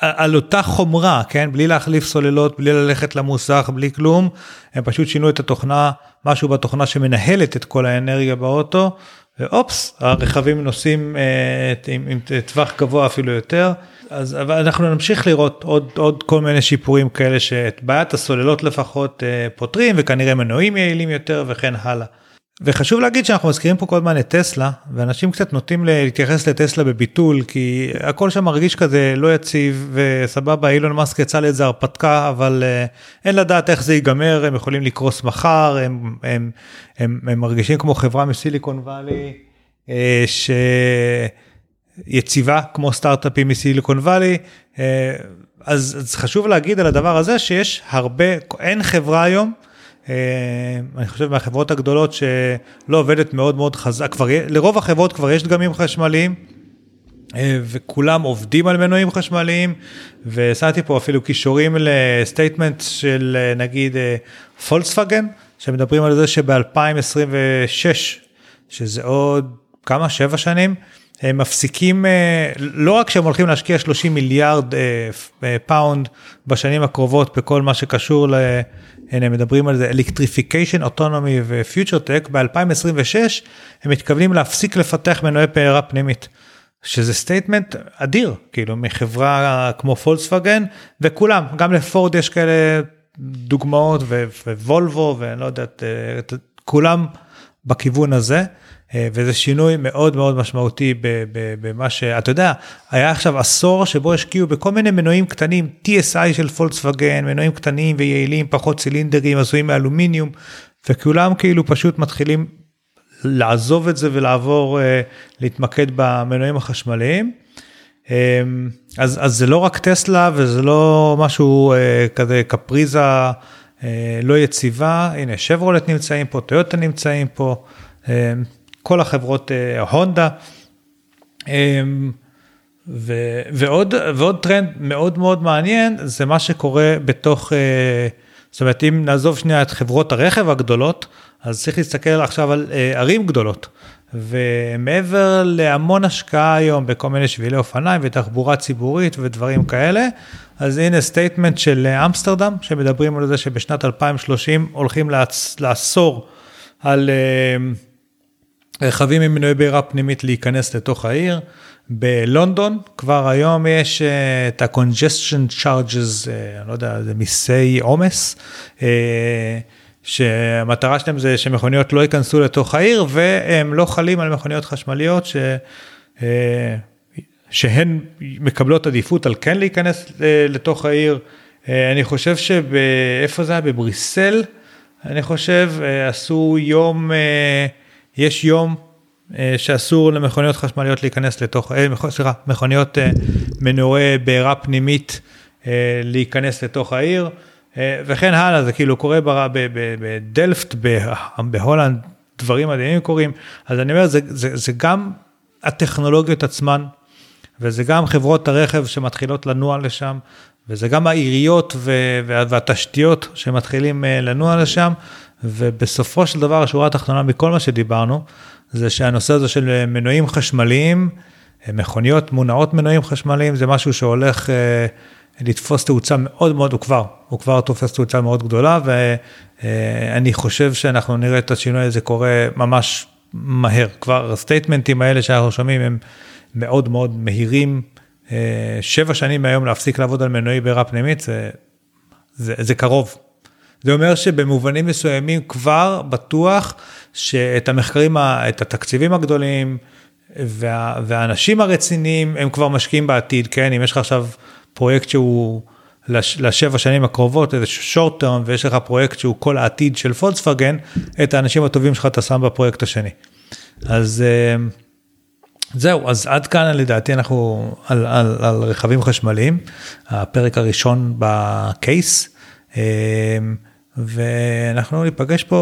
על 0.00 0.36
אותה 0.36 0.62
חומרה, 0.62 1.22
כן? 1.28 1.52
בלי 1.52 1.66
להחליף 1.66 2.04
סוללות, 2.04 2.58
בלי 2.58 2.72
ללכת 2.72 3.16
למוסך, 3.16 3.70
בלי 3.74 3.92
כלום, 3.92 4.28
הם 4.74 4.84
פשוט 4.84 5.08
שינו 5.08 5.28
את 5.28 5.40
התוכנה, 5.40 5.90
משהו 6.24 6.48
בתוכנה 6.48 6.86
שמנהלת 6.86 7.56
את 7.56 7.64
כל 7.64 7.86
האנרגיה 7.86 8.36
באוטו, 8.36 8.96
ואופס, 9.40 9.94
הרכבים 9.98 10.64
נוסעים 10.64 11.16
אה, 11.16 11.94
עם, 11.94 12.06
עם 12.08 12.20
טווח 12.46 12.72
גבוה 12.78 13.06
אפילו 13.06 13.32
יותר. 13.32 13.72
אז 14.10 14.36
אבל 14.40 14.58
אנחנו 14.58 14.94
נמשיך 14.94 15.26
לראות 15.26 15.64
עוד 15.64 15.90
עוד 15.96 16.22
כל 16.22 16.40
מיני 16.40 16.62
שיפורים 16.62 17.08
כאלה 17.08 17.40
שאת 17.40 17.80
בעיית 17.82 18.14
הסוללות 18.14 18.62
לפחות 18.62 19.22
אה, 19.22 19.48
פותרים 19.56 19.94
וכנראה 19.98 20.34
מנועים 20.34 20.76
יעילים 20.76 21.10
יותר 21.10 21.44
וכן 21.48 21.74
הלאה. 21.82 22.06
וחשוב 22.62 23.00
להגיד 23.00 23.26
שאנחנו 23.26 23.48
מזכירים 23.48 23.76
פה 23.76 23.86
כל 23.86 23.96
הזמן 23.96 24.18
את 24.18 24.28
טסלה 24.28 24.70
ואנשים 24.94 25.30
קצת 25.30 25.52
נוטים 25.52 25.84
להתייחס 25.84 26.48
לטסלה 26.48 26.84
בביטול 26.84 27.42
כי 27.42 27.90
הכל 28.00 28.30
שם 28.30 28.44
מרגיש 28.44 28.76
כזה 28.76 29.14
לא 29.16 29.34
יציב 29.34 29.90
וסבבה 29.92 30.68
אילון 30.68 30.92
מאסק 30.92 31.18
יצא 31.18 31.40
לאיזה 31.40 31.64
הרפתקה 31.64 32.28
אבל 32.28 32.62
uh, 32.62 32.66
אין 33.24 33.36
לדעת 33.36 33.70
איך 33.70 33.82
זה 33.82 33.94
ייגמר 33.94 34.44
הם 34.44 34.54
יכולים 34.54 34.82
לקרוס 34.82 35.24
מחר 35.24 35.76
הם, 35.84 36.16
הם, 36.22 36.50
הם, 36.98 37.20
הם 37.26 37.40
מרגישים 37.40 37.78
כמו 37.78 37.94
חברה 37.94 38.24
מסיליקון 38.24 38.78
וואלי 38.78 39.32
uh, 39.86 39.90
שיציבה 42.06 42.60
כמו 42.74 42.92
סטארט-אפים 42.92 43.48
מסיליקון 43.48 43.98
וואלי 43.98 44.38
uh, 44.74 44.78
אז, 45.64 45.96
אז 45.98 46.14
חשוב 46.14 46.46
להגיד 46.46 46.80
על 46.80 46.86
הדבר 46.86 47.16
הזה 47.16 47.38
שיש 47.38 47.82
הרבה 47.90 48.24
אין 48.60 48.82
חברה 48.82 49.22
היום. 49.22 49.52
אני 50.08 51.08
חושב 51.08 51.30
מהחברות 51.30 51.70
הגדולות 51.70 52.12
שלא 52.12 52.96
עובדת 52.96 53.34
מאוד 53.34 53.56
מאוד 53.56 53.76
חזק, 53.76 54.12
כבר 54.12 54.26
לרוב 54.48 54.78
החברות 54.78 55.12
כבר 55.12 55.30
יש 55.30 55.42
דגמים 55.42 55.74
חשמליים. 55.74 56.34
וכולם 57.64 58.22
עובדים 58.22 58.66
על 58.66 58.76
מנועים 58.76 59.10
חשמליים 59.10 59.74
ושמתי 60.26 60.82
פה 60.82 60.96
אפילו 60.96 61.22
קישורים 61.22 61.76
ל-statement 61.78 62.80
של 62.80 63.36
נגיד 63.56 63.96
פולקסווגן 64.68 65.26
שמדברים 65.58 66.02
על 66.02 66.14
זה 66.14 66.26
שב-2026 66.26 67.86
שזה 68.68 69.02
עוד 69.02 69.56
כמה 69.86 70.08
שבע 70.08 70.36
שנים 70.36 70.74
הם 71.20 71.38
מפסיקים 71.38 72.06
אה, 72.06 72.52
לא 72.58 72.92
רק 72.92 73.10
שהם 73.10 73.24
הולכים 73.24 73.46
להשקיע 73.46 73.78
30 73.78 74.14
מיליארד 74.14 74.74
אה, 74.74 74.80
אה, 75.44 75.56
פאונד 75.66 76.08
בשנים 76.46 76.82
הקרובות 76.82 77.38
בכל 77.38 77.62
מה 77.62 77.74
שקשור 77.74 78.28
ל... 78.28 78.34
הנה 79.10 79.28
מדברים 79.28 79.68
על 79.68 79.76
זה 79.76 79.90
electrification 79.90 80.82
אוטונומי 80.82 81.40
ו-future 81.46 81.98
tech 81.98 82.28
ב-2026 82.32 83.16
הם 83.82 83.90
מתכוונים 83.90 84.32
להפסיק 84.32 84.76
לפתח 84.76 85.22
מנועי 85.22 85.46
בעירה 85.46 85.82
פנימית. 85.82 86.28
שזה 86.82 87.14
statement 87.14 87.76
אדיר 87.96 88.34
כאילו 88.52 88.76
מחברה 88.76 89.70
כמו 89.78 89.96
פולקסווגן 89.96 90.64
וכולם 91.00 91.44
גם 91.56 91.72
לפורד 91.72 92.14
יש 92.14 92.28
כאלה 92.28 92.80
דוגמאות 93.18 94.02
ווולבו 94.46 95.16
ואני 95.18 95.40
לא 95.40 95.44
יודעת 95.44 95.82
כולם 96.64 97.06
בכיוון 97.64 98.12
הזה. 98.12 98.44
אה, 98.94 99.08
וזה 99.12 99.32
שינוי 99.32 99.76
מאוד 99.76 100.16
מאוד 100.16 100.36
משמעותי 100.36 100.94
במה 101.60 101.90
שאתה 101.90 102.30
יודע 102.30 102.52
היה 102.90 103.10
עכשיו 103.10 103.38
עשור 103.38 103.86
שבו 103.86 104.12
השקיעו 104.12 104.46
בכל 104.46 104.72
מיני 104.72 104.90
מנועים 104.90 105.26
קטנים 105.26 105.68
TSI 105.88 106.32
של 106.32 106.48
פולקסווגן 106.48 107.24
מנועים 107.24 107.52
קטנים 107.52 107.96
ויעילים 107.98 108.46
פחות 108.50 108.80
צילינדרים 108.80 109.38
עשויים 109.38 109.66
מאלומיניום 109.66 110.30
וכולם 110.88 111.34
כאילו 111.34 111.66
פשוט 111.66 111.98
מתחילים 111.98 112.46
לעזוב 113.24 113.88
את 113.88 113.96
זה 113.96 114.08
ולעבור 114.12 114.80
אה, 114.80 115.00
להתמקד 115.40 115.86
במנועים 115.96 116.56
החשמליים. 116.56 117.32
אה, 118.10 118.42
אז, 118.98 119.18
אז 119.22 119.36
זה 119.36 119.46
לא 119.46 119.56
רק 119.56 119.78
טסלה 119.78 120.30
וזה 120.34 120.62
לא 120.62 121.16
משהו 121.18 121.74
כזה 122.14 122.42
קפריזה 122.46 123.00
לא 124.22 124.38
יציבה 124.38 125.12
הנה 125.14 125.36
שברולט 125.36 125.88
נמצאים 125.88 126.26
פה 126.26 126.40
טויוטה 126.40 126.76
נמצאים 126.76 127.26
פה. 127.34 127.64
כל 128.82 129.00
החברות 129.00 129.52
אה, 129.52 129.80
הונדה. 129.80 130.28
אמ, 131.48 132.12
ו, 132.88 133.14
ועוד, 133.52 133.94
ועוד 134.14 134.42
טרנד 134.42 134.68
מאוד 134.80 135.18
מאוד 135.18 135.42
מעניין 135.42 135.96
זה 136.02 136.26
מה 136.26 136.38
שקורה 136.38 136.96
בתוך, 137.04 137.52
אה, 137.52 138.08
זאת 138.50 138.60
אומרת 138.60 138.84
אם 138.84 139.04
נעזוב 139.04 139.38
שנייה 139.38 139.62
את 139.62 139.70
חברות 139.70 140.12
הרכב 140.12 140.50
הגדולות, 140.50 141.06
אז 141.42 141.62
צריך 141.62 141.78
להסתכל 141.78 142.10
עכשיו 142.10 142.52
על 142.52 142.66
אה, 142.72 142.92
ערים 142.94 143.26
גדולות. 143.26 143.68
ומעבר 144.14 145.42
להמון 145.44 146.04
השקעה 146.04 146.54
היום 146.54 146.86
בכל 146.86 147.10
מיני 147.10 147.28
שבילי 147.28 147.56
אופניים 147.56 148.00
ותחבורה 148.04 148.56
ציבורית 148.56 149.16
ודברים 149.18 149.64
כאלה, 149.64 150.06
אז 150.58 150.78
הנה 150.78 151.00
statement 151.00 151.58
של 151.58 151.86
אמסטרדם 151.86 152.56
שמדברים 152.62 153.16
על 153.16 153.26
זה 153.26 153.36
שבשנת 153.36 153.84
2030 153.84 154.66
הולכים 154.72 155.10
לאסור 155.60 156.26
על 156.80 157.10
רכבים 158.82 159.22
עם 159.22 159.34
מנועי 159.34 159.54
בעירה 159.54 159.82
פנימית 159.82 160.24
להיכנס 160.24 160.74
לתוך 160.74 161.04
העיר. 161.04 161.40
בלונדון 161.90 162.78
כבר 162.96 163.28
היום 163.28 163.66
יש 163.66 164.02
אה, 164.02 164.48
את 164.48 164.62
ה-congestion 164.62 165.62
charges, 165.62 166.30
אה, 166.30 166.60
אני 166.60 166.68
לא 166.68 166.72
יודע, 166.72 167.02
זה 167.02 167.14
מיסי 167.14 167.78
עומס, 167.80 168.36
אה, 168.82 169.58
שהמטרה 170.02 170.98
שלהם 170.98 171.18
זה 171.18 171.38
שמכוניות 171.38 171.92
לא 171.92 172.00
ייכנסו 172.00 172.40
לתוך 172.40 172.74
העיר 172.74 173.06
והם 173.08 173.74
לא 173.74 173.84
חלים 173.84 174.20
על 174.20 174.28
מכוניות 174.32 174.64
חשמליות 174.64 175.26
ש... 175.26 175.36
שהן 177.50 178.00
מקבלות 178.20 178.86
עדיפות 178.86 179.26
על 179.26 179.34
כן 179.40 179.58
להיכנס 179.58 180.12
לתוך 180.48 180.84
העיר. 180.84 181.18
אני 181.68 182.04
חושב 182.04 182.36
שבאיפה 182.36 183.44
זה 183.44 183.52
היה? 183.52 183.60
בבריסל, 183.60 184.44
אני 185.04 185.22
חושב, 185.22 185.72
עשו 186.08 186.56
יום... 186.60 187.10
יש 188.20 188.44
יום 188.44 188.74
אה, 189.38 189.54
שאסור 189.58 190.12
למכוניות 190.12 190.56
חשמליות 190.56 191.02
להיכנס 191.02 191.42
לתוך, 191.42 191.72
אה, 191.72 191.86
סליחה, 192.10 192.32
מכוניות 192.46 192.98
אה, 192.98 193.10
מנועי 193.60 194.18
בעירה 194.18 194.54
פנימית 194.54 195.20
להיכנס 196.04 196.64
לתוך 196.64 196.92
העיר, 196.92 197.30
וכן 197.76 198.34
הלאה, 198.34 198.64
זה 198.64 198.72
כאילו 198.72 198.96
קורה 198.96 199.18
בדלפט, 200.00 200.74
בהולנד, 201.38 201.98
דברים 202.38 202.68
מדהימים 202.68 203.00
קורים, 203.00 203.32
אז 203.66 203.78
אני 203.78 203.92
אומר, 203.92 204.06
זה, 204.06 204.20
זה, 204.24 204.56
זה 204.56 204.72
גם 204.76 205.10
הטכנולוגיות 205.62 206.42
עצמן, 206.42 206.84
וזה 207.60 207.84
גם 207.84 208.06
חברות 208.06 208.48
הרכב 208.48 208.86
שמתחילות 208.86 209.46
לנוע 209.46 209.78
לשם, 209.78 210.18
וזה 210.68 210.88
גם 210.88 211.06
העיריות 211.06 211.76
והתשתיות 212.26 213.28
שמתחילים 213.34 214.04
לנוע 214.22 214.56
לשם, 214.62 214.92
ובסופו 215.44 216.26
של 216.26 216.40
דבר 216.40 216.62
השורה 216.62 216.86
התחתונה 216.86 217.22
מכל 217.22 217.50
מה 217.50 217.60
שדיברנו, 217.60 218.24
זה 218.70 218.90
שהנושא 218.90 219.34
הזה 219.34 219.48
של 219.48 219.86
מנועים 219.86 220.26
חשמליים, 220.26 221.08
מכוניות 221.72 222.32
מונעות 222.32 222.74
מנועים 222.74 223.02
חשמליים, 223.02 223.56
זה 223.56 223.66
משהו 223.66 223.92
שהולך 223.92 224.50
אה, 224.50 224.86
לתפוס 225.40 225.84
תאוצה 225.84 226.16
מאוד 226.18 226.56
מאוד, 226.56 226.72
הוא 226.72 226.80
כבר, 226.80 227.04
הוא 227.28 227.38
כבר 227.38 227.60
תופס 227.60 227.92
תאוצה 227.92 228.20
מאוד 228.20 228.42
גדולה, 228.42 228.80
ואני 228.84 230.32
חושב 230.32 230.74
שאנחנו 230.74 231.16
נראה 231.16 231.38
את 231.38 231.50
השינוי 231.50 231.82
הזה 231.82 232.00
קורה 232.00 232.48
ממש 232.56 233.06
מהר. 233.32 233.88
כבר 234.00 234.32
הסטייטמנטים 234.32 235.02
האלה 235.02 235.22
שאנחנו 235.22 235.52
שומעים 235.52 235.80
הם 235.80 235.98
מאוד 236.54 236.88
מאוד 236.88 237.16
מהירים. 237.18 237.82
אה, 238.32 238.78
שבע 238.80 239.14
שנים 239.14 239.42
מהיום 239.42 239.64
להפסיק 239.64 239.98
לעבוד 239.98 240.22
על 240.22 240.28
מנועי 240.28 240.60
בעירה 240.60 240.84
פנימית, 240.84 241.20
זה, 241.20 241.50
זה, 242.34 242.54
זה 242.58 242.74
קרוב, 242.74 243.14
זה 243.82 243.92
אומר 243.92 244.14
שבמובנים 244.14 244.86
מסוימים 244.86 245.40
כבר 245.48 246.02
בטוח 246.08 246.74
שאת 247.12 247.68
המחקרים, 247.68 248.16
את 248.18 248.62
התקציבים 248.62 249.12
הגדולים 249.12 249.78
וה, 250.36 251.00
והאנשים 251.06 251.60
הרציניים 251.60 252.36
הם 252.38 252.50
כבר 252.50 252.68
משקיעים 252.68 253.06
בעתיד, 253.06 253.46
כן? 253.46 253.72
אם 253.72 253.82
יש 253.82 253.90
לך 253.92 253.96
עכשיו 253.96 254.26
פרויקט 254.74 255.08
שהוא 255.08 255.62
לש, 256.08 256.40
לשבע 256.40 256.78
שנים 256.78 257.04
הקרובות, 257.04 257.54
איזה 257.54 257.66
שורט 257.66 258.20
טרם, 258.20 258.42
ויש 258.46 258.64
לך 258.64 258.74
פרויקט 258.74 259.18
שהוא 259.18 259.36
כל 259.38 259.58
העתיד 259.58 259.96
של 259.96 260.12
פולקסווגן, 260.12 260.76
את 261.22 261.34
האנשים 261.34 261.64
הטובים 261.64 261.94
שלך 261.94 262.06
אתה 262.06 262.22
שם 262.22 262.40
בפרויקט 262.44 262.82
השני. 262.82 263.10
אז 263.86 264.24
אה, 264.26 264.56
זהו, 265.74 266.08
אז 266.08 266.26
עד 266.26 266.46
כאן 266.46 266.76
לדעתי 266.76 267.14
אנחנו 267.14 267.70
על, 267.88 268.06
על, 268.06 268.36
על 268.40 268.62
רכבים 268.62 269.02
חשמליים, 269.02 269.58
הפרק 270.08 270.58
הראשון 270.58 271.14
בקייס. 271.18 272.28
אה, 272.76 273.38
ואנחנו 273.96 275.04
ניפגש 275.04 275.44
פה 275.44 275.56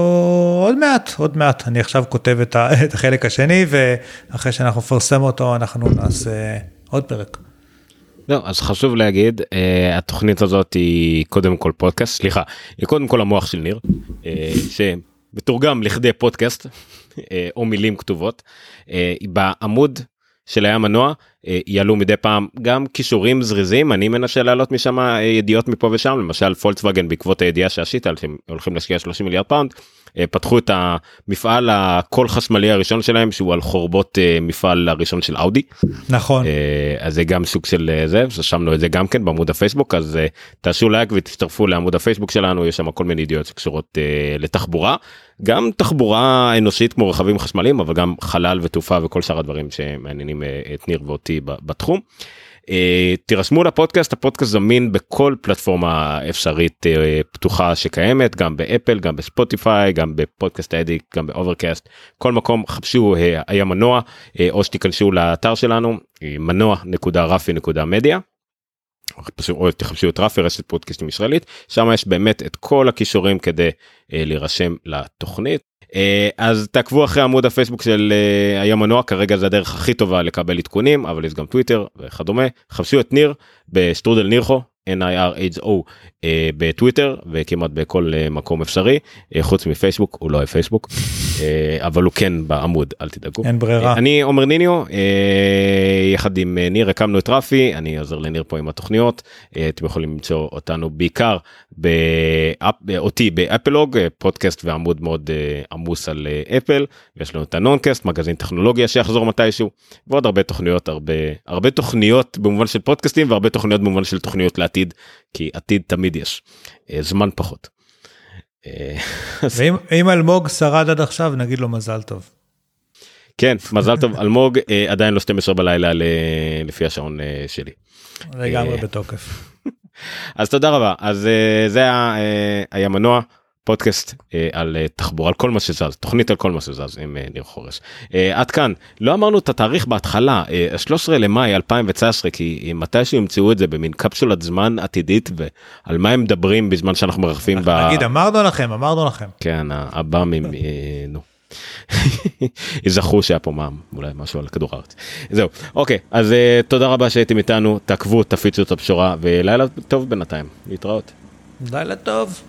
עוד 0.66 0.78
מעט, 0.78 1.10
עוד 1.18 1.36
מעט. 1.36 1.68
אני 1.68 1.80
עכשיו 1.80 2.04
כותב 2.08 2.38
את, 2.42 2.56
החלק 2.94 3.24
השני, 3.24 3.66
ואחרי 3.68 4.52
שאנחנו 4.52 4.80
נפרסם 4.80 5.22
אותו, 5.22 5.56
אנחנו 5.56 5.88
נעשה 5.88 6.58
עוד 6.90 7.04
פרק. 7.04 7.38
לא, 8.28 8.42
אז 8.44 8.60
חשוב 8.60 8.96
להגיד, 8.96 9.40
uh, 9.40 9.44
התוכנית 9.92 10.42
הזאת 10.42 10.74
היא 10.74 11.24
קודם 11.28 11.56
כל 11.56 11.72
פודקאסט, 11.76 12.16
סליחה, 12.16 12.42
היא 12.78 12.86
קודם 12.86 13.08
כל 13.08 13.20
המוח 13.20 13.46
של 13.46 13.58
ניר, 13.58 13.78
uh, 14.22 14.26
שמתורגם 14.70 15.82
לכדי 15.82 16.12
פודקאסט, 16.12 16.66
uh, 16.66 17.20
או 17.56 17.64
מילים 17.64 17.96
כתובות, 17.96 18.42
בעמוד 19.28 20.00
של 20.48 20.66
היה 20.66 20.82
מנוע 20.82 21.08
אה, 21.08 21.14
יעלו 21.66 21.96
מדי 21.96 22.16
פעם 22.16 22.46
גם 22.62 22.86
קישורים 22.86 23.42
זריזים 23.42 23.92
אני 23.92 24.08
מנסה 24.08 24.42
להעלות 24.42 24.72
משם 24.72 24.98
אה, 24.98 25.22
ידיעות 25.22 25.68
מפה 25.68 25.90
ושם 25.92 26.18
למשל 26.18 26.54
פולקסווגן 26.54 27.08
בעקבות 27.08 27.42
הידיעה 27.42 27.68
שעשית 27.68 28.06
שהם 28.20 28.36
הולכים 28.48 28.74
להשקיע 28.74 28.98
30 28.98 29.26
מיליארד 29.26 29.46
פאונד 29.46 29.74
אה, 30.18 30.26
פתחו 30.26 30.58
את 30.58 30.70
המפעל 30.74 31.70
הכל 31.72 32.28
חשמלי 32.28 32.70
הראשון 32.70 33.02
שלהם 33.02 33.32
שהוא 33.32 33.52
על 33.52 33.60
חורבות 33.60 34.18
מפעל 34.40 34.88
הראשון 34.88 35.22
של 35.22 35.36
אאודי. 35.36 35.62
נכון. 36.08 36.46
אז 36.98 37.14
זה 37.14 37.24
גם 37.24 37.44
סוג 37.44 37.66
של 37.66 37.90
זה 38.06 38.24
רשמנו 38.38 38.74
את 38.74 38.80
זה 38.80 38.88
גם 38.88 39.06
כן 39.06 39.24
בעמוד 39.24 39.50
הפייסבוק 39.50 39.94
אז 39.94 40.18
תעשו 40.60 40.88
לייק 40.88 41.12
ותצטרפו 41.12 41.66
לעמוד 41.66 41.94
הפייסבוק 41.94 42.30
שלנו 42.30 42.66
יש 42.66 42.76
שם 42.76 42.90
כל 42.90 43.04
מיני 43.04 43.22
ידיעות 43.22 43.46
שקשורות 43.46 43.98
לתחבורה 44.38 44.96
גם 45.42 45.70
תחבורה 45.76 46.54
אנושית 46.58 46.92
כמו 46.92 47.10
רכבים 47.10 47.38
חשמליים 47.38 47.80
אבל 47.80 47.94
גם 47.94 48.14
חלל 48.20 48.58
ותעופה 48.62 48.98
וכל 49.04 49.22
שאר 49.22 49.38
הדברים 49.38 49.70
שמעניינים 49.70 50.42
את 50.74 50.88
ניר 50.88 51.00
ואותי 51.06 51.40
בתחום. 51.44 52.00
Uh, 52.68 52.70
תירשמו 53.26 53.64
לפודקאסט 53.64 54.12
הפודקאסט 54.12 54.52
זמין 54.52 54.92
בכל 54.92 55.34
פלטפורמה 55.40 56.20
אפשרית 56.28 56.86
uh, 56.86 57.26
פתוחה 57.32 57.74
שקיימת 57.74 58.36
גם 58.36 58.56
באפל 58.56 58.98
גם 58.98 59.16
בספוטיפיי 59.16 59.92
גם 59.92 60.16
ב-Podcast 60.16 60.74
Addict 60.74 61.02
גם 61.16 61.26
ב-Overcast 61.26 61.88
כל 62.18 62.32
מקום 62.32 62.64
חפשו 62.68 63.14
היה 63.46 63.64
מנוע 63.64 64.00
או 64.50 64.64
שתיכנסו 64.64 65.12
לאתר 65.12 65.54
שלנו 65.54 65.96
מנוע 66.38 66.76
נקודה 66.84 67.24
רפי 67.24 67.52
נקודה 67.52 67.84
מדיה. 67.84 68.18
או 69.50 69.70
תחפשו 69.72 70.08
את 70.08 70.20
רפי 70.20 70.40
רשת 70.40 70.64
פודקאסטים 70.66 71.08
ישראלית 71.08 71.46
שם 71.68 71.90
יש 71.94 72.08
באמת 72.08 72.42
את 72.42 72.56
כל 72.56 72.88
הכישורים 72.88 73.38
כדי 73.38 73.70
אה, 74.12 74.24
להירשם 74.24 74.74
לתוכנית. 74.86 75.60
אה, 75.94 76.28
אז 76.38 76.68
תעקבו 76.72 77.04
אחרי 77.04 77.22
עמוד 77.22 77.46
הפייסבוק 77.46 77.82
של 77.82 78.12
אה, 78.12 78.60
היה 78.62 78.76
מנוע 78.76 79.02
כרגע 79.02 79.36
זה 79.36 79.46
הדרך 79.46 79.74
הכי 79.74 79.94
טובה 79.94 80.22
לקבל 80.22 80.58
עדכונים 80.58 81.06
אבל 81.06 81.24
יש 81.24 81.34
גם 81.34 81.46
טוויטר 81.46 81.86
וכדומה 81.96 82.46
חפשו 82.72 83.00
את 83.00 83.12
ניר 83.12 83.34
בשטרודל 83.68 84.26
נירחו 84.26 84.62
NIRHO 85.00 85.82
אה, 86.24 86.50
בטוויטר 86.56 87.16
וכמעט 87.32 87.70
בכל 87.70 88.12
אה, 88.14 88.30
מקום 88.30 88.62
אפשרי. 88.62 88.98
אה, 89.36 89.42
חוץ 89.42 89.66
מפייסבוק 89.66 90.16
הוא 90.20 90.30
לא 90.30 90.44
פייסבוק. 90.46 90.88
אה, 91.42 91.86
אבל 91.86 92.02
הוא 92.02 92.12
כן 92.12 92.32
בעמוד 92.46 92.94
אל 93.02 93.08
תדאגו. 93.08 93.42
אין 93.44 93.58
ברירה. 93.58 93.92
אה, 93.92 93.98
אני 93.98 94.22
עומר 94.22 94.44
ניניו 94.44 94.84
אה, 94.90 96.10
יחד 96.14 96.38
עם 96.38 96.58
אה, 96.58 96.68
ניר 96.68 96.90
הקמנו 96.90 97.18
את 97.18 97.28
רפי. 97.28 97.74
אני 97.74 97.98
עוזר 97.98 98.18
לניר 98.18 98.44
פה 98.48 98.58
עם 98.58 98.68
התוכניות. 98.68 99.22
אה, 99.56 99.68
אתם 99.68 99.86
יכולים 99.86 100.12
למצוא 100.12 100.48
אותנו 100.52 100.90
בעיקר 100.90 101.36
באפ, 101.72 102.74
אותי 102.98 103.30
באפלוג 103.30 103.96
אה, 103.96 104.06
פודקאסט 104.18 104.64
ועמוד 104.64 105.02
מאוד 105.02 105.30
אה, 105.32 105.62
עמוס 105.72 106.08
על 106.08 106.26
אה, 106.30 106.56
אפל. 106.56 106.86
יש 107.20 107.34
לנו 107.34 107.44
את 107.44 107.54
הנונקאסט 107.54 108.04
מגזין 108.04 108.34
טכנולוגיה 108.34 108.88
שיחזור 108.88 109.26
מתישהו. 109.26 109.70
ועוד 110.06 110.26
הרבה 110.26 110.42
תוכניות 110.42 110.88
הרבה 110.88 111.12
הרבה 111.46 111.70
תוכניות 111.70 112.38
במובן 112.38 112.66
של 112.66 112.78
פודקאסטים 112.78 113.30
והרבה 113.30 113.50
תוכניות 113.50 113.80
במובן 113.80 114.04
של 114.04 114.18
תוכניות 114.18 114.58
לעתיד 114.58 114.77
כי 115.34 115.50
עתיד 115.52 115.82
תמיד 115.86 116.16
יש 116.16 116.42
אה, 116.92 117.02
זמן 117.02 117.28
פחות. 117.34 117.68
אה, 118.66 118.96
ואם 119.56 119.76
אם 119.92 120.10
אלמוג 120.10 120.48
שרד 120.48 120.90
עד 120.90 121.00
עכשיו 121.00 121.32
נגיד 121.36 121.58
לו 121.58 121.68
מזל 121.68 122.02
טוב. 122.02 122.30
כן 123.38 123.56
מזל 123.72 123.96
טוב 123.96 124.16
אלמוג 124.20 124.58
אה, 124.70 124.86
עדיין 124.88 125.14
לא 125.14 125.20
12 125.20 125.54
בלילה 125.54 125.92
לפי 126.64 126.86
השעון 126.86 127.18
שלי. 127.46 127.72
לגמרי 128.34 128.76
בתוקף. 128.76 129.54
אז 130.36 130.48
תודה 130.48 130.70
רבה 130.70 130.94
אז 130.98 131.28
זה 131.68 131.82
היה 132.70 132.88
מנוע 132.88 133.20
פודקאסט 133.68 134.14
אה, 134.34 134.48
על 134.52 134.76
אה, 134.76 134.86
תחבורה 134.96 135.28
על 135.28 135.34
כל 135.34 135.50
מה 135.50 135.60
שזז 135.60 135.96
תוכנית 136.00 136.30
על 136.30 136.36
כל 136.36 136.52
מה 136.52 136.60
שזז 136.60 136.98
עם 137.00 137.16
אה, 137.16 137.26
ניר 137.34 137.42
חורש. 137.42 137.80
אה, 138.14 138.40
עד 138.40 138.50
כאן 138.50 138.72
לא 139.00 139.14
אמרנו 139.14 139.38
את 139.38 139.48
התאריך 139.48 139.86
בהתחלה 139.86 140.44
אה, 140.50 140.78
13 140.78 141.18
למאי 141.18 141.54
2019 141.54 142.30
כי 142.30 142.72
מתישהו 142.74 143.18
ימצאו 143.18 143.52
את 143.52 143.58
זה 143.58 143.66
במין 143.66 143.92
קפסולת 143.92 144.42
זמן 144.42 144.78
עתידית 144.78 145.30
ועל 145.36 145.98
מה 145.98 146.10
הם 146.10 146.22
מדברים 146.22 146.70
בזמן 146.70 146.94
שאנחנו 146.94 147.22
מרחפים 147.22 147.58
ב... 147.64 147.70
נגיד 147.70 148.02
אמרנו 148.02 148.42
לכם 148.42 148.72
אמרנו 148.72 149.06
לכם. 149.06 149.26
כן 149.40 149.66
הבאמים 149.70 150.44
אה, 150.44 150.50
נו. 151.08 151.20
יזכרו 152.86 153.22
שהיה 153.22 153.38
פה 153.38 153.50
מע"מ 153.50 153.76
אולי 153.96 154.10
משהו 154.14 154.40
על 154.40 154.48
כדור 154.48 154.68
הארץ 154.72 154.94
זהו 155.30 155.48
אוקיי 155.74 155.98
אז 156.10 156.30
uh, 156.30 156.66
תודה 156.68 156.86
רבה 156.86 157.10
שהייתם 157.10 157.38
איתנו 157.38 157.78
תעקבו 157.86 158.22
תפיצו 158.22 158.62
את 158.62 158.72
הבשורה 158.72 159.16
ולילה 159.20 159.64
טוב 159.88 160.10
בינתיים 160.10 160.48
להתראות. 160.66 161.12
לילה 161.72 161.96
טוב. 161.96 162.40